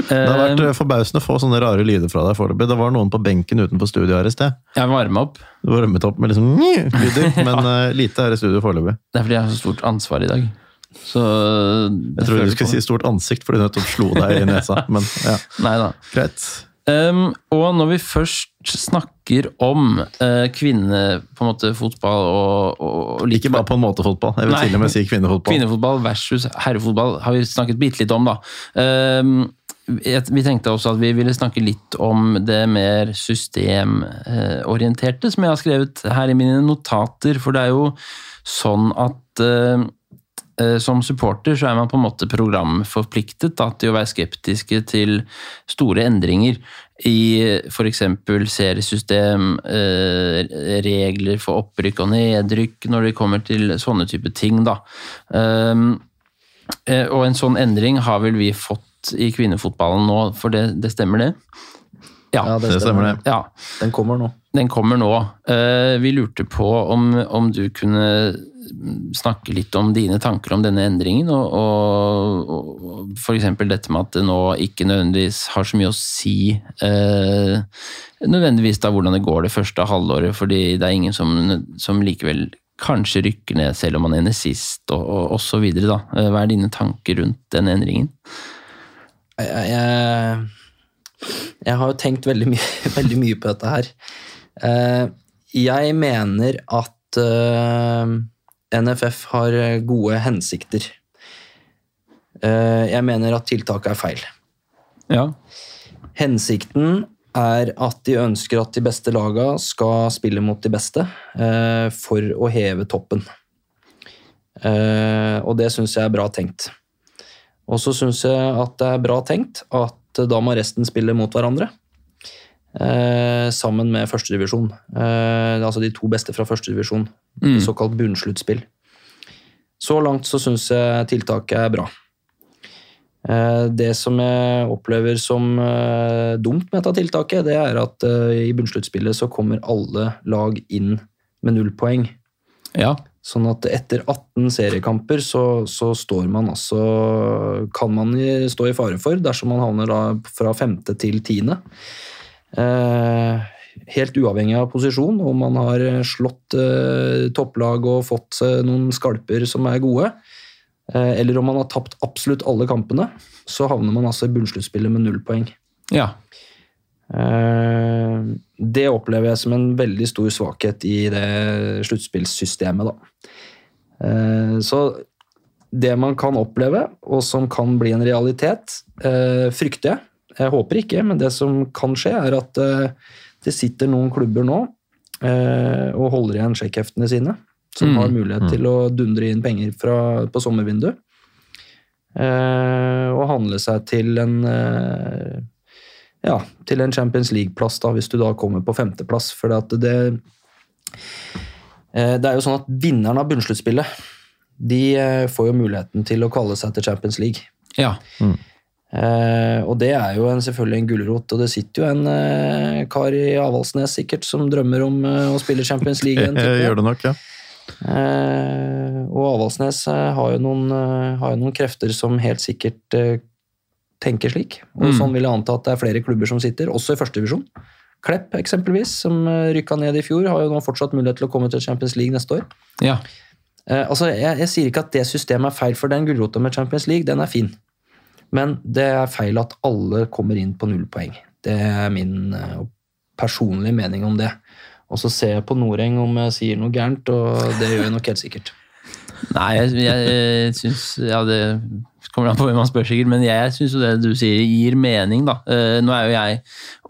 Det 0.01 0.17
har 0.17 0.39
vært 0.41 0.59
Eh, 0.59 0.67
eh, 0.71 0.75
forbausende 0.75 1.21
få 1.23 1.37
sånne 1.39 1.59
rare 1.63 1.85
lyder 1.87 2.09
fra 2.11 2.25
deg 2.25 2.35
foreløpig. 2.35 2.67
Det 2.71 2.79
var 2.79 2.91
noen 2.95 3.11
på 3.13 3.21
benken 3.23 3.61
utenfor 3.63 3.87
studio 3.91 4.17
her 4.17 4.27
i 4.27 4.33
sted. 4.33 4.57
Jeg 4.75 4.91
varme 4.91 5.23
opp. 5.23 5.37
Du 5.63 5.71
varmet 5.71 6.07
opp 6.09 6.19
med 6.19 6.33
liksom 6.33 6.57
lyder, 7.05 7.29
men 7.45 7.69
ja. 7.69 7.77
lite 7.95 8.25
her 8.27 8.35
i 8.35 8.41
studio 8.41 8.63
foreløpig. 8.65 8.97
Det 9.13 9.21
er 9.21 9.29
fordi 9.29 9.37
jeg 9.37 9.45
har 9.45 9.53
så 9.53 9.61
stort 9.61 9.85
ansvar 9.87 10.25
i 10.27 10.31
dag. 10.33 10.49
Så 10.91 11.21
Jeg 11.23 12.27
trodde 12.27 12.49
du 12.49 12.53
skulle 12.57 12.73
si 12.73 12.81
stort 12.83 13.05
ansikt, 13.07 13.45
fordi 13.47 13.61
du 13.61 13.65
nettopp 13.69 13.87
slo 13.93 14.09
deg 14.17 14.41
i 14.41 14.49
nesa. 14.49 14.75
Men 14.93 15.03
ja, 15.25 15.37
Neida. 15.63 15.89
greit. 16.15 16.49
Um, 16.91 17.35
og 17.55 17.77
når 17.77 17.87
vi 17.93 17.99
først 18.03 18.71
snakker 18.73 19.51
om 19.63 20.01
uh, 20.01 20.47
kvinne, 20.55 21.21
på 21.37 21.45
en 21.45 21.51
måte, 21.53 21.71
fotball 21.77 22.23
og, 22.27 22.81
og, 22.81 23.01
og 23.21 23.29
litt 23.31 23.45
Ikke 23.45 23.55
bare 23.59 23.69
på 23.69 23.77
en 23.79 23.85
måte 23.85 24.07
fotball. 24.07 24.35
Jeg 24.41 24.47
vil 24.49 24.57
Nei. 24.57 24.65
til 24.67 24.77
og 24.79 24.83
med 24.83 24.93
si 24.95 25.03
kvinnefotball. 25.07 25.55
Kvinnefotball 25.55 25.99
versus 26.05 26.43
herrefotball 26.65 27.13
har 27.23 27.33
vi 27.37 27.41
snakket 27.47 27.81
bitte 27.81 27.99
litt 28.03 28.15
om, 28.17 28.25
da. 28.27 28.35
Um, 28.75 29.39
vi 29.91 30.43
tenkte 30.47 30.71
også 30.71 30.93
at 30.95 31.01
vi 31.01 31.11
ville 31.17 31.33
snakke 31.35 31.61
litt 31.65 31.97
om 31.99 32.37
det 32.47 32.69
mer 32.71 33.11
systemorienterte, 33.17 35.31
som 35.33 35.45
jeg 35.45 35.51
har 35.51 35.61
skrevet 35.61 36.03
her 36.07 36.29
i 36.31 36.35
mine 36.39 36.61
notater. 36.63 37.39
For 37.43 37.51
det 37.57 37.63
er 37.65 37.71
jo 37.75 37.91
sånn 38.47 38.93
at 38.99 39.41
eh, 39.43 39.79
som 40.83 41.01
supporter 41.07 41.55
så 41.57 41.71
er 41.71 41.77
man 41.79 41.89
på 41.89 41.97
en 41.97 42.05
måte 42.05 42.29
programforpliktet 42.31 43.55
da, 43.59 43.71
til 43.79 43.93
å 43.93 43.97
være 43.97 44.11
skeptiske 44.11 44.81
til 44.91 45.23
store 45.71 46.05
endringer 46.09 46.59
i 47.09 47.41
f.eks. 47.71 48.03
seriesystem, 48.53 49.55
eh, 49.65 50.45
regler 50.85 51.41
for 51.41 51.63
opprykk 51.65 52.03
og 52.05 52.13
nedrykk 52.13 52.91
når 52.93 53.09
det 53.09 53.17
kommer 53.17 53.43
til 53.45 53.73
sånne 53.81 54.07
type 54.11 54.33
ting. 54.37 54.63
Da. 54.67 54.79
Um, 55.33 56.03
eh, 56.87 57.07
og 57.09 57.25
en 57.27 57.39
sånn 57.39 57.57
endring 57.61 58.03
har 58.05 58.21
vel 58.21 58.37
vi 58.37 58.53
fått 58.53 59.15
i 59.17 59.31
kvinnefotballen 59.33 60.07
nå, 60.11 60.21
for 60.37 60.53
det, 60.53 60.67
det 60.83 60.93
stemmer 60.93 61.25
det? 61.25 61.33
Ja, 62.35 62.45
Ja, 62.47 62.59
Det 62.63 62.77
stemmer 62.81 63.09
det. 63.09 63.17
ja. 63.27 63.41
Den 63.81 63.91
kommer 63.91 64.19
nå. 64.21 64.31
Den 64.55 64.69
kommer 64.69 64.97
nå. 65.01 65.11
Eh, 65.49 65.99
Vi 65.99 66.13
lurte 66.13 66.45
på 66.45 66.69
om, 66.93 67.15
om 67.27 67.51
du 67.51 67.71
kunne 67.71 68.37
snakke 69.17 69.55
litt 69.57 69.75
om 69.79 69.93
dine 69.97 70.19
tanker 70.23 70.55
om 70.57 70.63
denne 70.65 70.85
endringen, 70.89 71.31
og, 71.33 71.53
og, 71.57 72.55
og 72.55 73.11
f.eks. 73.19 73.49
dette 73.65 73.93
med 73.93 74.07
at 74.07 74.17
det 74.19 74.25
nå 74.29 74.39
ikke 74.67 74.87
nødvendigvis 74.89 75.43
har 75.57 75.67
så 75.69 75.81
mye 75.81 75.91
å 75.91 75.97
si 75.97 76.37
eh, 76.55 77.61
nødvendigvis 78.27 78.81
da 78.83 78.93
hvordan 78.95 79.17
det 79.17 79.25
går 79.27 79.47
det 79.47 79.55
første 79.55 79.87
halvåret, 79.91 80.37
fordi 80.37 80.63
det 80.81 80.89
er 80.89 80.97
ingen 80.97 81.17
som, 81.17 81.37
som 81.81 82.03
likevel 82.05 82.49
kanskje 82.81 83.23
rykker 83.27 83.59
ned 83.59 83.77
selv 83.77 83.99
om 83.99 84.07
man 84.09 84.17
ender 84.17 84.35
sist, 84.37 84.83
og, 84.93 85.03
og, 85.03 85.27
og 85.37 85.43
så 85.45 85.61
videre. 85.63 85.91
Da. 85.91 85.99
Eh, 86.17 86.31
Hva 86.33 86.45
er 86.45 86.53
dine 86.53 86.71
tanker 86.73 87.21
rundt 87.21 87.41
den 87.53 87.69
endringen? 87.73 88.09
Jeg, 89.41 89.71
jeg, 89.73 91.35
jeg 91.67 91.77
har 91.81 91.93
jo 91.93 91.99
tenkt 92.01 92.29
veldig 92.29 92.49
mye, 92.55 92.71
veldig 92.99 93.21
mye 93.21 93.41
på 93.41 93.53
dette 93.53 93.75
her. 93.75 93.91
Eh, 94.65 95.07
Jeg 95.51 95.95
mener 95.99 96.61
at 96.81 97.19
eh, 97.21 98.13
NFF 98.75 99.25
har 99.33 99.57
gode 99.87 100.19
hensikter. 100.23 100.85
Eh, 102.43 102.87
Jeg 102.91 103.05
mener 103.05 103.35
at 103.35 103.49
tiltaket 103.51 103.93
er 103.93 103.99
feil. 103.99 104.23
Ja. 105.11 105.33
Hensikten 106.19 107.07
er 107.37 107.73
at 107.77 108.01
de 108.07 108.17
ønsker 108.19 108.61
at 108.61 108.75
de 108.75 108.83
beste 108.83 109.13
laga 109.15 109.53
skal 109.63 110.11
spille 110.15 110.43
mot 110.43 110.61
de 110.63 110.71
beste 110.73 111.05
eh, 111.39 111.89
for 111.95 112.23
å 112.35 112.51
heve 112.51 112.87
toppen. 112.91 113.23
Eh, 114.61 115.39
og 115.41 115.57
det 115.59 115.71
syns 115.73 115.97
jeg 115.97 116.07
er 116.07 116.15
bra 116.15 116.27
tenkt. 116.33 116.71
Og 117.71 117.79
så 117.79 117.95
syns 117.95 118.25
jeg 118.27 118.35
at 118.35 118.79
det 118.83 118.89
er 118.95 119.03
bra 119.05 119.21
tenkt 119.27 119.63
at 119.71 120.25
da 120.27 120.41
må 120.43 120.57
resten 120.59 120.87
spille 120.87 121.15
mot 121.15 121.31
hverandre. 121.31 121.71
Eh, 122.71 123.49
sammen 123.51 123.91
med 123.91 124.07
førstedivisjon. 124.07 124.69
Eh, 124.95 125.59
altså 125.59 125.83
de 125.83 125.91
to 125.91 126.07
beste 126.11 126.35
fra 126.37 126.47
førstedivisjon. 126.47 127.09
Mm. 127.43 127.59
Såkalt 127.65 127.97
bunnsluttspill. 127.99 128.63
Så 129.81 129.97
langt 130.05 130.29
så 130.29 130.39
syns 130.39 130.69
jeg 130.71 131.09
tiltaket 131.11 131.59
er 131.59 131.73
bra. 131.75 131.89
Eh, 133.29 133.67
Det 133.75 133.91
som 133.97 134.17
jeg 134.23 134.71
opplever 134.71 135.19
som 135.19 135.59
eh, 135.59 136.37
dumt 136.39 136.71
med 136.71 136.79
dette 136.79 137.01
tiltaket, 137.01 137.45
det 137.45 137.57
er 137.59 137.77
at 137.83 138.07
eh, 138.07 138.49
i 138.49 138.55
bunnsluttspillet 138.55 139.17
så 139.17 139.29
kommer 139.29 139.61
alle 139.63 140.15
lag 140.25 140.61
inn 140.69 140.99
med 141.43 141.57
null 141.57 141.73
poeng. 141.77 142.09
ja. 142.75 142.97
Sånn 143.21 143.45
at 143.51 143.67
etter 143.69 144.01
18 144.09 144.47
seriekamper 144.49 145.21
så, 145.21 145.67
så 145.69 145.91
står 145.93 146.25
man 146.33 146.47
altså 146.49 147.69
Kan 147.77 147.93
man 147.93 148.15
stå 148.49 148.71
i 148.71 148.73
fare 148.73 148.97
for 148.97 149.21
dersom 149.21 149.53
man 149.53 149.61
havner 149.61 149.91
da 149.91 149.99
fra 150.25 150.55
femte 150.57 150.95
til 150.97 151.21
tiende. 151.21 151.59
Eh, 152.59 153.41
helt 153.95 154.17
uavhengig 154.19 154.57
av 154.59 154.71
posisjon, 154.73 155.21
om 155.21 155.37
man 155.45 155.57
har 155.57 155.85
slått 156.07 156.55
eh, 156.59 157.29
topplag 157.37 157.87
og 157.87 158.05
fått 158.09 158.41
eh, 158.47 158.61
noen 158.67 158.91
skalper 158.95 159.47
som 159.47 159.67
er 159.71 159.79
gode, 159.83 160.11
eh, 160.93 161.13
eller 161.21 161.39
om 161.39 161.47
man 161.51 161.61
har 161.63 161.69
tapt 161.71 161.95
absolutt 162.03 162.43
alle 162.51 162.67
kampene, 162.71 163.11
så 163.47 163.69
havner 163.71 163.95
man 163.95 164.09
altså 164.11 164.27
i 164.27 164.35
bunnsluttspillet 164.35 164.91
med 164.91 165.07
null 165.07 165.23
poeng. 165.27 165.49
ja. 165.95 166.13
Eh, 167.11 168.21
Det 168.61 168.87
opplever 168.87 169.33
jeg 169.33 169.39
som 169.41 169.53
en 169.57 169.71
veldig 169.75 170.07
stor 170.07 170.29
svakhet 170.31 170.85
i 170.85 171.09
det 171.11 171.87
sluttspillsystemet, 171.89 172.87
da. 172.87 172.95
Eh, 174.05 174.59
Så 174.61 175.05
det 175.73 175.97
man 175.99 176.15
kan 176.15 176.37
oppleve, 176.37 176.89
og 177.03 177.23
som 177.23 177.49
kan 177.49 177.79
bli 177.79 177.93
en 177.93 178.05
realitet, 178.05 178.83
eh, 179.03 179.51
frykter 179.51 179.91
jeg. 179.91 179.99
Jeg 180.41 180.53
håper 180.55 180.81
ikke, 180.81 181.03
men 181.05 181.19
det 181.21 181.29
som 181.37 181.63
kan 181.77 181.93
skje, 181.99 182.15
er 182.17 182.37
at 182.39 182.59
eh, 182.63 182.93
Det 183.45 183.53
sitter 183.57 183.89
noen 183.89 184.11
klubber 184.13 184.45
nå 184.45 184.57
eh, 185.25 185.91
og 185.97 186.11
holder 186.13 186.39
igjen 186.41 186.57
sjekkheftene 186.59 187.09
sine, 187.09 187.37
som 187.77 187.89
Mm. 187.93 187.97
har 188.01 188.09
mulighet 188.13 188.51
til 188.51 188.67
å 188.69 188.75
dundre 188.93 189.29
inn 189.31 189.41
penger 189.45 189.71
fra, 189.81 190.27
på 190.29 190.41
sommervinduet. 190.43 190.97
Eh, 192.19 193.09
og 193.15 193.29
handle 193.31 193.59
seg 193.63 193.85
til 193.87 194.19
en 194.19 194.41
ja, 196.21 196.35
til 196.69 196.81
en 196.85 196.93
Champions 196.93 197.31
League-plass, 197.33 197.79
da, 197.81 197.93
hvis 197.97 198.11
du 198.13 198.19
da 198.21 198.35
kommer 198.37 198.61
på 198.61 198.75
femteplass. 198.77 199.31
For 199.33 199.55
at 199.57 199.71
det 199.81 199.95
Det 201.93 202.27
er 202.29 202.37
jo 202.37 202.43
sånn 202.45 202.61
at 202.61 202.67
vinneren 202.69 203.19
av 203.19 203.29
bunnsluttspillet, 203.31 203.87
de 204.61 204.83
får 205.33 205.49
jo 205.49 205.57
muligheten 205.57 206.05
til 206.07 206.23
å 206.23 206.29
kalle 206.31 206.55
seg 206.61 206.75
til 206.77 206.85
Champions 206.87 207.19
League. 207.19 207.41
Ja. 207.79 207.97
Eh, 208.91 209.61
og 209.71 209.77
det 209.79 209.93
er 209.95 210.17
jo 210.19 210.25
en, 210.33 210.41
selvfølgelig 210.43 210.79
en 210.81 210.87
gulrot, 210.91 211.33
og 211.33 211.39
det 211.39 211.47
sitter 211.53 211.85
jo 211.85 211.91
en 211.93 212.07
eh, 212.11 212.79
kar 212.91 213.15
i 213.15 213.37
Avaldsnes 213.39 213.93
sikkert 214.01 214.27
som 214.27 214.49
drømmer 214.51 214.83
om 214.83 214.97
eh, 215.07 215.29
å 215.31 215.39
spille 215.39 215.63
Champions 215.67 216.03
League. 216.03 216.25
tipper. 216.35 216.65
Gjør 216.65 216.81
det 216.81 216.87
nok, 216.89 217.05
ja. 217.07 217.15
Eh, 217.87 218.99
og 219.11 219.27
Avaldsnes 219.37 219.85
eh, 219.91 220.09
har, 220.17 220.33
jo 220.35 220.41
noen, 220.43 220.67
eh, 220.75 221.19
har 221.23 221.35
jo 221.37 221.41
noen 221.45 221.55
krefter 221.57 221.93
som 221.95 222.19
helt 222.23 222.43
sikkert 222.43 222.99
tenker 224.01 224.33
slik. 224.33 224.63
Og 224.81 224.89
Mm. 224.91 224.97
sånn 224.97 225.13
vil 225.15 225.23
jeg 225.27 225.33
anta 225.39 225.55
at 225.59 225.65
det 225.69 225.73
er 225.75 225.81
flere 225.85 226.01
klubber 226.03 226.27
som 226.27 226.41
sitter, 226.41 226.71
også 226.73 226.95
i 226.97 227.01
førstedivisjon. 227.01 227.45
Klepp 228.03 228.33
eksempelvis, 228.39 228.95
som 229.05 229.27
rykka 229.53 229.77
ned 229.77 229.99
i 230.01 230.03
fjor, 230.03 230.25
har 230.27 230.41
jo 230.41 230.49
nå 230.55 230.63
fortsatt 230.65 230.95
mulighet 230.97 231.19
til 231.21 231.29
å 231.29 231.31
komme 231.31 231.51
til 231.53 231.61
Champions 231.61 231.97
League 232.01 232.15
neste 232.17 232.41
år. 232.41 232.47
ja. 232.83 232.99
Eh, 233.69 233.85
altså, 233.87 234.09
jeg, 234.09 234.39
jeg 234.41 234.49
sier 234.49 234.67
ikke 234.71 234.81
at 234.83 234.91
det 234.97 235.03
systemet 235.07 235.53
er 235.53 235.55
feil, 235.55 235.75
for 235.79 235.87
den 235.93 236.07
gulrota 236.09 236.41
med 236.43 236.57
Champions 236.57 236.89
League, 236.89 237.05
den 237.07 237.21
er 237.21 237.29
fin. 237.31 237.53
Men 238.37 238.59
det 238.63 238.87
er 238.95 239.11
feil 239.11 239.41
at 239.43 239.57
alle 239.67 240.07
kommer 240.13 240.39
inn 240.39 240.55
på 240.59 240.69
null 240.71 240.87
poeng. 240.91 241.15
Det 241.45 241.57
er 241.57 241.91
min 241.93 242.35
eh, 242.37 242.63
personlige 243.19 243.77
mening 243.77 244.07
om 244.07 244.17
det. 244.21 244.31
Og 244.91 244.99
så 244.99 245.11
ser 245.13 245.37
jeg 245.37 245.47
på 245.47 245.59
Noreng 245.59 245.99
om 246.03 246.19
jeg 246.25 246.37
sier 246.37 246.59
noe 246.59 246.73
gærent, 246.75 247.07
og 247.15 247.61
det 247.61 247.71
gjør 247.71 247.87
jeg 247.87 247.95
nok 247.95 248.11
helt 248.11 248.23
sikkert. 248.23 248.53
Nei, 249.37 249.51
jeg, 249.59 249.73
jeg, 249.85 250.53
syns 250.57 250.85
Ja, 251.05 251.21
det 251.29 251.41
kommer 252.15 252.33
an 252.33 252.39
på 252.39 252.47
hvem 252.49 252.57
man 252.59 252.67
spør, 252.67 252.87
sikkert, 252.89 253.11
men 253.13 253.23
jeg 253.23 253.53
syns 253.55 253.75
jo 253.77 253.83
det 253.83 253.91
du 254.03 254.09
sier, 254.19 254.41
gir 254.43 254.75
mening, 254.75 255.23
da. 255.29 255.37
Eh, 255.47 255.79
Nå 255.85 255.95
er 255.95 256.09
jo 256.09 256.15
jeg, 256.17 256.41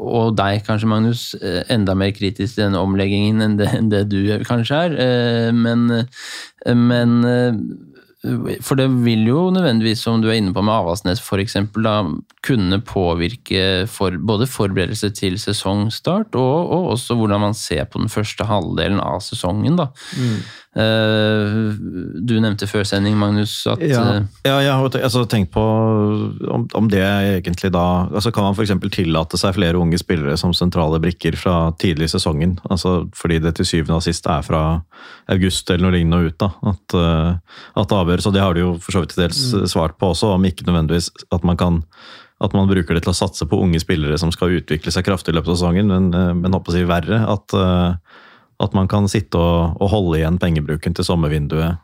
og 0.00 0.36
deg 0.38 0.62
kanskje, 0.64 0.88
Magnus, 0.88 1.24
eh, 1.40 1.60
enda 1.72 1.96
mer 1.98 2.14
kritisk 2.16 2.56
til 2.56 2.66
denne 2.66 2.80
omleggingen 2.80 3.44
enn 3.44 3.58
det, 3.60 3.68
enn 3.76 3.90
det 3.92 4.06
du 4.12 4.20
kanskje 4.48 4.84
er. 4.86 4.96
Men, 5.52 6.06
men 6.64 7.18
For 8.20 8.76
det 8.76 8.84
vil 9.00 9.22
jo 9.30 9.46
nødvendigvis, 9.54 10.02
som 10.04 10.20
du 10.20 10.28
er 10.28 10.36
inne 10.36 10.52
på 10.52 10.60
med 10.60 10.74
Avaldsnes 10.74 11.22
f.eks., 11.24 11.56
kunne 12.44 12.78
påvirke 12.84 13.86
for, 13.88 14.12
både 14.20 14.48
forberedelse 14.50 15.08
til 15.16 15.38
sesongstart 15.40 16.36
og, 16.36 16.56
og 16.68 16.90
også 16.96 17.16
hvordan 17.16 17.40
man 17.40 17.56
ser 17.56 17.88
på 17.88 18.02
den 18.02 18.12
første 18.12 18.44
halvdelen 18.44 19.00
av 19.00 19.22
sesongen. 19.24 19.80
da. 19.80 19.88
Eh, 20.70 21.70
du 22.22 22.36
nevnte 22.38 22.68
før 22.70 22.84
sending, 22.86 23.16
Magnus, 23.18 23.56
at 23.66 23.80
Ja, 23.82 24.02
eh, 24.14 24.26
ja 24.46 24.58
jeg 24.62 24.74
har 24.78 24.98
altså, 25.00 25.24
tenkt 25.26 25.50
på 25.50 25.64
om, 26.46 26.68
om 26.78 26.86
det 26.86 27.02
egentlig 27.02 27.72
da 27.74 28.06
altså 28.06 28.30
Kan 28.30 28.46
man 28.46 28.54
f.eks. 28.54 28.76
tillate 28.94 29.40
seg 29.40 29.56
flere 29.56 29.80
unge 29.82 29.98
spillere 29.98 30.36
som 30.38 30.54
sentrale 30.54 31.00
brikker 31.02 31.34
fra 31.34 31.72
tidlig 31.82 32.06
i 32.06 32.14
sesongen? 32.14 32.54
Altså, 32.70 33.08
fordi 33.18 33.40
det 33.42 33.56
til 33.58 33.66
syvende 33.66 33.98
og 33.98 34.06
sist 34.06 34.30
er 34.30 34.46
fra 34.46 34.62
august 35.34 35.74
eller 35.74 35.88
noe 35.88 35.96
lignende 35.98 36.22
og 36.22 36.30
ut. 36.30 36.38
da, 36.38 36.52
At, 36.70 36.98
eh, 37.02 37.60
at 37.82 37.90
det 37.90 38.00
avgjøres. 38.04 38.30
Og 38.30 38.38
det 38.38 38.46
har 38.46 38.54
du 38.54 38.62
jo 38.62 38.72
for 38.78 38.94
så 38.94 39.02
vidt 39.02 39.16
til 39.16 39.26
dels 39.26 39.44
svart 39.74 39.98
på 39.98 40.14
også, 40.14 40.36
om 40.36 40.46
ikke 40.46 40.70
nødvendigvis 40.70 41.10
at 41.34 41.46
man 41.46 41.58
kan 41.58 41.84
at 42.40 42.54
man 42.56 42.70
bruker 42.70 42.96
det 42.96 43.02
til 43.04 43.12
å 43.12 43.18
satse 43.18 43.44
på 43.44 43.58
unge 43.60 43.82
spillere 43.82 44.16
som 44.16 44.30
skal 44.32 44.54
utvikle 44.56 44.88
seg 44.94 45.04
kraftig 45.04 45.34
i 45.34 45.36
løpet 45.36 45.50
av 45.50 45.58
sesongen, 45.58 45.90
men, 45.90 46.38
men 46.40 46.54
håper 46.56 46.72
å 46.72 46.76
si 46.78 46.86
verre. 46.88 47.18
At, 47.28 47.52
at 48.60 48.74
man 48.76 48.88
kan 48.88 49.08
sitte 49.08 49.38
og, 49.40 49.76
og 49.80 49.88
holde 49.94 50.18
igjen 50.20 50.38
pengebruken 50.42 50.94
til 50.94 51.04
sommervinduet 51.06 51.78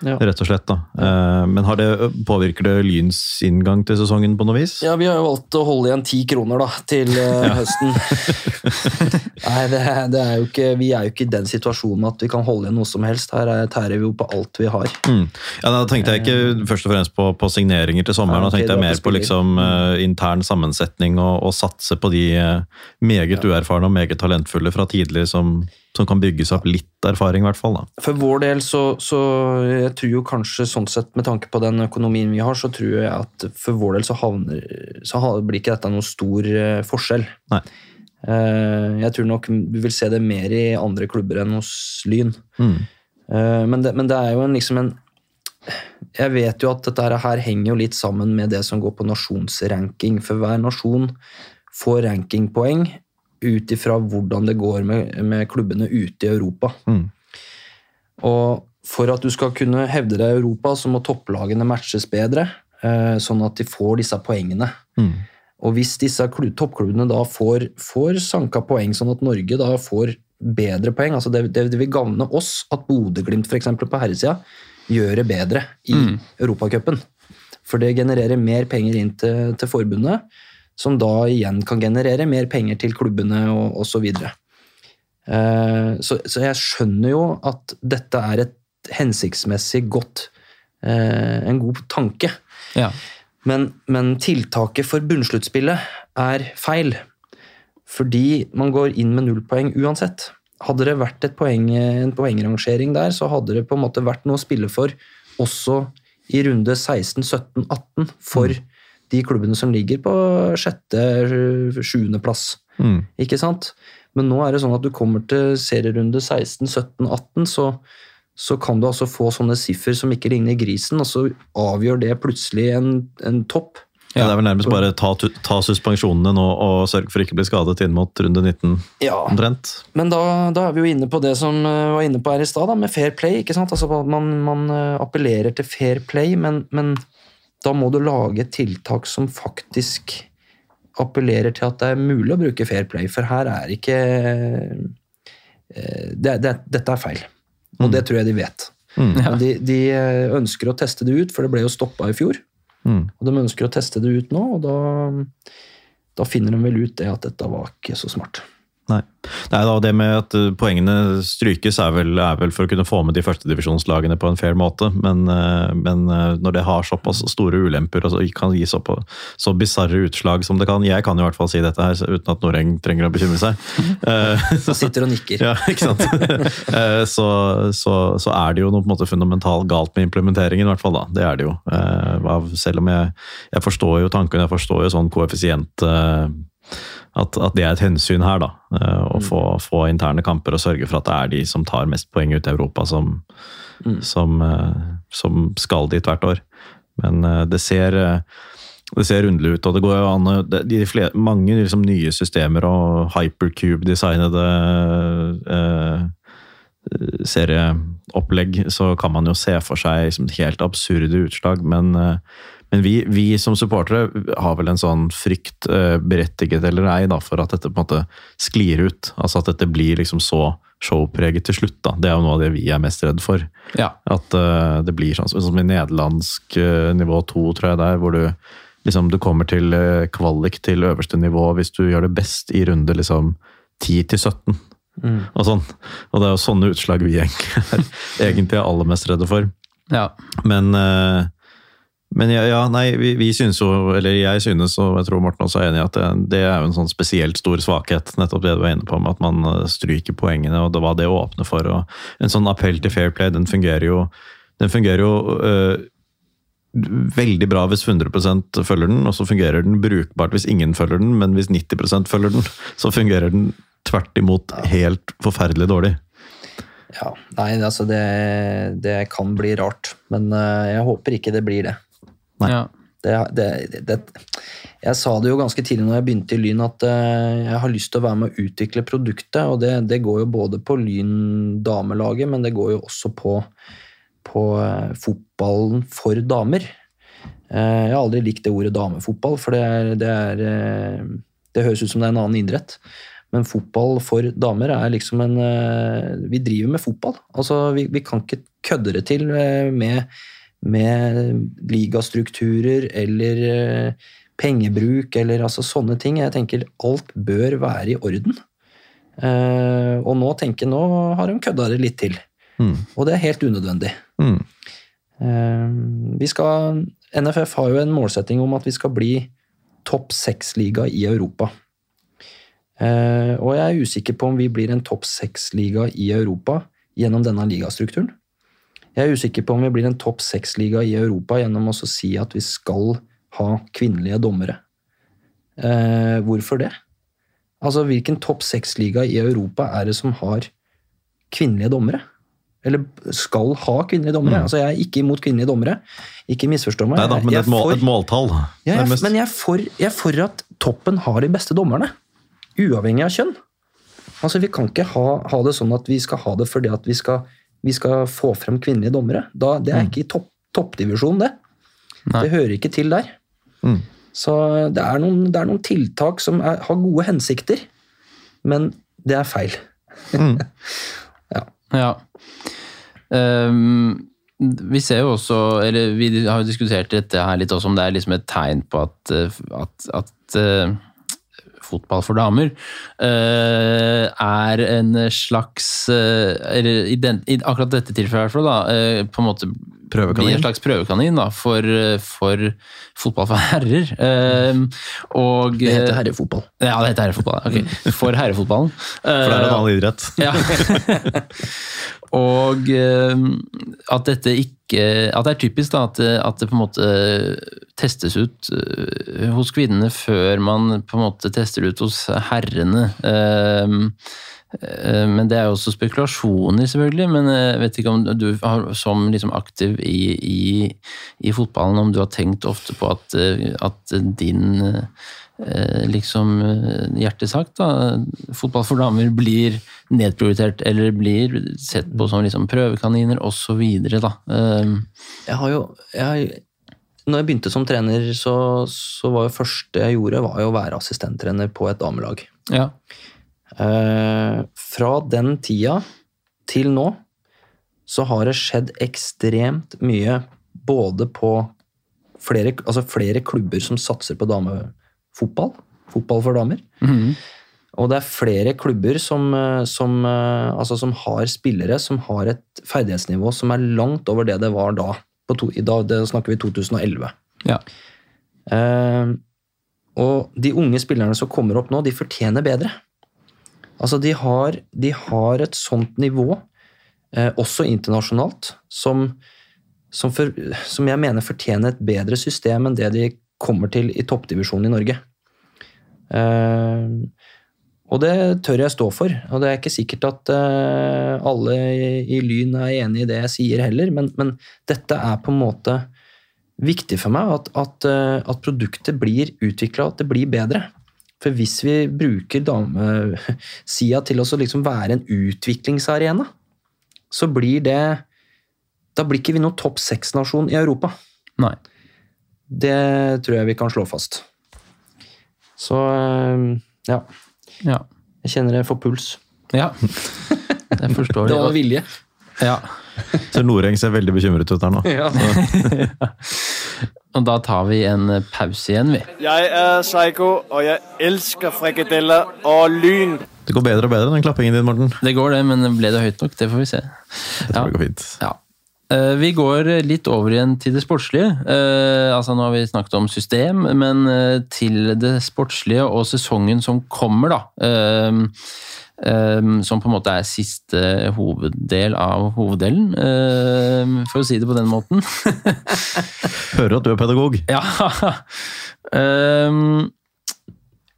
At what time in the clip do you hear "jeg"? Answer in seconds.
16.16-16.24, 18.76-18.84, 29.66-29.92, 33.00-33.10, 39.00-39.16, 46.16-46.32, 86.42-86.58, 148.20-148.30, 170.86-171.04, 182.92-183.10, 183.54-183.64, 184.44-184.52, 227.72-227.80, 244.16-244.42, 244.98-245.06, 270.74-270.88, 274.84-274.96, 275.98-276.04, 277.46-277.60, 287.88-287.94, 306.20-306.34, 310.66-310.72, 323.52-323.60, 328.96-329.06, 344.60-344.68, 348.66-348.88, 349.16-349.24, 349.62-349.88, 417.30-417.58, 435.26-435.36, 435.94-436.42, 437.18-437.26, 439.80-439.96, 480.90-481.00, 488.64-488.74, 493.24-493.34, 513.40-513.46, 518.24-518.34, 518.60-518.66, 520.70-520.92, 529.24-529.48, 530.62-530.78, 537.66-537.74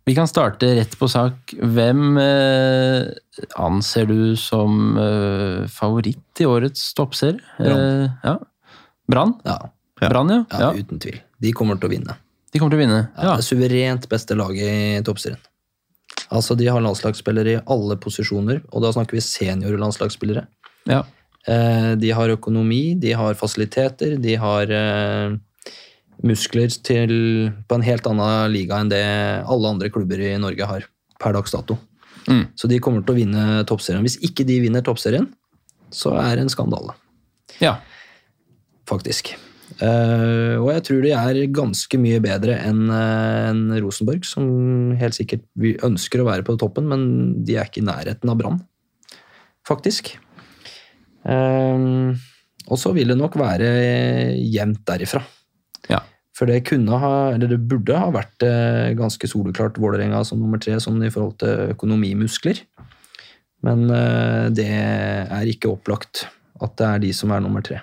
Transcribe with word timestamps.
Vi 0.04 0.14
kan 0.14 0.26
starte 0.28 0.66
rett 0.74 0.96
på 0.98 1.06
sak. 1.08 1.52
Hvem 1.62 2.16
eh, 2.18 3.04
anser 3.62 4.08
du 4.10 4.34
som 4.36 4.96
eh, 4.98 5.68
favoritt 5.70 6.42
i 6.42 6.46
årets 6.48 6.88
toppserie? 6.98 7.38
Brann. 7.58 7.78
Eh, 7.78 8.10
ja. 8.24 8.34
Brann? 9.08 9.36
Ja. 9.46 9.58
Brann, 10.02 10.32
ja. 10.34 10.40
ja, 10.50 10.72
uten 10.74 10.98
tvil. 10.98 11.20
De 11.38 11.52
kommer 11.54 11.78
til 11.78 11.86
å 11.86 11.92
vinne. 11.92 12.16
De 12.50 12.58
kommer 12.58 12.74
til 12.74 12.80
å 12.80 12.82
vinne. 12.82 13.00
Ja, 13.14 13.22
Ja. 13.22 13.36
Det 13.36 13.44
er 13.44 13.46
suverent 13.46 14.08
beste 14.10 14.34
laget 14.34 14.66
i 14.66 15.02
toppserien. 15.06 15.38
Altså, 16.34 16.56
De 16.58 16.66
har 16.66 16.82
landslagsspillere 16.82 17.54
i 17.54 17.62
alle 17.70 17.96
posisjoner, 18.00 18.62
og 18.72 18.82
da 18.82 18.90
snakker 18.96 19.14
vi 19.18 19.22
seniorlandslagsspillere. 19.22 20.46
Ja. 20.90 21.04
Eh, 21.46 21.94
De 22.02 22.10
har 22.10 22.34
økonomi, 22.34 22.98
de 22.98 23.14
har 23.14 23.38
fasiliteter, 23.38 24.18
de 24.18 24.34
har 24.34 24.66
muskler 26.22 26.70
til, 26.84 27.12
på 27.66 27.78
en 27.78 27.86
helt 27.86 28.06
annen 28.06 28.52
liga 28.52 28.78
enn 28.78 28.90
det 28.92 29.04
alle 29.42 29.72
andre 29.74 29.90
klubber 29.92 30.20
i 30.22 30.34
Norge 30.40 30.68
har 30.68 30.86
per 31.22 31.34
dags 31.36 31.54
dato. 31.54 31.78
Mm. 32.28 32.44
Så 32.58 32.68
de 32.70 32.80
kommer 32.82 33.02
til 33.02 33.14
å 33.14 33.18
vinne 33.18 33.62
toppserien. 33.68 34.04
Hvis 34.06 34.20
ikke 34.22 34.46
de 34.46 34.60
vinner 34.62 34.84
toppserien, 34.86 35.26
så 35.92 36.14
er 36.20 36.36
det 36.36 36.46
en 36.46 36.52
skandale, 36.52 36.94
ja. 37.60 37.76
faktisk. 38.88 39.34
Uh, 39.80 40.60
og 40.60 40.68
jeg 40.74 40.84
tror 40.86 41.04
de 41.04 41.12
er 41.16 41.38
ganske 41.54 41.98
mye 42.00 42.20
bedre 42.22 42.58
enn 42.60 42.84
uh, 42.92 43.50
en 43.50 43.62
Rosenborg, 43.82 44.24
som 44.28 44.92
helt 45.00 45.16
sikkert 45.16 45.46
ønsker 45.84 46.22
å 46.22 46.28
være 46.28 46.46
på 46.46 46.58
toppen, 46.60 46.88
men 46.90 47.06
de 47.46 47.56
er 47.56 47.68
ikke 47.68 47.82
i 47.82 47.88
nærheten 47.88 48.32
av 48.32 48.38
Brann, 48.40 48.60
faktisk. 49.68 50.14
Uh, 51.24 52.12
og 52.68 52.78
så 52.80 52.92
vil 52.96 53.12
det 53.12 53.18
nok 53.18 53.36
være 53.40 53.70
jevnt 54.38 54.84
derifra. 54.88 55.24
For 56.32 56.48
det 56.48 56.62
kunne 56.64 56.96
ha, 56.96 57.14
eller 57.34 57.50
det 57.52 57.58
burde 57.68 57.96
ha 57.98 58.08
vært 58.14 58.44
eh, 58.46 58.94
ganske 58.96 59.28
soleklart 59.28 59.76
Vålerenga 59.80 60.22
som 60.24 60.40
nummer 60.40 60.60
tre, 60.62 60.78
sånn 60.80 61.02
i 61.04 61.10
forhold 61.12 61.36
til 61.42 61.74
økonomimuskler. 61.74 62.62
Men 63.62 63.84
eh, 63.92 64.46
det 64.56 64.68
er 64.72 65.50
ikke 65.52 65.74
opplagt 65.74 66.24
at 66.62 66.76
det 66.80 66.88
er 66.88 67.02
de 67.04 67.12
som 67.16 67.34
er 67.34 67.44
nummer 67.44 67.64
tre. 67.64 67.82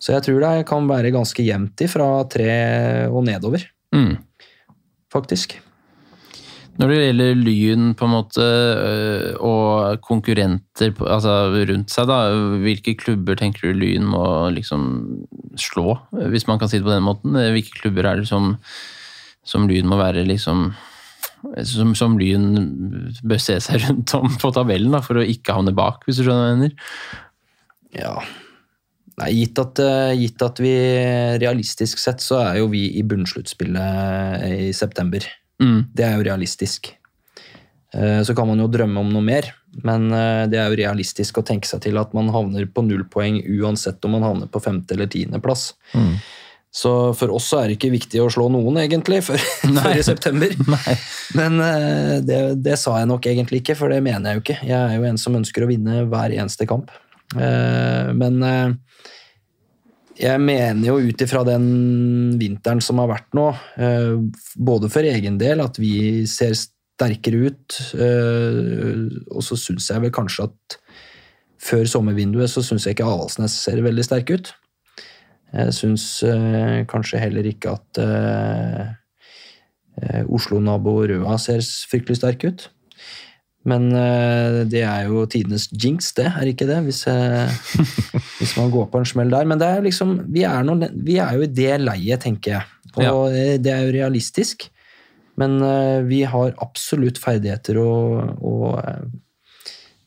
Så 0.00 0.14
jeg 0.14 0.24
tror 0.24 0.40
det 0.40 0.66
kan 0.70 0.86
være 0.88 1.12
ganske 1.12 1.42
jevnt 1.44 1.82
ifra 1.84 2.08
tre 2.30 2.50
og 3.10 3.24
nedover, 3.26 3.66
Mm. 3.94 4.18
faktisk. 5.12 5.56
Når 6.78 6.92
det 6.92 6.98
gjelder 6.98 7.38
Lyn 7.42 7.86
på 7.98 8.06
en 8.06 8.12
måte, 8.12 8.44
øh, 8.44 9.32
og 9.42 10.02
konkurrenter 10.04 10.92
altså 11.02 11.32
rundt 11.50 11.90
seg, 11.90 12.06
da, 12.06 12.18
hvilke 12.62 12.94
klubber 12.98 13.38
tenker 13.38 13.66
du 13.66 13.80
Lyn 13.80 14.06
må 14.06 14.22
liksom 14.54 14.84
slå, 15.58 15.96
hvis 16.30 16.46
man 16.46 16.60
kan 16.60 16.70
si 16.70 16.78
det 16.78 16.86
på 16.86 16.94
den 16.94 17.06
måten? 17.06 17.34
Hvilke 17.34 17.80
klubber 17.80 18.06
er 18.06 18.22
det 18.22 18.30
som, 18.30 18.54
som 19.42 19.66
Lyn 19.70 19.90
må 19.90 19.98
være 19.98 20.26
liksom 20.28 20.70
som, 21.66 21.94
som 21.98 22.18
Lyn 22.18 22.50
bør 23.26 23.40
se 23.42 23.58
seg 23.62 23.82
rundt 23.86 24.14
om 24.18 24.30
på 24.40 24.50
tabellen 24.54 24.94
da, 24.94 25.02
for 25.04 25.18
å 25.18 25.26
ikke 25.26 25.56
havne 25.58 25.74
bak, 25.76 26.06
hvis 26.06 26.20
du 26.20 26.26
skjønner 26.26 26.44
hva 26.44 26.52
jeg 26.52 26.60
mener? 26.60 26.76
Ja. 27.98 28.14
Nei, 29.18 29.32
gitt 29.34 29.58
at, 29.58 29.82
eh, 29.82 30.14
gitt 30.20 30.42
at 30.46 30.62
vi 30.62 30.72
realistisk 31.42 31.98
sett 31.98 32.22
så 32.22 32.38
er 32.44 32.60
jo 32.60 32.70
vi 32.70 32.84
i 33.00 33.02
bunnsluttspillet 33.06 34.46
i 34.46 34.70
september. 34.76 35.26
Mm. 35.62 35.80
Det 35.94 36.04
er 36.06 36.16
jo 36.18 36.26
realistisk. 36.28 36.92
Eh, 37.94 38.20
Så 38.22 38.34
kan 38.36 38.46
man 38.46 38.60
jo 38.60 38.68
drømme 38.70 39.00
om 39.00 39.08
noe 39.12 39.24
mer, 39.24 39.48
men 39.82 40.10
eh, 40.12 40.44
det 40.50 40.58
er 40.60 40.68
jo 40.70 40.76
realistisk 40.80 41.38
å 41.40 41.44
tenke 41.46 41.66
seg 41.68 41.80
til 41.86 41.96
at 41.98 42.12
man 42.14 42.28
havner 42.34 42.66
på 42.70 42.84
null 42.86 43.04
poeng 43.10 43.40
uansett 43.58 44.04
om 44.04 44.14
man 44.18 44.26
havner 44.26 44.50
på 44.52 44.60
femte- 44.62 44.94
eller 44.94 45.08
tiendeplass. 45.10 45.72
Så 46.78 46.90
for 47.16 47.32
oss 47.32 47.46
så 47.48 47.62
er 47.62 47.70
det 47.70 47.78
ikke 47.78 47.90
viktig 47.94 48.20
å 48.20 48.28
slå 48.30 48.50
noen, 48.52 48.76
egentlig, 48.82 49.22
før, 49.24 49.40
før 49.80 49.96
i 49.96 50.04
september. 50.04 50.52
Nei. 50.74 50.96
Men 51.34 51.56
eh, 51.64 52.14
det, 52.28 52.40
det 52.62 52.76
sa 52.78 52.98
jeg 53.00 53.08
nok 53.08 53.26
egentlig 53.32 53.62
ikke, 53.64 53.78
for 53.80 53.88
det 53.90 54.02
mener 54.04 54.30
jeg 54.30 54.36
jo 54.38 54.44
ikke. 54.44 54.58
Jeg 54.68 54.78
er 54.78 54.98
jo 55.00 55.08
en 55.08 55.18
som 55.18 55.38
ønsker 55.40 55.64
å 55.64 55.70
vinne 55.72 56.04
hver 56.12 56.34
eneste 56.36 56.68
kamp. 56.68 56.92
Men 57.34 58.38
jeg 60.18 60.42
mener 60.42 60.82
jo 60.88 60.98
ut 60.98 61.22
ifra 61.22 61.44
den 61.46 61.66
vinteren 62.40 62.80
som 62.82 62.98
har 63.02 63.10
vært 63.12 63.36
nå, 63.38 63.46
eh, 63.78 64.16
både 64.56 64.90
for 64.90 65.06
egen 65.06 65.38
del, 65.38 65.62
at 65.62 65.78
vi 65.78 66.26
ser 66.26 66.56
sterkere 66.58 67.50
ut, 67.50 67.78
eh, 67.94 69.04
og 69.30 69.44
så 69.46 69.58
syns 69.58 69.90
jeg 69.92 70.02
vel 70.02 70.14
kanskje 70.14 70.48
at 70.48 70.78
før 71.62 71.86
sommervinduet 71.90 72.50
så 72.50 72.62
syns 72.66 72.86
jeg 72.86 72.96
ikke 72.96 73.06
Avaldsnes 73.06 73.54
ser 73.62 73.82
veldig 73.82 74.06
sterk 74.06 74.32
ut. 74.34 74.52
Jeg 75.54 75.74
syns 75.76 76.08
eh, 76.26 76.82
kanskje 76.90 77.22
heller 77.22 77.46
ikke 77.48 77.78
at 77.78 78.02
Oslo-nabo 80.30 80.92
Røa 81.10 81.38
ser 81.42 81.62
fryktelig 81.90 82.20
sterk 82.20 82.44
ut. 82.46 82.68
Men 83.68 83.90
eh, 83.92 84.62
det 84.70 84.82
er 84.86 85.10
jo 85.10 85.26
tidenes 85.30 85.68
jinx, 85.72 86.12
det, 86.16 86.30
er 86.30 86.48
ikke 86.48 86.68
det? 86.68 86.78
Hvis, 86.86 87.02
eh, 87.10 87.52
hvis 88.38 88.56
man 88.56 88.72
går 88.72 88.88
på 88.92 89.02
en 89.02 89.08
smell 89.08 89.30
der. 89.34 89.48
Men 89.48 89.60
det 89.60 89.68
er 89.68 89.84
liksom, 89.84 90.18
vi 90.32 90.46
er, 90.48 90.64
noen, 90.66 90.88
vi 91.04 91.18
er 91.20 91.36
jo 91.36 91.44
i 91.44 91.52
det 91.52 91.76
leiet, 91.82 92.24
tenker 92.24 92.56
jeg. 92.56 92.74
Og 92.98 93.04
ja. 93.04 93.56
det 93.60 93.72
er 93.74 93.86
jo 93.86 93.94
realistisk. 93.98 94.70
Men 95.38 95.62
eh, 95.62 96.02
vi 96.02 96.24
har 96.26 96.54
absolutt 96.58 97.20
ferdigheter 97.22 97.78
og, 97.78 98.38
og 98.42 98.78
eh, 98.82 99.02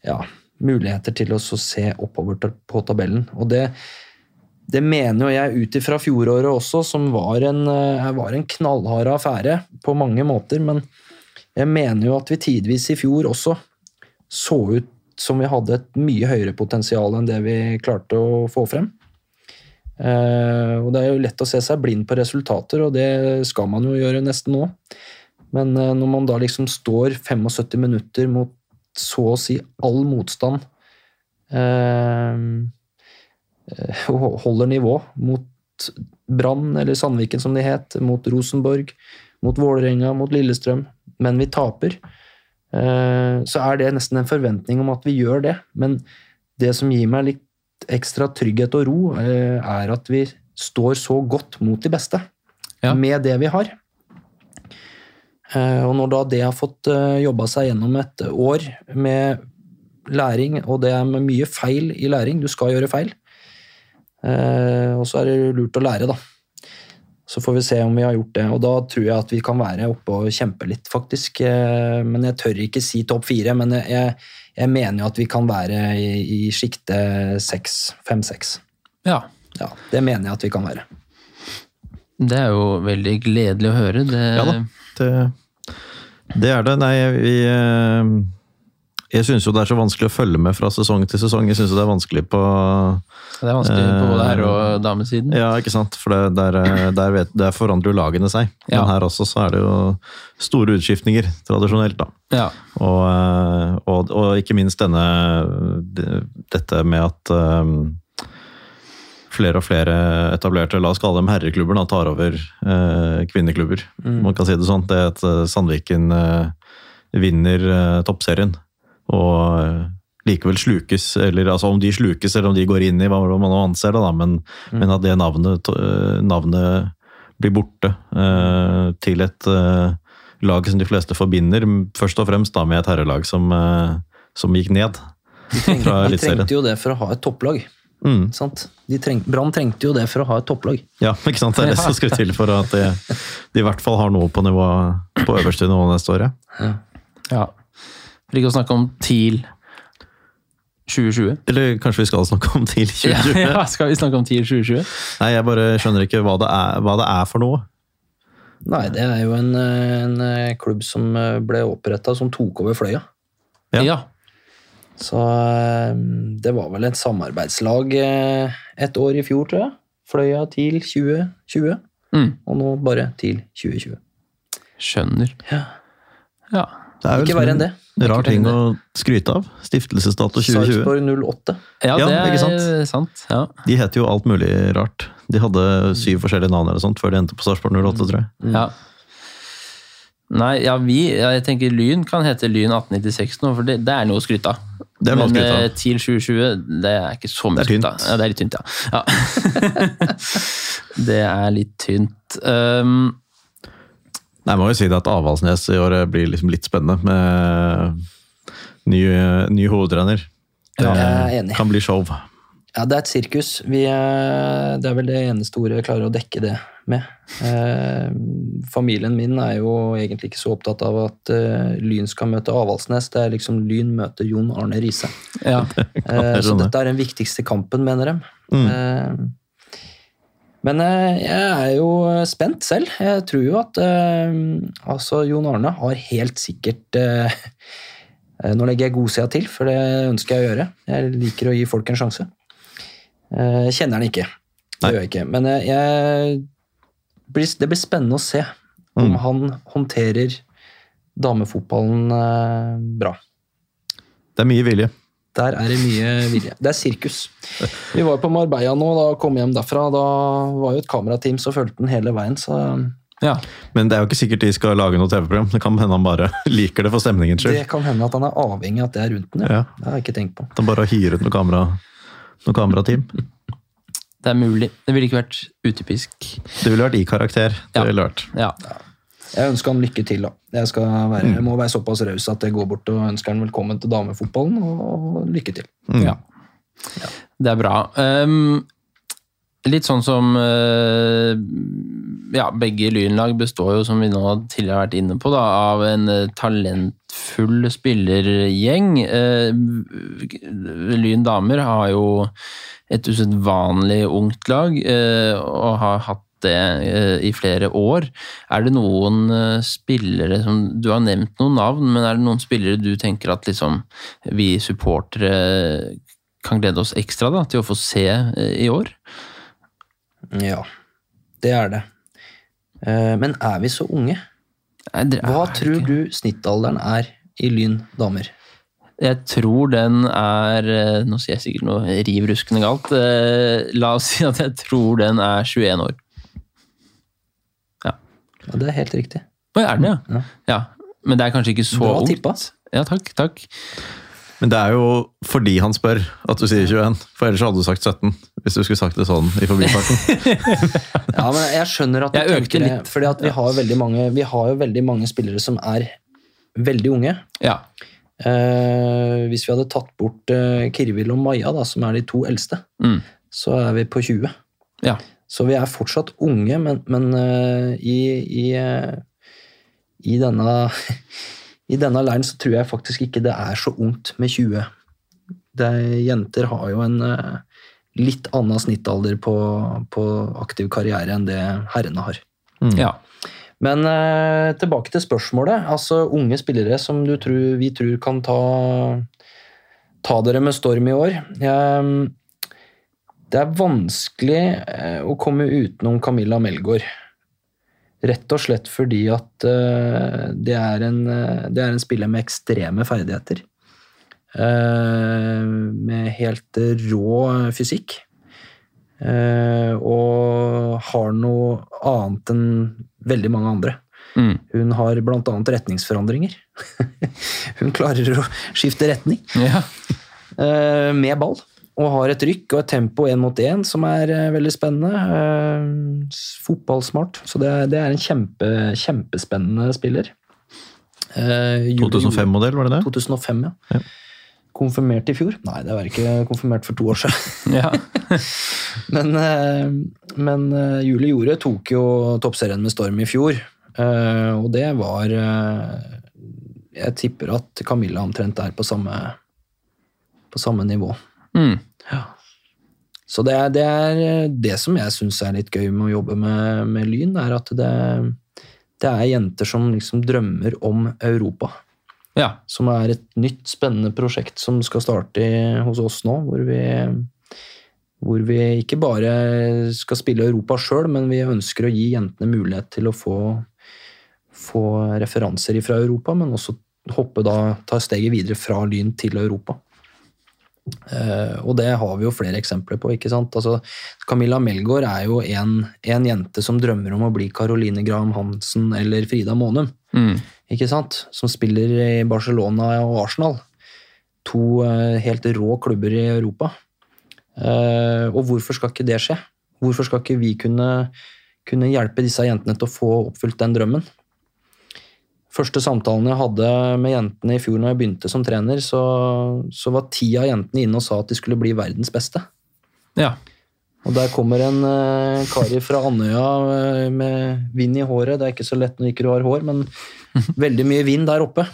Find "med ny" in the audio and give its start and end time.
207.08-209.02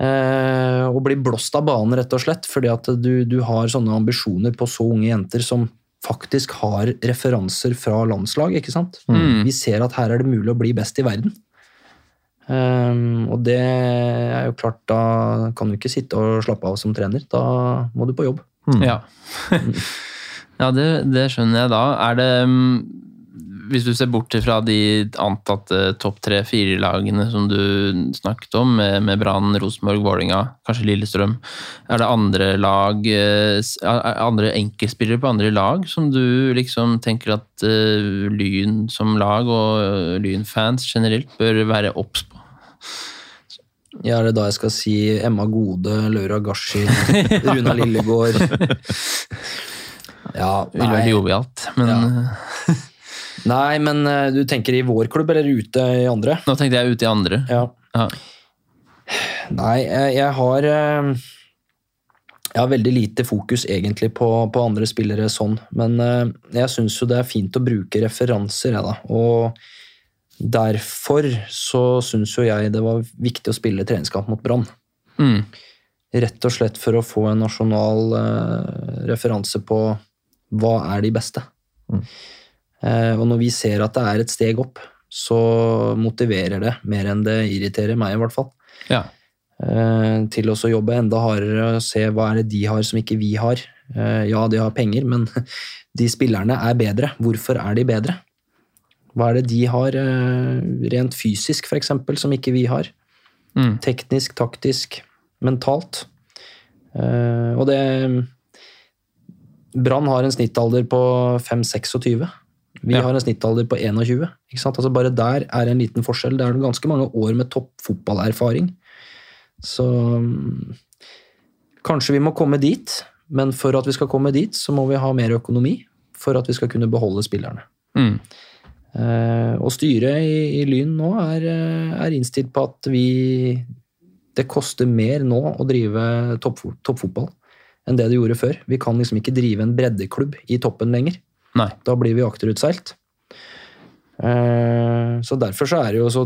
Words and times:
Uh, 0.00 0.88
og 0.88 1.02
blir 1.04 1.20
blåst 1.20 1.54
av 1.58 1.66
banen, 1.68 1.98
rett 2.00 2.16
og 2.16 2.22
slett, 2.24 2.48
fordi 2.48 2.70
at 2.72 2.88
du, 2.96 3.12
du 3.28 3.42
har 3.44 3.68
sånne 3.68 3.92
ambisjoner 3.92 4.56
på 4.56 4.68
så 4.72 4.88
unge 4.94 5.10
jenter 5.10 5.44
som 5.44 5.68
faktisk 6.04 6.56
har 6.62 6.94
referanser 7.04 7.76
fra 7.76 8.02
landslag. 8.08 8.56
ikke 8.56 8.72
sant? 8.72 9.02
Mm. 9.08 9.44
Vi 9.44 9.52
ser 9.52 9.84
at 9.84 10.00
her 10.00 10.12
er 10.12 10.24
det 10.24 10.32
mulig 10.32 10.52
å 10.52 10.58
bli 10.58 10.72
best 10.76 10.96
i 11.00 11.04
verden. 11.04 11.36
Eh, 12.44 13.04
og 13.32 13.44
det 13.46 13.60
er 13.60 14.48
jo 14.48 14.56
klart, 14.58 14.82
da 14.90 15.52
kan 15.56 15.70
du 15.70 15.78
ikke 15.78 15.92
sitte 15.92 16.18
og 16.18 16.44
slappe 16.46 16.68
av 16.68 16.80
som 16.80 16.96
trener. 16.96 17.24
Da 17.30 17.44
må 17.94 18.08
du 18.08 18.16
på 18.16 18.28
jobb. 18.28 18.42
Ja, 18.80 19.02
ja 20.60 20.74
det, 20.74 20.90
det 21.12 21.30
skjønner 21.32 21.64
jeg 21.64 21.74
da. 21.74 21.86
Er 22.06 22.14
det 22.16 22.28
mm, 22.48 22.76
Hvis 23.68 23.84
du 23.84 23.90
ser 23.96 24.08
bort 24.12 24.32
fra 24.44 24.58
de 24.64 25.04
antatte 25.20 25.80
topp 26.00 26.22
tre-fire-lagene 26.24 27.26
som 27.32 27.48
du 27.48 27.60
snakket 28.16 28.56
om, 28.60 28.74
med, 28.80 29.02
med 29.04 29.20
Brann, 29.20 29.56
Rosenborg, 29.60 30.00
Vålinga, 30.04 30.40
kanskje 30.68 30.88
Lillestrøm, 30.88 31.38
er 31.88 32.00
det 32.00 32.08
andre 32.08 32.50
lag 32.60 33.08
eh, 33.08 33.72
andre 33.84 34.52
enkeltspillere 34.52 35.20
på 35.20 35.32
andre 35.32 35.52
lag 35.52 35.88
som 35.88 36.12
du 36.12 36.52
liksom 36.56 37.00
tenker 37.04 37.38
at 37.38 37.66
eh, 37.68 38.28
Lyn 38.32 38.84
som 38.92 39.16
lag 39.20 39.48
og 39.48 39.80
eh, 39.80 40.14
Lyn-fans 40.24 40.88
generelt 40.92 41.32
bør 41.40 41.64
være 41.72 41.96
obs 42.00 42.24
på? 42.28 42.33
Ja, 44.02 44.16
er 44.18 44.24
det 44.26 44.32
da 44.34 44.48
jeg 44.48 44.56
skal 44.56 44.72
si 44.74 44.94
Emma 45.22 45.44
Gode, 45.46 45.92
Laura 46.10 46.40
Gashi, 46.42 46.82
Runa 47.46 47.76
Lillegård 47.78 48.34
Ja, 50.34 50.64
Ville 50.72 50.88
vært 50.90 51.04
nei, 51.04 51.12
jovialt, 51.12 51.62
men 51.78 51.92
Ja. 51.92 51.98
eh, 52.72 52.80
nei, 53.52 53.78
men 53.84 54.00
eh, 54.10 54.30
du 54.34 54.40
tenker 54.50 54.74
i 54.74 54.82
vår 54.88 55.06
klubb 55.12 55.30
eller 55.30 55.46
ute 55.46 55.84
i 56.00 56.08
andre? 56.10 56.40
nå 56.48 56.56
tenkte 56.58 56.80
jeg 56.80 56.96
ute 56.96 57.06
i 57.06 57.10
andre. 57.10 57.38
Ja. 57.50 57.68
Ja. 57.94 58.08
Nei, 59.54 59.76
jeg, 60.16 60.30
har 60.40 60.64
eh, 60.66 61.12
Jeg 62.50 62.58
har 62.64 62.70
veldig 62.72 62.94
lite 62.96 63.26
fokus 63.28 63.66
egentlig 63.70 64.10
på, 64.16 64.26
på 64.50 64.64
andre 64.64 64.88
spillere 64.90 65.28
sånn, 65.30 65.54
men 65.76 65.94
jeg 66.54 66.70
syns 66.72 66.98
jo 66.98 67.06
det 67.10 67.20
er 67.20 67.28
fint 67.30 67.54
å 67.58 67.62
bruke 67.62 68.02
referanser, 68.02 68.74
jeg, 68.74 68.82
da. 68.82 68.96
Og 69.12 69.54
derfor 70.38 71.28
så 71.52 71.84
syns 72.04 72.34
jo 72.36 72.46
jeg 72.46 72.72
det 72.74 72.82
var 72.84 73.02
viktig 73.02 73.52
å 73.52 73.56
spille 73.56 73.86
treningskamp 73.86 74.30
mot 74.30 74.42
Brann. 74.42 74.66
Mm. 75.18 75.44
Rett 76.14 76.46
og 76.46 76.54
slett 76.54 76.78
for 76.78 76.98
å 76.98 77.04
få 77.04 77.26
en 77.30 77.42
nasjonal 77.42 78.16
eh, 78.18 79.04
referanse 79.10 79.60
på 79.66 79.78
hva 80.54 80.74
er 80.94 81.04
de 81.04 81.12
beste. 81.14 81.42
Eh, 82.84 83.14
og 83.16 83.24
når 83.30 83.40
vi 83.40 83.50
ser 83.54 83.82
at 83.84 83.96
det 83.96 84.04
er 84.10 84.22
et 84.22 84.32
steg 84.32 84.60
opp, 84.62 84.82
så 85.14 85.38
motiverer 85.98 86.62
det 86.62 86.74
mer 86.90 87.10
enn 87.10 87.22
det 87.26 87.44
irriterer 87.54 87.98
meg, 87.98 88.16
i 88.16 88.20
hvert 88.22 88.34
fall. 88.34 88.50
Ja. 88.90 89.04
Eh, 89.62 90.26
til 90.34 90.50
å 90.50 90.56
jobbe 90.58 90.96
enda 90.98 91.20
hardere 91.22 91.76
og 91.76 91.84
se 91.84 92.02
hva 92.10 92.32
er 92.32 92.42
det 92.42 92.50
de 92.56 92.64
har 92.66 92.82
som 92.86 92.98
ikke 93.00 93.18
vi 93.20 93.34
har. 93.38 93.62
Eh, 93.94 94.24
ja, 94.32 94.46
de 94.50 94.60
har 94.62 94.74
penger, 94.74 95.06
men 95.06 95.28
de 95.98 96.10
spillerne 96.10 96.58
er 96.66 96.78
bedre. 96.78 97.14
Hvorfor 97.22 97.60
er 97.62 97.78
de 97.78 97.86
bedre? 97.88 98.18
Hva 99.14 99.30
er 99.30 99.38
det 99.38 99.46
de 99.52 99.60
har 99.70 99.94
eh, 99.94 100.60
rent 100.94 101.14
fysisk, 101.14 101.68
f.eks., 101.70 101.92
som 102.20 102.32
ikke 102.34 102.52
vi 102.54 102.64
har? 102.70 102.88
Mm. 103.54 103.76
Teknisk, 103.84 104.34
taktisk, 104.38 105.00
mentalt. 105.44 106.04
Eh, 106.94 107.52
og 107.58 107.66
det 107.70 107.78
Brann 109.74 110.06
har 110.06 110.22
en 110.26 110.30
snittalder 110.34 110.84
på 110.86 110.98
5-26. 111.42 112.26
Vi 112.84 112.94
Ja. 112.94 113.02
har 113.02 113.14
en 113.14 113.20
snittalder 113.22 113.64
på 113.66 113.76
21. 113.78 114.28
Ikke 114.52 114.60
sant? 114.60 114.76
Altså 114.78 114.92
bare 114.92 115.10
der 115.14 115.46
er 115.50 115.66
en 115.70 115.78
liten 115.78 116.02
forskjell. 116.04 116.36
Det 116.38 116.46
er 116.46 116.52
ganske 116.60 116.86
mange 116.88 117.08
år 117.14 117.34
med 117.34 117.50
topp 117.50 117.70
fotballerfaring. 117.82 118.74
Så 119.62 119.84
mm, 120.20 120.74
kanskje 121.84 122.12
vi 122.14 122.20
må 122.22 122.34
komme 122.36 122.58
dit, 122.60 123.04
men 123.30 123.52
for 123.52 123.74
at 123.78 123.86
vi 123.86 123.92
skal 123.92 124.06
komme 124.08 124.32
dit, 124.32 124.54
så 124.54 124.72
må 124.74 124.86
vi 124.88 124.96
ha 125.00 125.12
mer 125.12 125.30
økonomi 125.38 125.84
for 126.14 126.36
at 126.36 126.46
vi 126.46 126.52
skal 126.52 126.68
kunne 126.68 126.90
beholde 126.90 127.22
spillerne. 127.24 127.62
Mm. 127.96 128.18
Eh, 128.94 129.54
og 129.58 129.72
styret 129.74 130.22
i, 130.22 130.60
i 130.60 130.64
Lyn 130.68 130.92
nå 130.96 131.08
er, 131.18 131.42
eh, 131.50 131.94
er 132.06 132.14
innstilt 132.14 132.52
på 132.54 132.62
at 132.68 132.86
vi 132.92 133.64
Det 134.36 134.44
koster 134.50 134.86
mer 134.86 135.22
nå 135.26 135.40
å 135.58 135.66
drive 135.66 136.38
toppfo- 136.42 136.76
toppfotball 136.86 137.28
enn 137.86 137.96
det 137.98 138.06
det 138.08 138.16
gjorde 138.16 138.36
før. 138.38 138.56
Vi 138.66 138.78
kan 138.82 138.96
liksom 138.98 139.18
ikke 139.20 139.34
drive 139.34 139.62
en 139.62 139.74
breddeklubb 139.76 140.34
i 140.50 140.56
toppen 140.58 140.90
lenger. 140.94 141.18
Nei. 141.54 141.68
Da 141.86 141.94
blir 142.00 142.14
vi 142.16 142.22
akterutseilt. 142.26 142.94
Eh, 144.22 145.20
Så 145.22 145.38
derfor 145.38 145.66
så 145.70 145.80
er 145.84 145.92
det 145.94 146.00
jo 146.02 146.10
så 146.12 146.24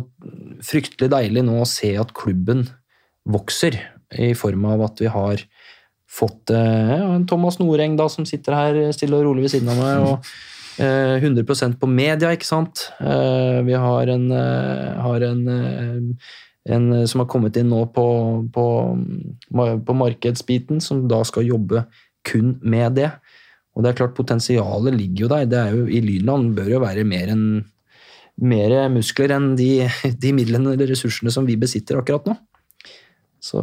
fryktelig 0.65 1.09
deilig 1.13 1.45
nå 1.47 1.61
å 1.63 1.67
se 1.69 1.95
at 2.01 2.13
klubben 2.17 2.67
vokser, 3.29 3.77
i 4.17 4.33
form 4.33 4.65
av 4.65 4.81
at 4.87 5.01
vi 5.03 5.09
har 5.13 5.43
fått 6.09 6.49
ja, 6.49 7.11
en 7.13 7.27
Thomas 7.29 7.59
Noreng 7.61 7.97
da, 7.99 8.07
som 8.09 8.25
sitter 8.25 8.55
her 8.57 8.79
stille 8.97 9.19
og 9.19 9.27
rolig 9.29 9.45
ved 9.45 9.53
siden 9.53 9.69
av 9.69 9.77
meg, 9.77 9.99
og 10.01 10.25
100% 10.79 11.79
på 11.81 11.89
media, 11.91 12.31
ikke 12.35 12.47
sant. 12.47 12.93
Eh, 13.01 13.63
Vi 13.67 13.75
har 13.75 14.07
en, 14.07 14.31
eh, 14.31 15.01
har 15.03 15.21
en, 15.21 15.49
eh, 15.49 16.75
en 16.75 17.07
som 17.07 17.21
har 17.21 17.27
kommet 17.27 17.57
inn 17.57 17.71
nå 17.71 17.87
på, 17.93 18.49
på, 18.53 18.67
på 19.85 19.95
markedsbiten, 19.95 20.81
som 20.81 21.09
da 21.09 21.23
skal 21.25 21.49
jobbe 21.49 21.87
kun 22.25 22.59
med 22.63 22.95
det. 22.95 23.11
Og 23.75 23.83
det 23.83 23.91
er 23.91 23.99
klart, 24.03 24.15
potensialet 24.15 24.95
ligger 24.95 25.25
jo 25.25 25.29
der. 25.29 25.47
Det 25.47 25.59
er 25.59 25.75
jo, 25.75 25.87
I 25.87 26.01
Lynland 26.01 26.55
bør 26.55 26.69
jo 26.69 26.81
være 26.81 27.07
mer, 27.07 27.33
enn, 27.33 27.65
mer 28.39 28.89
muskler 28.91 29.35
enn 29.35 29.57
de, 29.57 29.89
de 30.23 30.33
midlene 30.33 30.75
eller 30.75 30.91
ressursene 30.91 31.33
som 31.33 31.47
vi 31.47 31.57
besitter 31.57 31.99
akkurat 31.99 32.27
nå. 32.27 32.37
Så 33.41 33.63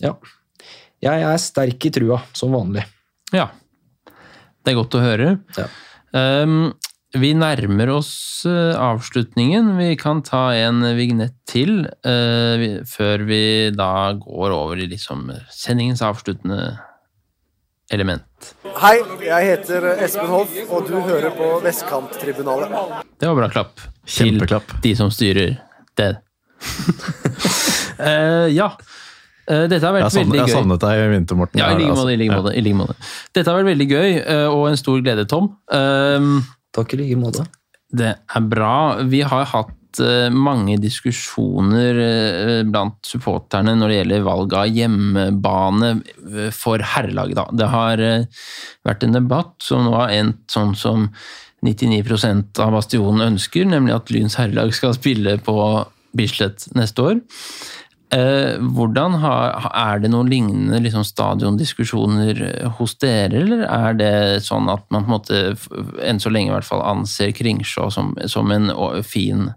ja. 0.00 0.14
Jeg 1.04 1.24
er 1.24 1.40
sterk 1.40 1.84
i 1.84 1.90
trua, 1.92 2.22
som 2.32 2.52
vanlig. 2.52 2.84
Ja. 3.32 3.50
Det 4.64 4.72
er 4.72 4.78
godt 4.78 4.96
å 4.96 5.02
høre. 5.02 5.34
Ja. 5.56 5.66
Um, 6.14 6.72
vi 7.14 7.30
nærmer 7.38 7.92
oss 7.94 8.42
eh, 8.48 8.74
avslutningen. 8.74 9.76
Vi 9.78 9.92
kan 9.98 10.22
ta 10.26 10.48
en 10.58 10.82
vignett 10.98 11.36
til 11.46 11.84
eh, 11.86 12.54
vi, 12.58 12.70
før 12.90 13.22
vi 13.28 13.42
da 13.74 14.16
går 14.18 14.54
over 14.54 14.82
i 14.82 14.88
liksom 14.90 15.28
sendingens 15.54 16.02
avsluttende 16.02 16.72
element. 17.94 18.50
Hei, 18.82 18.96
jeg 19.22 19.50
heter 19.52 19.86
Espen 19.94 20.32
Hoff, 20.32 20.56
og 20.66 20.88
du 20.90 20.96
hører 20.98 21.30
på 21.38 21.52
Vestkanttribunalet. 21.62 22.74
Det 23.20 23.30
var 23.30 23.38
bra 23.38 23.50
klapp. 23.52 23.78
Til 24.02 24.34
Kjempeklapp. 24.34 24.74
de 24.82 24.96
som 24.98 25.14
styrer 25.14 25.58
det. 26.00 26.14
Eh, 27.94 28.48
ja. 28.50 28.72
Eh, 29.46 29.66
dette 29.68 29.84
har 29.84 29.92
vært 29.92 30.10
savnet, 30.12 30.32
veldig 30.32 30.40
jeg 30.40 30.48
gøy. 30.48 30.56
savnet 30.56 30.80
deg 30.84 31.02
i 31.02 31.08
vinter, 31.12 31.36
Morten. 31.36 31.60
Ja, 31.60 31.70
i 31.70 31.78
like 31.78 31.90
måte. 31.90 32.00
Altså- 32.00 32.56
i 32.56 32.62
like 32.64 32.78
måte. 32.78 32.96
Dette 33.34 33.46
har 33.50 33.62
vært 33.62 33.70
veldig 33.76 33.88
gøy, 33.90 34.10
eh, 34.26 34.46
og 34.48 34.68
en 34.68 34.76
stor 34.76 35.00
glede, 35.02 35.28
Tom. 35.28 35.56
Um, 35.70 36.44
Takk 36.72 36.94
i 36.94 36.96
like 36.96 37.16
måte. 37.20 37.46
Det 37.94 38.16
er 38.34 38.40
bra. 38.40 39.02
Vi 39.04 39.20
har 39.20 39.44
hatt 39.44 40.00
eh, 40.00 40.28
mange 40.30 40.78
diskusjoner 40.80 42.64
blant 42.68 42.96
supporterne 43.06 43.76
når 43.78 43.88
det 43.88 43.98
gjelder 44.00 44.24
valg 44.24 44.52
av 44.52 44.66
hjemmebane 44.66 46.02
for 46.52 46.78
herrelaget. 46.78 47.56
Det 47.56 47.68
har 47.68 47.96
vært 48.84 49.04
en 49.04 49.12
debatt 49.12 49.54
som 49.62 49.84
nå 49.84 49.94
har 49.94 50.08
endt 50.10 50.48
sånn 50.48 50.74
som 50.74 51.10
99% 51.64 52.58
av 52.60 52.72
Bastionen 52.72 53.34
ønsker, 53.34 53.64
nemlig 53.64 53.94
at 53.94 54.10
Lyns 54.12 54.34
herrelag 54.36 54.74
skal 54.74 54.94
spille 54.96 55.38
på 55.38 55.56
Bislett 56.14 56.68
neste 56.74 57.02
år. 57.02 57.20
Eh, 58.12 58.60
hvordan 58.60 59.16
har, 59.22 59.70
Er 59.74 60.02
det 60.02 60.10
noen 60.12 60.28
lignende 60.30 60.78
liksom, 60.84 61.06
stadiondiskusjoner 61.08 62.68
hos 62.78 62.94
dere, 63.00 63.40
eller 63.40 63.64
er 63.64 63.96
det 63.98 64.12
sånn 64.44 64.68
at 64.70 64.84
man 64.92 65.06
på 65.06 65.08
en 65.08 65.14
måte, 65.14 65.40
enn 66.04 66.20
så 66.22 66.30
lenge 66.30 66.52
i 66.52 66.54
hvert 66.54 66.68
fall, 66.68 66.84
anser 66.84 67.32
Kringsjå 67.34 67.88
som, 67.90 68.12
som 68.30 68.52
en 68.54 68.70
fin 69.02 69.48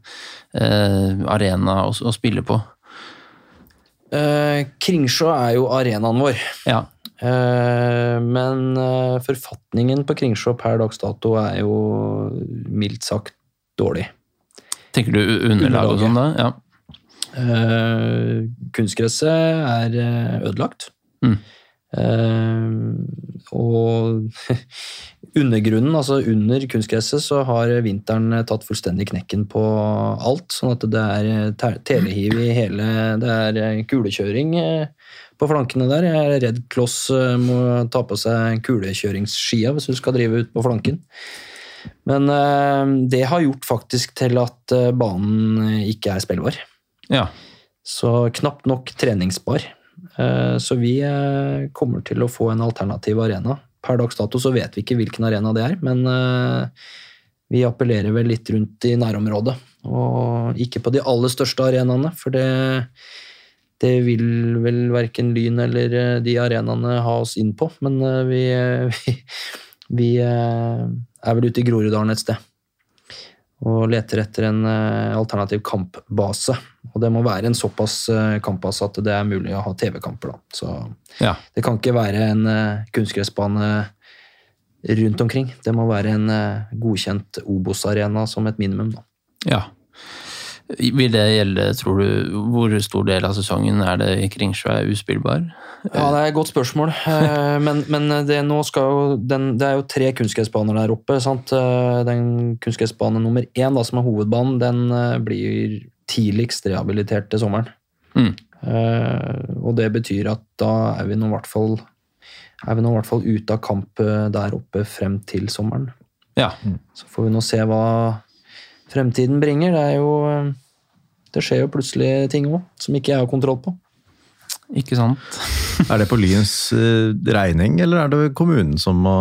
eh, 0.56 1.22
arena 1.28 1.84
å, 1.86 1.94
å 1.94 2.16
spille 2.16 2.46
på? 2.48 2.58
Eh, 4.16 4.66
Kringsjå 4.80 5.32
er 5.36 5.58
jo 5.60 5.68
arenaen 5.76 6.24
vår. 6.24 6.40
Ja. 6.70 6.86
Eh, 7.18 8.18
men 8.24 8.78
eh, 8.78 9.18
forfatningen 9.26 10.06
på 10.08 10.16
Kringsjå 10.22 10.56
per 10.60 10.80
dags 10.82 11.02
dato 11.02 11.36
er 11.42 11.60
jo 11.64 11.76
mildt 12.70 13.06
sagt 13.08 13.36
dårlig. 13.78 14.08
Tenker 14.96 15.14
du 15.14 15.52
underlag 15.52 15.92
og 15.92 16.02
sånn 16.02 16.18
da? 16.18 16.30
Ja. 16.38 16.54
Eh, 17.38 18.48
kunstgresset 18.74 19.30
er 19.30 20.02
eh, 20.02 20.42
ødelagt. 20.48 20.92
Mm. 21.26 21.38
Uh, 21.98 22.98
og 23.56 24.34
undergrunnen, 25.40 25.96
altså 25.96 26.18
under 26.20 26.66
kunstgresset, 26.68 27.24
så 27.24 27.46
har 27.48 27.72
vinteren 27.86 28.36
tatt 28.50 28.66
fullstendig 28.68 29.08
knekken 29.14 29.46
på 29.50 29.64
alt. 29.64 30.52
Sånn 30.52 30.76
at 30.76 30.84
det 30.92 31.06
er 31.16 31.32
eh, 31.32 31.74
telehiv 31.88 32.36
i 32.44 32.52
hele 32.58 32.90
Det 33.22 33.32
er 33.32 33.82
kulekjøring 33.88 34.58
på 35.40 35.50
flankene 35.50 35.88
der. 35.88 36.10
Jeg 36.10 36.36
er 36.36 36.46
redd 36.50 36.64
Kloss 36.74 37.00
må 37.40 37.60
ta 37.94 38.04
på 38.04 38.20
seg 38.20 38.64
kulekjøringsskia 38.68 39.76
hvis 39.76 39.88
hun 39.88 40.00
skal 40.00 40.18
drive 40.18 40.44
ut 40.44 40.56
på 40.56 40.66
flanken. 40.68 41.00
Men 42.10 42.28
uh, 42.28 42.84
det 43.08 43.30
har 43.32 43.46
gjort 43.46 43.70
faktisk 43.70 44.18
til 44.18 44.42
at 44.44 44.76
banen 44.98 45.86
ikke 45.88 46.18
er 46.18 46.26
spillbar. 46.26 46.66
Ja. 47.14 47.28
Så 47.88 48.30
knapt 48.36 48.66
nok 48.68 48.92
treningsbar. 49.00 49.64
Eh, 50.18 50.58
Så 50.58 50.76
vi 50.76 51.00
eh, 51.02 51.70
kommer 51.74 52.02
til 52.06 52.24
å 52.24 52.32
få 52.32 52.52
en 52.52 52.64
alternativ 52.66 53.20
arena. 53.24 53.58
Per 53.84 54.00
dags 54.02 54.18
dato 54.18 54.42
så 54.42 54.52
vet 54.52 54.76
vi 54.76 54.84
ikke 54.84 54.98
hvilken 55.00 55.28
arena 55.28 55.54
det 55.56 55.64
er, 55.64 55.78
men 55.86 56.04
eh, 56.10 56.90
vi 57.54 57.64
appellerer 57.64 58.12
vel 58.12 58.28
litt 58.28 58.50
rundt 58.52 58.90
i 58.90 58.98
nærområdet. 59.00 59.56
Og 59.88 60.60
ikke 60.60 60.82
på 60.84 60.92
de 60.92 61.04
aller 61.08 61.32
største 61.32 61.64
arenaene, 61.64 62.12
for 62.18 62.36
det, 62.36 62.44
det 63.80 63.94
vil 64.04 64.58
vel 64.66 64.90
verken 64.92 65.32
Lyn 65.38 65.62
eller 65.64 66.20
de 66.26 66.36
arenaene 66.44 66.98
ha 67.06 67.16
oss 67.22 67.38
inn 67.40 67.54
på. 67.56 67.70
Men 67.86 68.02
vi, 68.32 68.44
vi, 68.92 69.16
vi 70.02 70.12
er 70.20 71.40
vel 71.40 71.48
ute 71.48 71.64
i 71.64 71.68
Groruddalen 71.68 72.12
et 72.12 72.26
sted 72.26 72.44
og 73.66 73.88
leter 73.90 74.20
etter 74.22 74.46
en 74.52 74.60
alternativ 74.70 75.64
kampbase. 75.66 76.54
Og 76.94 77.02
det 77.04 77.12
må 77.14 77.22
være 77.26 77.50
en 77.52 77.58
såpass 77.58 78.10
kampass 78.46 78.82
at 78.86 79.00
det 79.04 79.14
er 79.14 79.28
mulig 79.28 79.54
å 79.56 79.64
ha 79.66 79.74
TV-kamper. 79.78 80.34
da. 80.36 80.40
Så 80.54 80.72
ja. 81.22 81.36
det 81.56 81.64
kan 81.66 81.78
ikke 81.80 81.96
være 81.98 82.28
en 82.32 82.46
eh, 82.52 82.84
kunstgressbane 82.96 83.70
rundt 85.02 85.22
omkring. 85.22 85.54
Det 85.66 85.74
må 85.76 85.88
være 85.90 86.14
en 86.18 86.30
eh, 86.30 86.76
godkjent 86.80 87.42
Obos-arena 87.46 88.28
som 88.30 88.48
et 88.48 88.60
minimum. 88.62 88.94
da. 88.96 89.04
Ja. 89.48 89.64
Vil 90.68 91.14
det 91.14 91.24
gjelde, 91.32 91.70
tror 91.80 92.02
du, 92.02 92.08
hvor 92.52 92.74
stor 92.84 93.06
del 93.08 93.24
av 93.24 93.38
sesongen 93.38 93.80
er 93.88 94.02
det 94.02 94.10
i 94.26 94.28
Kringsjå 94.28 94.68
er 94.74 94.90
uspillbar? 94.92 95.46
Ja, 95.94 96.10
det 96.12 96.20
er 96.20 96.26
et 96.28 96.36
godt 96.36 96.52
spørsmål. 96.52 96.92
Eh, 97.08 97.60
Men, 97.64 97.84
men 97.88 98.10
det, 98.28 98.42
nå 98.46 98.60
skal 98.68 98.90
jo 98.92 99.04
den, 99.18 99.54
det 99.58 99.68
er 99.68 99.78
jo 99.80 99.86
tre 99.88 100.12
kunstgressbaner 100.18 100.76
der 100.82 100.92
oppe. 100.94 101.20
sant? 101.24 101.54
Eh, 101.56 102.02
Den 102.08 102.58
kunstgressbane 102.64 103.22
nummer 103.24 103.48
én, 103.56 103.76
da, 103.80 103.84
som 103.88 104.02
er 104.02 104.08
hovedbanen, 104.10 104.60
den 104.60 104.84
eh, 104.92 105.18
blir 105.24 105.78
tidligst 106.08 106.66
rehabilitert 106.70 107.30
til 107.32 107.44
sommeren. 107.44 107.70
Mm. 108.18 108.34
Uh, 108.58 109.68
Og 109.68 109.76
det 109.78 109.92
betyr 109.94 110.32
at 110.32 110.42
da 110.60 110.98
er 110.98 111.06
vi 111.10 111.20
nå 111.20 111.30
i 111.30 111.36
hvert 111.36 111.50
fall 111.50 111.78
er 112.66 112.78
vi 112.78 112.84
nå 112.84 112.92
i 112.92 112.98
hvert 112.98 113.10
fall 113.10 113.26
ute 113.26 113.54
av 113.54 113.62
kamp 113.62 114.02
eh, 114.02 114.30
der 114.34 114.56
oppe 114.58 114.82
frem 114.88 115.20
til 115.30 115.46
sommeren. 115.54 115.92
Ja. 116.38 116.52
Så 116.98 117.10
får 117.12 117.28
vi 117.28 117.34
nå 117.34 117.42
se 117.46 117.60
hva 117.70 117.82
fremtiden 118.90 119.42
bringer. 119.44 119.76
Det 119.76 119.84
er 119.84 120.00
jo 120.00 120.14
eh, 120.32 120.56
Det 121.34 121.44
skjer 121.44 121.66
jo 121.66 121.70
plutselig 121.70 122.32
ting 122.34 122.48
òg, 122.50 122.64
som 122.82 122.96
ikke 122.98 123.14
jeg 123.14 123.22
har 123.22 123.30
kontroll 123.30 123.60
på. 123.62 123.76
Ikke 124.80 124.98
sant? 124.98 125.22
Er 125.92 126.02
det 126.02 126.10
på 126.10 126.18
Lyns 126.18 126.74
eh, 126.74 127.14
regning, 127.14 127.78
eller 127.84 128.08
er 128.08 128.10
det 128.10 128.34
kommunen 128.34 128.80
som 128.82 128.98
må 129.06 129.18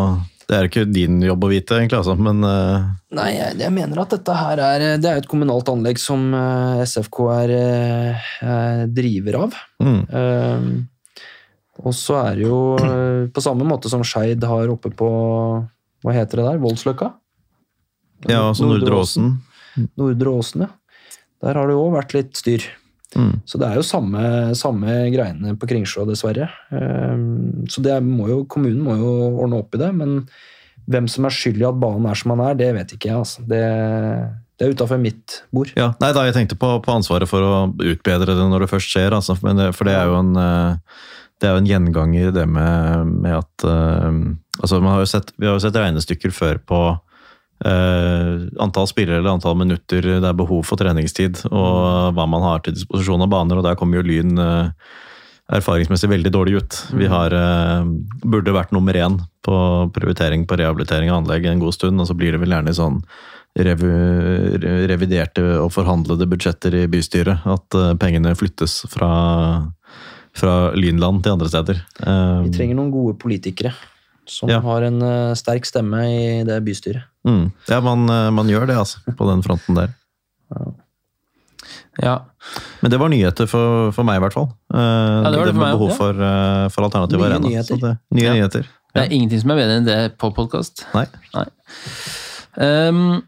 Det 0.47 0.55
er 0.55 0.69
ikke 0.69 0.85
din 0.87 1.19
jobb 1.27 1.43
å 1.43 1.51
vite, 1.51 1.75
egentlig, 1.81 1.99
altså, 1.99 2.15
men 2.15 2.45
uh... 2.47 2.85
Nei, 3.19 3.31
jeg, 3.35 3.57
jeg 3.65 3.75
mener 3.75 4.03
at 4.05 4.13
dette 4.15 4.35
her 4.37 4.61
er 4.63 4.85
Det 5.03 5.09
er 5.11 5.19
et 5.19 5.27
kommunalt 5.31 5.67
anlegg 5.73 5.99
som 5.99 6.29
uh, 6.35 6.85
SFK 6.87 7.19
er, 7.35 7.55
eh, 7.57 8.29
er 8.47 8.85
driver 8.95 9.41
av. 9.47 9.57
mm, 9.83 10.05
Uh, 10.07 10.85
og 11.85 11.93
så 11.93 12.15
er 12.23 12.39
det 12.39 12.47
jo 12.47 12.59
eh, 12.81 13.27
på 13.29 13.43
samme 13.45 13.67
måte 13.69 13.91
som 13.93 14.05
Skeid 14.07 14.45
har 14.49 14.71
oppe 14.73 14.89
på 14.97 15.09
Hva 16.01 16.15
heter 16.15 16.41
det 16.41 16.47
der? 16.49 16.63
Voldsløkka? 16.63 17.11
Ja, 18.31 18.47
altså 18.47 18.65
Nordre 18.65 19.03
Åsen. 19.03 19.35
Nordre 20.01 20.33
Åsen, 20.39 20.65
ja. 20.65 20.71
Der 21.45 21.59
har 21.59 21.69
det 21.69 21.77
jo 21.77 21.83
òg 21.85 21.99
vært 21.99 22.15
litt 22.17 22.39
styr. 22.41 22.65
Mm. 23.17 23.33
Så 23.49 23.59
det 23.61 23.69
er 23.69 23.79
jo 23.79 23.87
samme, 23.87 24.23
samme 24.59 24.99
greiene 25.15 25.55
på 25.57 25.69
Kringsjå, 25.71 26.05
dessverre. 26.09 26.51
Ehm, 26.71 27.65
Så 27.73 27.83
det 27.83 27.97
må 28.05 28.29
jo, 28.29 28.43
kommunen 28.45 28.83
må 28.85 28.97
jo 29.01 29.13
ordne 29.43 29.63
opp 29.63 29.75
i 29.75 29.81
det, 29.81 29.93
men 29.97 30.19
hvem 30.87 31.09
som 31.11 31.27
er 31.27 31.35
skyld 31.35 31.63
i 31.63 31.67
at 31.67 31.79
banen 31.83 32.07
er 32.07 32.19
som 32.19 32.35
den 32.35 32.45
er, 32.45 32.59
det 32.59 32.75
vet 32.77 32.93
ikke 32.95 33.11
jeg. 33.11 33.23
Altså. 33.25 33.47
Det, 33.49 33.63
det 34.57 34.67
er 34.67 34.77
utafor 34.77 35.01
mitt 35.03 35.41
bord. 35.51 35.73
Ja, 35.77 35.91
nei 36.03 36.13
da, 36.15 36.27
jeg 36.29 36.37
tenkte 36.37 36.59
på, 36.61 36.77
på 36.85 36.95
ansvaret 36.95 37.29
for 37.31 37.43
å 37.43 37.55
utbedre 37.75 38.37
det 38.37 38.49
når 38.53 38.65
det 38.67 38.73
først 38.73 38.93
skjer, 38.93 39.17
altså, 39.17 39.39
men 39.43 39.59
det, 39.61 39.73
for 39.77 39.89
det 39.89 39.97
er 39.97 40.13
jo 40.13 40.21
en, 40.21 40.37
eh, 40.41 41.01
det 41.41 41.49
er 41.49 41.57
jo 41.57 41.63
en 41.65 41.71
gjenganger 41.73 42.31
det 42.37 42.47
med, 42.49 43.17
med 43.25 43.41
at 43.41 43.67
eh, 43.67 44.23
altså 44.63 44.81
man 44.81 44.95
har 44.95 45.05
jo 45.05 45.11
sett, 45.11 45.35
Vi 45.37 45.49
har 45.49 45.59
jo 45.59 45.65
sett 45.67 45.77
regnestykker 45.77 46.33
før 46.33 46.63
på 46.63 46.81
eh, 47.65 48.47
antall 48.63 48.89
spillere 48.91 49.21
eller 49.21 49.37
antall 49.37 49.57
minutter 49.59 50.05
det 50.05 50.29
er 50.29 50.37
behov 50.37 50.65
for 50.69 50.81
treningstid, 50.81 51.45
og 51.51 52.17
hva 52.17 52.27
man 52.29 52.45
har 52.45 52.65
til 52.65 52.77
disposisjon 52.77 53.25
av 53.25 53.31
baner, 53.33 53.59
og 53.59 53.67
der 53.67 53.79
kommer 53.79 54.01
jo 54.01 54.07
Lyn 54.07 54.37
uh, 54.41 54.73
erfaringsmessig 55.57 56.11
veldig 56.11 56.33
dårlig 56.35 56.61
ut. 56.61 56.81
Vi 56.99 57.09
har, 57.11 57.33
uh, 57.33 57.87
burde 58.25 58.57
vært 58.57 58.75
nummer 58.77 58.97
én 58.99 59.21
på 59.47 59.57
prioritering 59.95 60.45
på 60.49 60.59
rehabilitering 60.59 61.13
av 61.13 61.23
anlegg 61.23 61.47
en 61.47 61.63
god 61.63 61.77
stund, 61.77 62.03
og 62.03 62.11
så 62.11 62.19
blir 62.19 62.35
det 62.35 62.43
vel 62.43 62.57
gjerne 62.57 62.77
sånn 62.77 63.01
revu, 63.57 63.89
reviderte 64.91 65.45
og 65.63 65.71
forhandlede 65.73 66.29
budsjetter 66.29 66.75
i 66.83 66.87
bystyret. 66.93 67.47
At 67.49 67.77
pengene 68.03 68.35
flyttes 68.37 68.83
fra, 68.93 69.11
fra 70.37 70.57
Lynland 70.77 71.23
til 71.25 71.39
andre 71.39 71.49
steder. 71.49 71.81
Vi 72.45 72.53
trenger 72.53 72.77
noen 72.77 72.93
gode 72.93 73.17
politikere 73.23 73.73
som 74.31 74.49
Ja. 74.51 74.61
har 74.61 74.83
en 74.83 75.01
uh, 75.03 75.35
sterk 75.35 75.65
stemme 75.67 76.01
i 76.07 76.43
det 76.45 76.59
bystyret. 76.65 77.05
mm, 77.27 77.53
ja, 77.69 77.81
man, 77.81 78.09
eh, 78.09 78.31
man 78.31 78.47
gjør 78.49 78.67
det, 78.67 78.77
altså, 78.77 78.99
på 79.17 79.27
den 79.31 79.43
fronten 79.43 79.75
der. 79.75 79.93
Ja. 82.03 82.19
Men 82.83 82.91
det 82.93 82.99
var 83.01 83.09
nyheter 83.09 83.47
for, 83.49 83.91
for 83.97 84.05
meg, 84.07 84.19
i 84.21 84.23
hvert 84.27 84.35
fall. 84.37 84.51
Ja, 84.73 85.31
det 85.33 85.39
var 85.41 85.47
det 85.49 85.55
for 85.55 85.61
med 85.61 85.65
meg, 85.65 85.79
behov 85.79 85.95
for, 85.97 86.13
uh, 86.21 86.67
for 86.71 86.85
alternativ 86.87 87.19
Nye 87.19 87.27
arena. 87.31 87.49
nyheter. 87.49 87.77
Det, 87.81 87.95
nye 88.13 88.25
Ja. 88.27 88.35
nyheter. 88.37 88.67
Det 88.95 89.03
er 89.03 89.13
ingenting 89.13 89.41
som 89.41 89.51
er 89.53 89.57
bedre 89.61 89.77
enn 89.81 89.85
det 89.89 90.19
på 90.19 90.31
podkast. 90.35 90.85
Nei. 90.95 91.07
Um, 92.57 93.23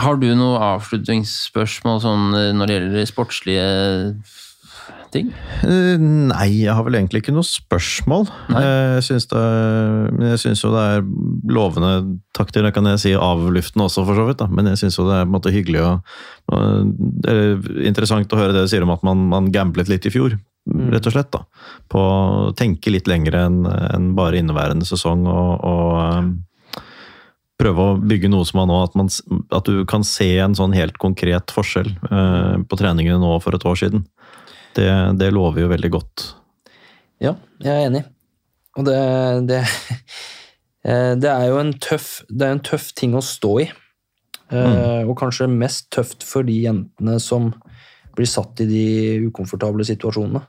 har 0.00 0.16
du 0.16 0.28
noe 0.34 0.56
avslutningsspørsmål 0.78 1.98
sånn 2.00 2.30
når 2.56 2.66
det 2.70 2.76
gjelder 2.78 3.10
sportslige 3.10 3.66
ting? 5.14 5.30
Eh, 5.66 5.96
Nei, 6.00 6.46
jeg 6.62 6.74
har 6.76 6.84
vel 6.86 6.96
egentlig 6.98 7.22
ikke 7.24 7.34
noe 7.34 7.46
spørsmål. 7.46 8.28
Nei. 8.54 8.62
Eh, 8.64 8.94
Jeg 9.00 9.06
syns, 9.08 9.26
det, 9.30 9.42
men 10.16 10.28
jeg 10.32 10.42
syns 10.44 10.62
jo 10.64 10.72
det 10.74 10.82
er 10.96 11.06
lovende 11.50 11.92
takter, 12.36 12.62
det 12.66 12.74
kan 12.76 12.86
jeg 12.90 13.02
si 13.02 13.14
av 13.16 13.42
luften 13.52 13.82
også, 13.84 14.04
for 14.08 14.18
så 14.18 14.26
vidt. 14.28 14.40
Da. 14.42 14.48
Men 14.50 14.70
jeg 14.72 14.82
syns 14.82 14.98
jo 15.00 15.06
det 15.08 15.16
er 15.18 15.24
på 15.26 15.30
en 15.32 15.36
måte 15.38 15.54
hyggelig 15.54 15.82
og, 15.86 16.14
det 16.50 17.30
er 17.30 17.86
interessant 17.86 18.32
å 18.34 18.38
høre 18.40 18.54
det 18.56 18.64
du 18.66 18.70
sier 18.72 18.82
om 18.82 18.90
at 18.94 19.02
man, 19.06 19.26
man 19.30 19.50
gamblet 19.54 19.90
litt 19.92 20.06
i 20.08 20.14
fjor. 20.14 20.38
Rett 20.90 21.06
og 21.08 21.14
slett. 21.14 21.30
da. 21.32 21.44
På 21.90 22.00
å 22.04 22.52
tenke 22.58 22.92
litt 22.92 23.08
lenger 23.10 23.36
enn 23.46 23.64
en 23.66 24.10
bare 24.18 24.38
inneværende 24.42 24.86
sesong 24.86 25.24
og, 25.30 25.64
og 25.64 25.90
eh, 26.04 26.82
prøve 27.60 27.86
å 27.90 27.96
bygge 28.00 28.30
noe 28.32 28.46
som 28.48 28.60
man 28.62 28.70
nå 28.72 28.78
at, 28.84 28.94
man, 28.96 29.10
at 29.52 29.66
du 29.68 29.82
kan 29.88 30.04
se 30.06 30.28
en 30.40 30.54
sånn 30.56 30.72
helt 30.76 30.96
konkret 31.02 31.52
forskjell 31.54 31.90
eh, 32.10 32.54
på 32.64 32.78
treningene 32.80 33.20
nå 33.20 33.34
for 33.44 33.56
et 33.56 33.66
år 33.68 33.76
siden. 33.82 34.04
Det, 34.76 34.88
det 35.18 35.30
lover 35.34 35.64
jo 35.64 35.70
veldig 35.72 35.90
godt. 35.90 36.26
Ja, 37.20 37.34
jeg 37.60 37.72
er 37.74 37.88
enig. 37.88 38.04
Og 38.78 38.86
det, 38.86 38.98
det, 39.50 39.60
eh, 40.86 41.14
det 41.18 41.30
er 41.30 41.48
jo 41.50 41.58
en 41.60 41.74
tøff, 41.82 42.20
det 42.30 42.46
er 42.46 42.56
en 42.56 42.64
tøff 42.64 42.92
ting 42.96 43.16
å 43.18 43.24
stå 43.24 43.54
i. 43.66 43.70
Mm. 44.50 45.06
Og 45.06 45.12
kanskje 45.14 45.46
mest 45.46 45.92
tøft 45.94 46.24
for 46.26 46.42
de 46.42 46.56
jentene 46.64 47.20
som 47.22 47.52
blir 48.18 48.26
satt 48.26 48.58
i 48.64 48.66
de 48.66 48.86
ukomfortable 49.28 49.86
situasjonene. 49.86 50.42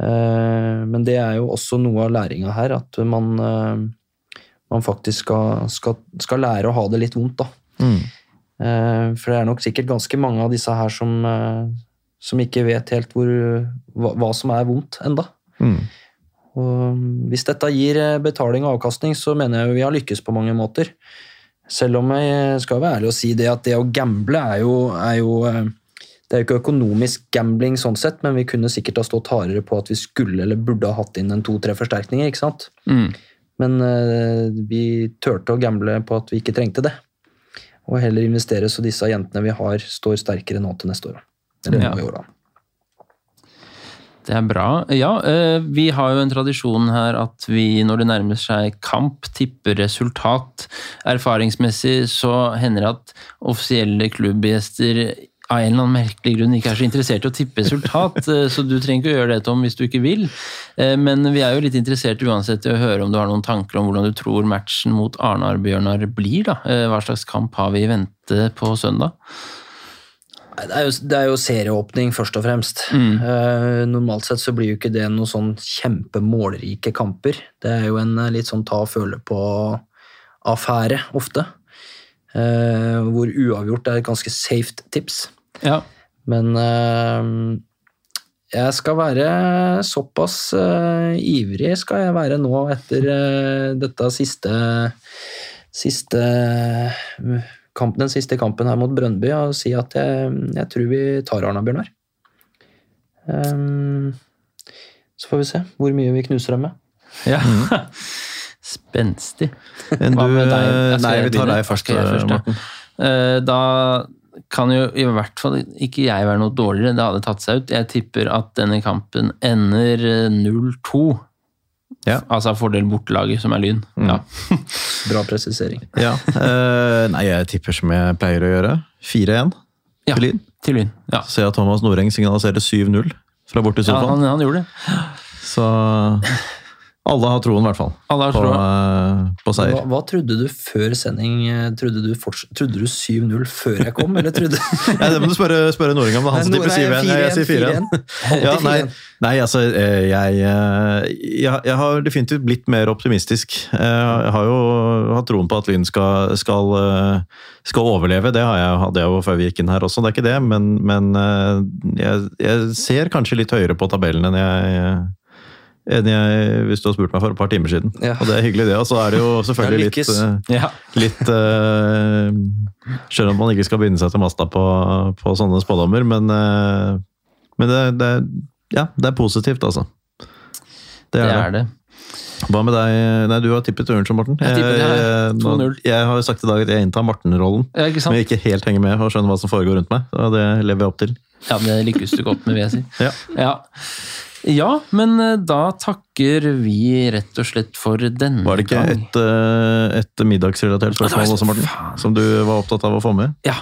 Eh, 0.00 0.76
Men 0.86 1.04
det 1.06 1.16
er 1.18 1.40
jo 1.40 1.50
også 1.50 1.80
noe 1.82 2.06
av 2.06 2.14
læringa 2.14 2.54
her, 2.54 2.76
at 2.78 3.00
man, 3.02 3.32
eh, 3.42 4.44
man 4.70 4.86
faktisk 4.86 5.26
skal, 5.26 5.66
skal, 5.68 5.98
skal 6.22 6.44
lære 6.46 6.70
å 6.70 6.76
ha 6.76 6.86
det 6.92 7.02
litt 7.02 7.18
vondt, 7.18 7.42
da. 7.42 7.50
Mm. 7.82 8.00
For 8.60 9.32
det 9.32 9.36
er 9.38 9.46
nok 9.48 9.62
sikkert 9.64 9.86
ganske 9.88 10.18
mange 10.20 10.42
av 10.44 10.50
disse 10.52 10.72
her 10.76 10.92
som, 10.92 11.14
eh, 11.24 11.70
som 12.20 12.40
ikke 12.42 12.66
vet 12.66 12.92
helt 12.94 13.14
hvor, 13.16 13.30
hva, 13.96 14.12
hva 14.20 14.30
som 14.36 14.52
er 14.54 14.68
vondt 14.68 15.00
enda. 15.06 15.26
Mm. 15.60 15.80
Og 16.60 17.02
hvis 17.30 17.46
dette 17.46 17.70
gir 17.72 17.98
eh, 18.00 18.20
betaling 18.22 18.66
og 18.66 18.76
avkastning, 18.76 19.16
så 19.16 19.36
mener 19.38 19.64
jeg 19.64 19.76
vi 19.76 19.84
har 19.86 19.94
lykkes 19.94 20.22
på 20.26 20.34
mange 20.34 20.54
måter. 20.56 20.92
Selv 21.70 22.00
om 22.00 22.10
jeg 22.16 22.62
skal 22.64 22.80
være 22.82 22.98
ærlig 22.98 23.10
og 23.12 23.14
si 23.14 23.30
det 23.38 23.46
at 23.50 23.62
det 23.66 23.76
å 23.78 23.86
gamble 23.94 24.40
er 24.56 24.64
jo, 24.64 24.74
er 24.96 25.20
jo 25.20 25.36
eh, 25.50 25.68
Det 26.30 26.36
er 26.36 26.42
jo 26.42 26.46
ikke 26.46 26.60
økonomisk 26.60 27.24
gambling 27.34 27.74
sånn 27.74 27.96
sett, 27.98 28.20
men 28.22 28.36
vi 28.36 28.44
kunne 28.46 28.68
sikkert 28.70 29.00
ha 29.00 29.02
stått 29.02 29.32
hardere 29.32 29.64
på 29.66 29.80
at 29.80 29.88
vi 29.90 29.96
skulle 29.98 30.44
eller 30.44 30.60
burde 30.62 30.86
ha 30.86 30.94
hatt 30.94 31.18
inn 31.18 31.32
en 31.34 31.42
to-tre 31.42 31.74
forsterkninger, 31.74 32.28
ikke 32.30 32.38
sant? 32.38 32.68
Mm. 32.86 33.08
Men 33.58 33.74
eh, 33.82 34.44
vi 34.70 34.84
turte 35.18 35.56
å 35.56 35.58
gamble 35.58 35.96
på 36.06 36.20
at 36.20 36.30
vi 36.30 36.38
ikke 36.38 36.54
trengte 36.54 36.84
det. 36.86 36.92
Og 37.90 37.98
heller 37.98 38.22
investere 38.22 38.70
så 38.70 38.84
disse 38.84 39.10
jentene 39.10 39.42
vi 39.42 39.56
har, 39.58 39.82
står 39.82 40.20
sterkere 40.22 40.62
nå 40.62 40.76
til 40.78 40.92
neste 40.92 41.10
år. 41.10 41.18
Eller 41.66 41.82
Ja. 41.82 41.94
vi 41.94 42.02
år, 42.02 42.12
da. 42.12 42.24
Det 44.26 44.36
er 44.36 44.42
bra. 44.46 44.84
Ja, 44.92 45.14
eh, 45.24 45.58
vi 45.64 45.88
har 45.96 46.12
jo 46.12 46.20
en 46.20 46.30
tradisjon 46.30 46.90
her 46.92 47.16
at 47.18 47.46
vi 47.48 47.82
når 47.82 48.02
det 48.02 48.06
nærmer 48.10 48.38
seg 48.38 48.76
kamp, 48.84 49.22
tipper 49.34 49.74
resultat. 49.80 50.68
Erfaringsmessig 51.08 52.04
så 52.12 52.52
hender 52.60 52.84
det 52.84 52.90
at 52.90 53.14
offisielle 53.42 54.10
klubbgjester 54.12 55.00
av 55.50 55.64
en 55.64 55.72
eller 55.72 55.82
annen 55.82 55.96
merkelig 55.96 56.36
grunn 56.36 56.52
ikke 56.54 56.70
er 56.70 56.78
så 56.78 56.84
interessert 56.86 57.24
i 57.24 57.30
å 57.30 57.34
tippe 57.34 57.64
resultat, 57.64 58.20
eh, 58.30 58.46
så 58.52 58.62
du 58.62 58.76
trenger 58.78 59.02
ikke 59.02 59.10
å 59.10 59.18
gjøre 59.18 59.32
det, 59.34 59.44
Tom, 59.48 59.64
hvis 59.66 59.74
du 59.74 59.82
ikke 59.88 60.02
vil. 60.04 60.28
Eh, 60.78 60.94
Men 61.00 61.24
vi 61.32 61.40
er 61.42 61.56
jo 61.56 61.64
litt 61.64 61.74
interessert 61.74 62.22
uansett 62.22 62.68
i 62.68 62.74
å 62.74 62.78
høre 62.78 63.02
om 63.02 63.10
du 63.10 63.18
har 63.18 63.26
noen 63.26 63.42
tanker 63.42 63.80
om 63.80 63.88
hvordan 63.88 64.06
du 64.06 64.12
tror 64.14 64.46
matchen 64.46 64.92
mot 64.94 65.16
Arnar-Bjørnar 65.18 66.06
blir. 66.14 66.44
da. 66.44 66.60
Hva 66.92 67.00
slags 67.02 67.24
kamp 67.26 67.56
har 67.58 67.72
vi 67.74 67.82
i 67.82 67.90
vente 67.90 68.52
på 68.54 68.76
søndag? 68.78 69.16
Det 70.68 70.76
er, 70.76 70.86
jo, 70.86 70.92
det 71.10 71.16
er 71.18 71.28
jo 71.30 71.38
serieåpning, 71.40 72.10
først 72.16 72.36
og 72.40 72.44
fremst. 72.44 72.82
Eh, 72.92 73.84
normalt 73.88 74.26
sett 74.28 74.42
så 74.42 74.54
blir 74.56 74.72
jo 74.72 74.78
ikke 74.78 74.92
det 74.92 75.06
noen 75.12 75.28
sånn 75.28 75.52
kjempemålrike 75.60 76.92
kamper. 76.96 77.38
Det 77.62 77.72
er 77.72 77.88
jo 77.88 78.00
en 78.02 78.16
eh, 78.18 78.32
litt 78.34 78.50
sånn 78.50 78.66
ta 78.68 78.82
og 78.84 78.90
føle 78.92 79.20
på-affære, 79.30 81.00
ofte. 81.18 81.46
Eh, 82.34 83.00
hvor 83.10 83.30
uavgjort 83.30 83.90
er 83.90 84.00
et 84.00 84.06
ganske 84.06 84.32
safe 84.34 84.76
tips. 84.92 85.24
Ja, 85.64 85.80
Men 86.30 86.54
eh, 86.56 87.30
jeg 88.50 88.74
skal 88.74 88.98
være 88.98 89.26
såpass 89.86 90.50
eh, 90.58 91.14
ivrig 91.18 91.76
skal 91.78 92.04
jeg 92.04 92.16
være 92.16 92.38
nå 92.42 92.64
etter 92.74 93.06
eh, 93.06 93.66
dette 93.78 94.10
siste 94.14 94.50
siste 95.70 96.22
kamp, 97.76 97.96
den 98.00 98.10
siste 98.12 98.36
kampen 98.40 98.68
her 98.70 98.78
mot 98.80 98.92
Brøndby 98.96 99.30
og 99.36 99.54
si 99.56 99.72
at 99.76 99.94
jeg, 99.98 100.32
jeg 100.56 100.68
tror 100.72 100.88
vi 100.90 101.02
tar 101.28 101.46
Arna-Bjørnar. 101.48 101.90
Um, 103.30 104.12
så 105.20 105.28
får 105.30 105.42
vi 105.42 105.48
se 105.50 105.60
hvor 105.78 105.92
mye 105.94 106.12
vi 106.16 106.24
knuser 106.26 106.56
dem 106.56 106.66
med. 106.68 106.78
ja. 107.28 107.40
Spenstig. 108.70 109.48
Men 109.98 110.14
Hva 110.18 110.26
du, 110.28 110.36
eh, 110.44 110.96
nei, 111.02 111.14
vi 111.24 111.30
tar 111.34 111.48
deg 111.48 111.64
først. 111.66 111.88
Morten. 112.28 112.58
Eh, 113.00 113.38
Da 113.42 113.60
kan 114.52 114.70
jo 114.70 114.84
i 114.94 115.06
hvert 115.10 115.40
fall 115.42 115.56
ikke 115.80 116.04
jeg 116.04 116.26
være 116.28 116.38
noe 116.38 116.54
dårligere. 116.54 116.94
Det 116.94 117.02
hadde 117.06 117.22
tatt 117.24 117.42
seg 117.42 117.62
ut. 117.62 117.72
Jeg 117.74 117.88
tipper 117.90 118.30
at 118.30 118.52
denne 118.60 118.78
kampen 118.84 119.32
ender 119.42 120.04
eh, 120.06 120.28
0-2. 120.30 121.02
Ja. 122.06 122.20
Altså 122.32 122.52
fordel 122.56 122.84
bortelaget, 122.88 123.40
som 123.42 123.52
er 123.52 123.60
Lyn. 123.64 123.80
Ja. 123.98 124.20
Bra 125.10 125.24
presisering. 125.28 125.82
Ja. 126.06 126.14
eh, 126.34 127.06
nei, 127.12 127.24
jeg 127.28 127.48
tipper 127.56 127.76
som 127.76 127.92
jeg 127.92 128.16
pleier 128.20 128.46
å 128.46 128.52
gjøre. 128.54 128.76
4-1 129.04 129.52
Ja, 130.08 130.14
til 130.16 130.24
Lyn. 130.28 130.40
til 130.64 130.78
Lyn. 130.80 130.92
Ja. 131.12 131.20
Så 131.26 131.34
ser 131.36 131.42
jeg 131.46 131.52
at 131.52 131.58
Thomas 131.60 131.82
Noreng 131.84 132.08
signaliserer 132.14 132.62
7-0 132.62 133.12
fra 133.50 133.62
borte 133.66 133.82
i 133.82 133.88
Ja, 133.90 134.00
han, 134.06 134.22
han 134.22 134.40
gjorde 134.44 134.62
det. 134.62 134.96
Så 135.42 135.66
alle 137.08 137.26
har 137.32 137.40
troen, 137.42 137.64
i 137.64 137.68
hvert 137.70 137.78
fall, 137.78 137.92
Alle 138.12 138.26
har 138.28 138.34
på, 138.36 138.40
eh, 138.52 139.20
på 139.46 139.52
seier. 139.56 139.72
Hva, 139.72 139.84
hva 139.88 140.00
trodde 140.06 140.36
du 140.36 140.44
før 140.52 140.92
sending? 140.94 141.46
Trodde 141.80 142.02
du, 142.04 142.10
trodde 142.14 142.76
du 142.76 142.84
7-0 142.84 143.46
før 143.48 143.78
jeg 143.86 143.94
kom, 143.96 144.18
eller 144.20 144.34
trodde 144.36 144.58
ja, 145.00 145.08
det 145.14 145.20
må 145.22 145.30
du 145.30 145.34
spørre, 145.34 145.62
spørre 145.74 145.96
Noring 145.96 146.18
om. 146.20 146.28
det 146.28 146.30
er 146.30 146.36
Han 146.36 146.44
som 146.44 146.54
tipper 146.54 146.74
7-1. 146.76 147.08
Jeg, 147.08 147.22
jeg 147.24 147.32
sier 147.38 147.48
4-1. 147.48 147.88
4-1. 148.28 148.44
Ja, 148.44 148.52
nei, 148.66 148.76
nei, 149.24 149.32
altså 149.42 149.62
eh, 149.64 150.04
jeg, 150.10 150.40
eh, 150.44 151.10
jeg, 151.40 151.62
jeg 151.72 151.78
har 151.82 152.04
definitivt 152.06 152.44
blitt 152.46 152.68
mer 152.70 152.92
optimistisk. 152.92 153.56
Eh, 153.72 153.80
Jeg 153.80 154.34
har 154.36 154.44
jo 154.52 154.58
hatt 155.16 155.28
troen 155.32 155.48
på 155.50 155.58
at 155.62 155.70
Lyn 155.72 155.88
skal, 155.88 156.36
skal, 156.38 156.70
eh, 156.78 157.46
skal 157.72 157.90
overleve. 157.96 158.30
Det 158.36 158.44
har 158.44 158.60
jeg, 158.60 158.80
hadde 158.84 159.02
jeg 159.02 159.08
jo 159.16 159.22
før 159.24 159.40
vi 159.40 159.48
gikk 159.48 159.64
inn 159.64 159.72
her 159.72 159.88
også, 159.88 160.04
det 160.04 160.12
er 160.12 160.18
ikke 160.18 160.28
det. 160.28 160.36
Men, 160.52 160.68
men 160.84 161.10
eh, 161.16 161.64
jeg, 162.04 162.28
jeg 162.44 162.76
ser 162.78 163.10
kanskje 163.16 163.40
litt 163.40 163.56
høyere 163.56 163.74
på 163.80 163.88
tabellen 163.90 164.28
enn 164.30 164.36
jeg, 164.36 165.00
enn 165.90 166.06
jeg, 166.10 166.50
hvis 166.68 166.82
du 166.84 166.88
har 166.90 166.94
spurt 166.96 167.12
meg 167.14 167.22
for 167.24 167.34
et 167.34 167.38
par 167.40 167.50
timer 167.52 167.72
siden. 167.72 167.90
Ja. 168.04 168.14
Og 168.20 168.28
det 168.28 168.36
er 168.38 168.44
hyggelig, 168.46 168.66
det. 168.70 168.76
Og 168.78 168.86
så 168.88 168.98
er 169.02 169.14
det 169.16 169.20
jo 169.22 169.30
selvfølgelig 169.48 169.88
litt, 169.88 170.12
eh, 170.14 170.54
Ja. 170.56 170.70
litt 170.98 171.22
uh, 171.26 172.30
Selv 173.12 173.32
at 173.34 173.38
man 173.40 173.52
ikke 173.54 173.66
skal 173.68 173.82
binde 173.82 174.00
seg 174.00 174.12
til 174.14 174.22
masta 174.22 174.46
på, 174.50 174.62
på 175.20 175.34
sånne 175.38 175.60
spådommer, 175.64 176.06
men, 176.06 176.30
uh, 176.30 176.96
men 177.60 177.72
det, 177.74 177.82
det, 178.00 178.12
ja, 178.76 178.86
det 178.96 179.10
er 179.12 179.18
positivt, 179.18 179.66
altså. 179.66 179.86
Det 181.10 181.20
er 181.20 181.26
det. 181.30 181.36
er 181.42 181.54
det. 181.58 181.66
Hva 182.50 182.62
med 182.64 182.72
deg? 182.72 182.94
Nei, 183.30 183.38
du 183.44 183.50
har 183.52 183.60
tippet 183.66 183.90
Ørnskjold, 183.92 184.16
Morten. 184.16 184.38
Jeg. 184.40 184.62
Jeg- 184.80 185.34
2-0. 185.42 185.74
Jeg 185.84 186.06
har 186.08 186.16
jo 186.16 186.22
sagt 186.24 186.42
i 186.42 186.48
dag 186.48 186.62
at 186.64 186.70
jeg 186.72 186.86
inntar 186.86 187.04
Morten-rollen, 187.04 187.66
Ja, 187.76 187.90
men 187.90 188.22
ikke 188.24 188.38
helt 188.46 188.64
henger 188.64 188.80
med 188.80 188.96
og 189.02 189.10
skjønner 189.12 189.30
hva 189.34 189.38
som 189.42 189.50
foregår 189.52 189.76
rundt 189.76 189.90
meg. 189.92 190.06
Og 190.16 190.32
det 190.32 190.46
lever 190.64 190.86
jeg 190.86 190.88
opp 190.88 190.98
til. 191.02 191.12
Ja, 191.50 191.58
men 191.58 191.68
det 191.68 191.84
lykkes 191.90 192.16
du 192.16 192.22
godt 192.24 192.46
med, 192.46 192.56
vil 192.56 192.64
jeg 192.64 192.72
si. 192.78 192.82
Ja. 193.04 193.12
Ja. 193.36 193.52
Ja, 194.48 194.70
men 194.96 195.20
eh, 195.20 195.36
da 195.36 195.72
takker 195.76 196.46
vi 196.62 197.10
rett 197.12 197.36
og 197.40 197.46
slett 197.48 197.76
for 197.76 198.00
denne 198.00 198.44
Var 198.46 198.56
det 198.60 198.64
ikke 198.66 198.78
gang. 198.78 199.02
et, 199.04 199.18
eh, 199.20 199.98
et 200.00 200.24
middagsrelatert 200.24 200.96
spørsmål 200.96 201.34
også, 201.34 201.48
Morten? 201.48 201.68
Som 202.00 202.14
du 202.16 202.22
var 202.48 202.62
opptatt 202.62 202.86
av 202.88 202.96
å 202.96 203.02
få 203.04 203.12
med? 203.16 203.34
Ja, 203.46 203.58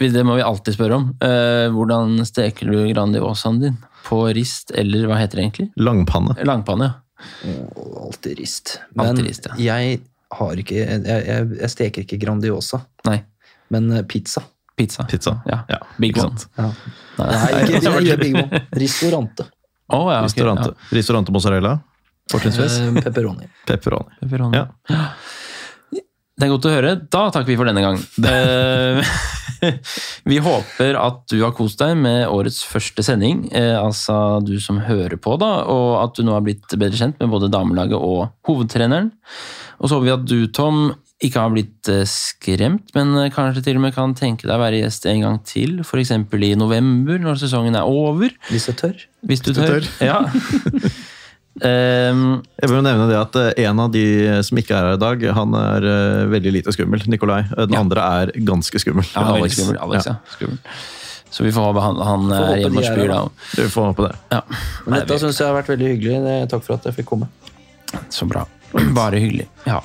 det 0.00 0.24
må 0.28 0.36
vi 0.38 0.44
alltid 0.44 0.76
spørre 0.76 0.98
om. 1.00 1.06
Eh, 1.24 1.66
hvordan 1.72 2.18
steker 2.28 2.68
du 2.72 2.78
Grandiosaen 2.92 3.60
din? 3.60 3.78
På 4.06 4.22
rist, 4.32 4.70
eller 4.76 5.08
hva 5.10 5.18
heter 5.20 5.40
det 5.40 5.46
egentlig? 5.48 5.70
Langpanne. 5.76 6.36
Langpanne, 6.46 6.92
ja. 6.92 7.56
Og 7.76 7.96
alltid 8.06 8.38
rist. 8.38 8.76
Men 8.94 9.10
Alltid 9.14 9.30
rist, 9.30 9.48
ja. 9.48 9.56
jeg 9.56 10.00
har 10.36 10.60
ikke 10.60 10.76
jeg, 10.76 11.02
jeg, 11.06 11.48
jeg 11.62 11.72
steker 11.72 12.04
ikke 12.04 12.18
Grandiosa, 12.20 12.82
Nei, 13.08 13.20
men 13.72 13.90
pizza. 14.06 14.42
pizza. 14.76 15.06
Pizza. 15.08 15.40
Ja, 15.48 15.62
Ja, 15.72 15.78
Big 15.98 16.18
one. 16.20 16.36
Ja. 16.58 16.70
Nei, 17.18 17.64
ikke, 17.64 17.80
det 17.82 17.92
er 17.92 18.00
ikke 18.04 18.18
Big 18.20 18.36
One. 18.36 18.62
Ristorante. 18.76 19.48
Å, 19.86 20.00
ja, 20.10 20.22
ok, 20.26 20.40
ja. 20.42 20.70
Ristorante 20.94 21.34
mozzarella. 21.34 21.76
Fortrinnsvis. 22.32 22.80
Uh, 22.82 23.00
pepperoni. 23.00 23.50
Pepperoni. 23.68 24.16
Ja. 24.18 24.20
Pepperoni. 24.26 24.64
Ja. 24.90 25.04
Det 26.36 26.44
er 26.44 26.50
godt 26.52 26.66
å 26.68 26.72
høre. 26.74 26.90
Da 27.08 27.20
takker 27.32 27.48
vi 27.48 27.54
for 27.56 27.64
denne 27.64 27.80
gang. 27.80 27.96
Eh, 28.28 29.12
vi 30.30 30.36
håper 30.44 30.98
at 31.00 31.22
du 31.32 31.38
har 31.40 31.54
kost 31.56 31.80
deg 31.80 31.94
med 31.96 32.26
årets 32.28 32.58
første 32.68 33.00
sending, 33.06 33.46
eh, 33.56 33.72
altså 33.72 34.42
du 34.44 34.58
som 34.60 34.82
hører 34.84 35.16
på, 35.16 35.38
da, 35.40 35.62
og 35.72 35.94
at 36.02 36.18
du 36.18 36.26
nå 36.26 36.34
har 36.36 36.44
blitt 36.44 36.68
bedre 36.74 36.98
kjent 37.00 37.16
med 37.22 37.32
både 37.32 37.48
damelaget 37.54 37.96
og 37.96 38.34
hovedtreneren. 38.50 39.08
Og 39.80 39.88
så 39.88 39.96
håper 39.96 40.08
vi 40.10 40.14
at 40.18 40.28
du, 40.28 40.36
Tom, 40.52 40.82
ikke 41.24 41.40
har 41.40 41.52
blitt 41.54 41.88
eh, 41.88 42.02
skremt, 42.04 42.90
men 42.94 43.14
eh, 43.16 43.30
kanskje 43.32 43.62
til 43.64 43.78
og 43.78 43.84
med 43.86 43.94
kan 43.96 44.12
tenke 44.18 44.44
deg 44.44 44.52
å 44.52 44.60
være 44.60 44.82
gjest 44.82 45.06
en 45.08 45.22
gang 45.24 45.38
til, 45.48 45.78
f.eks. 45.80 46.10
i 46.12 46.50
november, 46.60 47.18
når 47.22 47.38
sesongen 47.40 47.74
er 47.78 47.88
over. 47.88 48.34
Hvis 48.50 48.68
jeg 48.68 48.76
tør. 48.82 49.04
Hvis 49.24 49.40
du 49.40 49.52
du 49.54 49.60
tør. 49.62 49.80
tør. 49.80 49.90
Ja. 50.04 50.18
Ehm, 51.64 52.42
Jeg 52.60 52.68
vil 52.68 52.76
jo 52.76 52.82
nevne 52.84 53.06
det 53.08 53.16
at 53.16 53.36
eh, 53.40 53.62
en 53.64 53.78
av 53.80 53.88
de 53.94 54.02
som 54.44 54.58
ikke 54.60 54.74
er 54.76 54.90
her 54.90 54.98
i 54.98 55.00
dag, 55.00 55.22
han 55.38 55.54
er 55.56 55.86
veldig 56.28 56.52
lite 56.58 56.74
skummel. 56.76 57.00
Nikolai. 57.08 57.46
Den 57.48 57.72
Ja. 57.72 57.80
andre 57.80 58.02
er 58.20 58.32
ganske 58.44 58.76
skummel. 58.82 59.06
ja, 59.14 59.22
Alex. 59.32 59.56
skummel. 59.56 59.78
Alex, 59.80 60.04
ja. 60.10 60.18
Skummel. 60.34 60.58
Så 61.32 61.44
vi 61.46 61.52
får 61.56 61.64
håpe 61.70 61.80
han, 61.80 61.96
han 61.96 62.28
Får 62.28 62.50
er 62.52 62.60
hjemme 62.60 62.82
og 62.82 62.84
spyr 62.90 63.08
da. 63.08 63.22
Du 63.56 63.62
får 63.72 63.88
håpe 63.88 64.04
det. 64.04 64.12
Ja. 64.36 64.42
Men 64.84 65.00
dette 65.00 65.18
syns 65.24 65.40
jeg 65.40 65.48
har 65.48 65.56
vært 65.56 65.72
veldig 65.72 65.88
hyggelig. 65.94 66.36
Takk 66.52 66.62
for 66.68 66.76
at 66.76 66.84
jeg 66.90 66.98
fikk 67.00 67.08
komme. 67.14 67.28
Så 68.12 68.28
bra. 68.28 68.44
Bare 68.92 69.16
hyggelig. 69.16 69.48
Ja. 69.64 69.80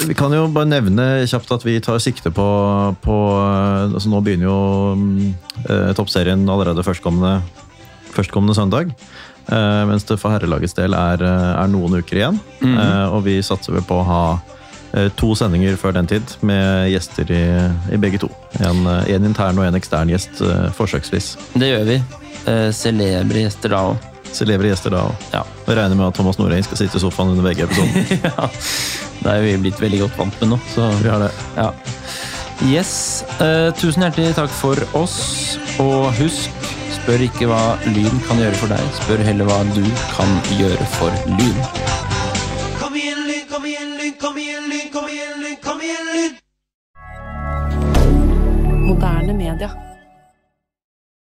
Vi 0.00 0.14
kan 0.18 0.32
jo 0.34 0.46
bare 0.50 0.66
nevne 0.70 1.04
kjapt 1.28 1.50
at 1.54 1.64
vi 1.66 1.76
tar 1.84 2.00
sikte 2.02 2.32
på, 2.34 2.46
på 3.04 3.16
altså 3.92 4.08
Nå 4.10 4.22
begynner 4.24 4.48
jo 4.48 4.60
mm, 4.98 5.34
eh, 5.68 5.90
toppserien 5.98 6.42
allerede 6.50 6.84
førstkommende, 6.86 7.42
førstkommende 8.16 8.56
søndag. 8.56 8.94
Eh, 9.52 9.82
mens 9.90 10.06
det 10.08 10.18
for 10.22 10.32
herrelagets 10.34 10.74
del 10.78 10.94
er, 10.96 11.22
eh, 11.22 11.50
er 11.62 11.70
noen 11.70 11.98
uker 12.00 12.18
igjen. 12.22 12.40
eh, 12.64 13.06
og 13.12 13.24
vi 13.28 13.38
satser 13.44 13.76
vel 13.76 13.84
på 13.86 14.00
å 14.00 14.06
ha 14.08 14.22
eh, 14.94 15.08
to 15.18 15.34
sendinger 15.38 15.76
før 15.80 15.94
den 15.98 16.08
tid 16.10 16.36
med 16.46 16.90
gjester 16.92 17.30
i, 17.32 17.42
i 17.94 18.00
begge 18.00 18.22
to. 18.22 18.30
En, 18.60 18.86
eh, 18.86 19.12
en 19.16 19.28
intern 19.28 19.58
og 19.60 19.68
en 19.68 19.78
ekstern 19.78 20.10
gjest, 20.12 20.40
eh, 20.46 20.70
forsøksvis. 20.78 21.34
Det 21.54 21.68
gjør 21.74 21.84
vi. 21.90 22.00
Eh, 22.48 22.70
celebre 22.74 23.44
gjester 23.46 23.76
da 23.76 23.84
òg. 23.92 24.08
Så 24.32 24.44
lever 24.48 24.70
gjester 24.70 24.90
da 24.94 25.02
og 25.08 25.14
Ja. 25.32 25.42
regner 25.68 25.94
med 25.96 26.06
at 26.08 26.14
Thomas 26.14 26.38
Noreng 26.38 26.64
skal 26.64 26.76
sitte 26.80 26.96
i 26.96 27.00
sofaen 27.02 27.30
under 27.34 27.44
begge 27.44 27.64
episodene. 27.64 28.06
ja. 28.28 28.48
Det 29.22 29.30
er 29.36 29.40
vi 29.44 29.56
blitt 29.68 29.80
veldig 29.80 30.00
godt 30.06 30.18
vant 30.18 30.40
med 30.40 30.48
nå. 30.54 30.58
Så 30.74 30.88
Vi 31.02 31.08
har 31.08 31.18
det. 31.26 31.30
ja. 31.56 31.70
Yes. 32.62 33.24
Eh, 33.42 33.72
tusen 33.74 34.02
hjertelig 34.04 34.34
takk 34.38 34.50
for 34.54 34.78
oss. 34.94 35.58
Og 35.82 36.12
husk, 36.14 36.50
spør 36.94 37.24
ikke 37.26 37.48
hva 37.50 37.62
Lyn 37.90 38.20
kan 38.28 38.38
gjøre 38.38 38.54
for 38.60 38.70
deg. 38.70 38.80
Spør 39.00 39.24
heller 39.26 39.48
hva 39.48 39.60
du 39.74 39.82
kan 40.14 40.30
gjøre 40.60 40.86
for 40.94 41.10
Lyn. 41.26 41.58
Kom 42.78 42.94
igjen, 42.94 43.24
Lyn, 43.26 43.44
kom 43.50 43.66
igjen, 43.66 43.96
Lyn, 43.98 44.14
kom 44.20 44.38
igjen, 44.38 44.68
Lyn, 44.70 44.88
kom 44.94 45.08
igjen, 45.10 45.40
Lyn, 45.42 45.56
kom 45.64 45.82
igjen, 45.82 46.06
Lyn! 46.14 46.38
Moderne 48.86 49.32
media. 49.34 49.70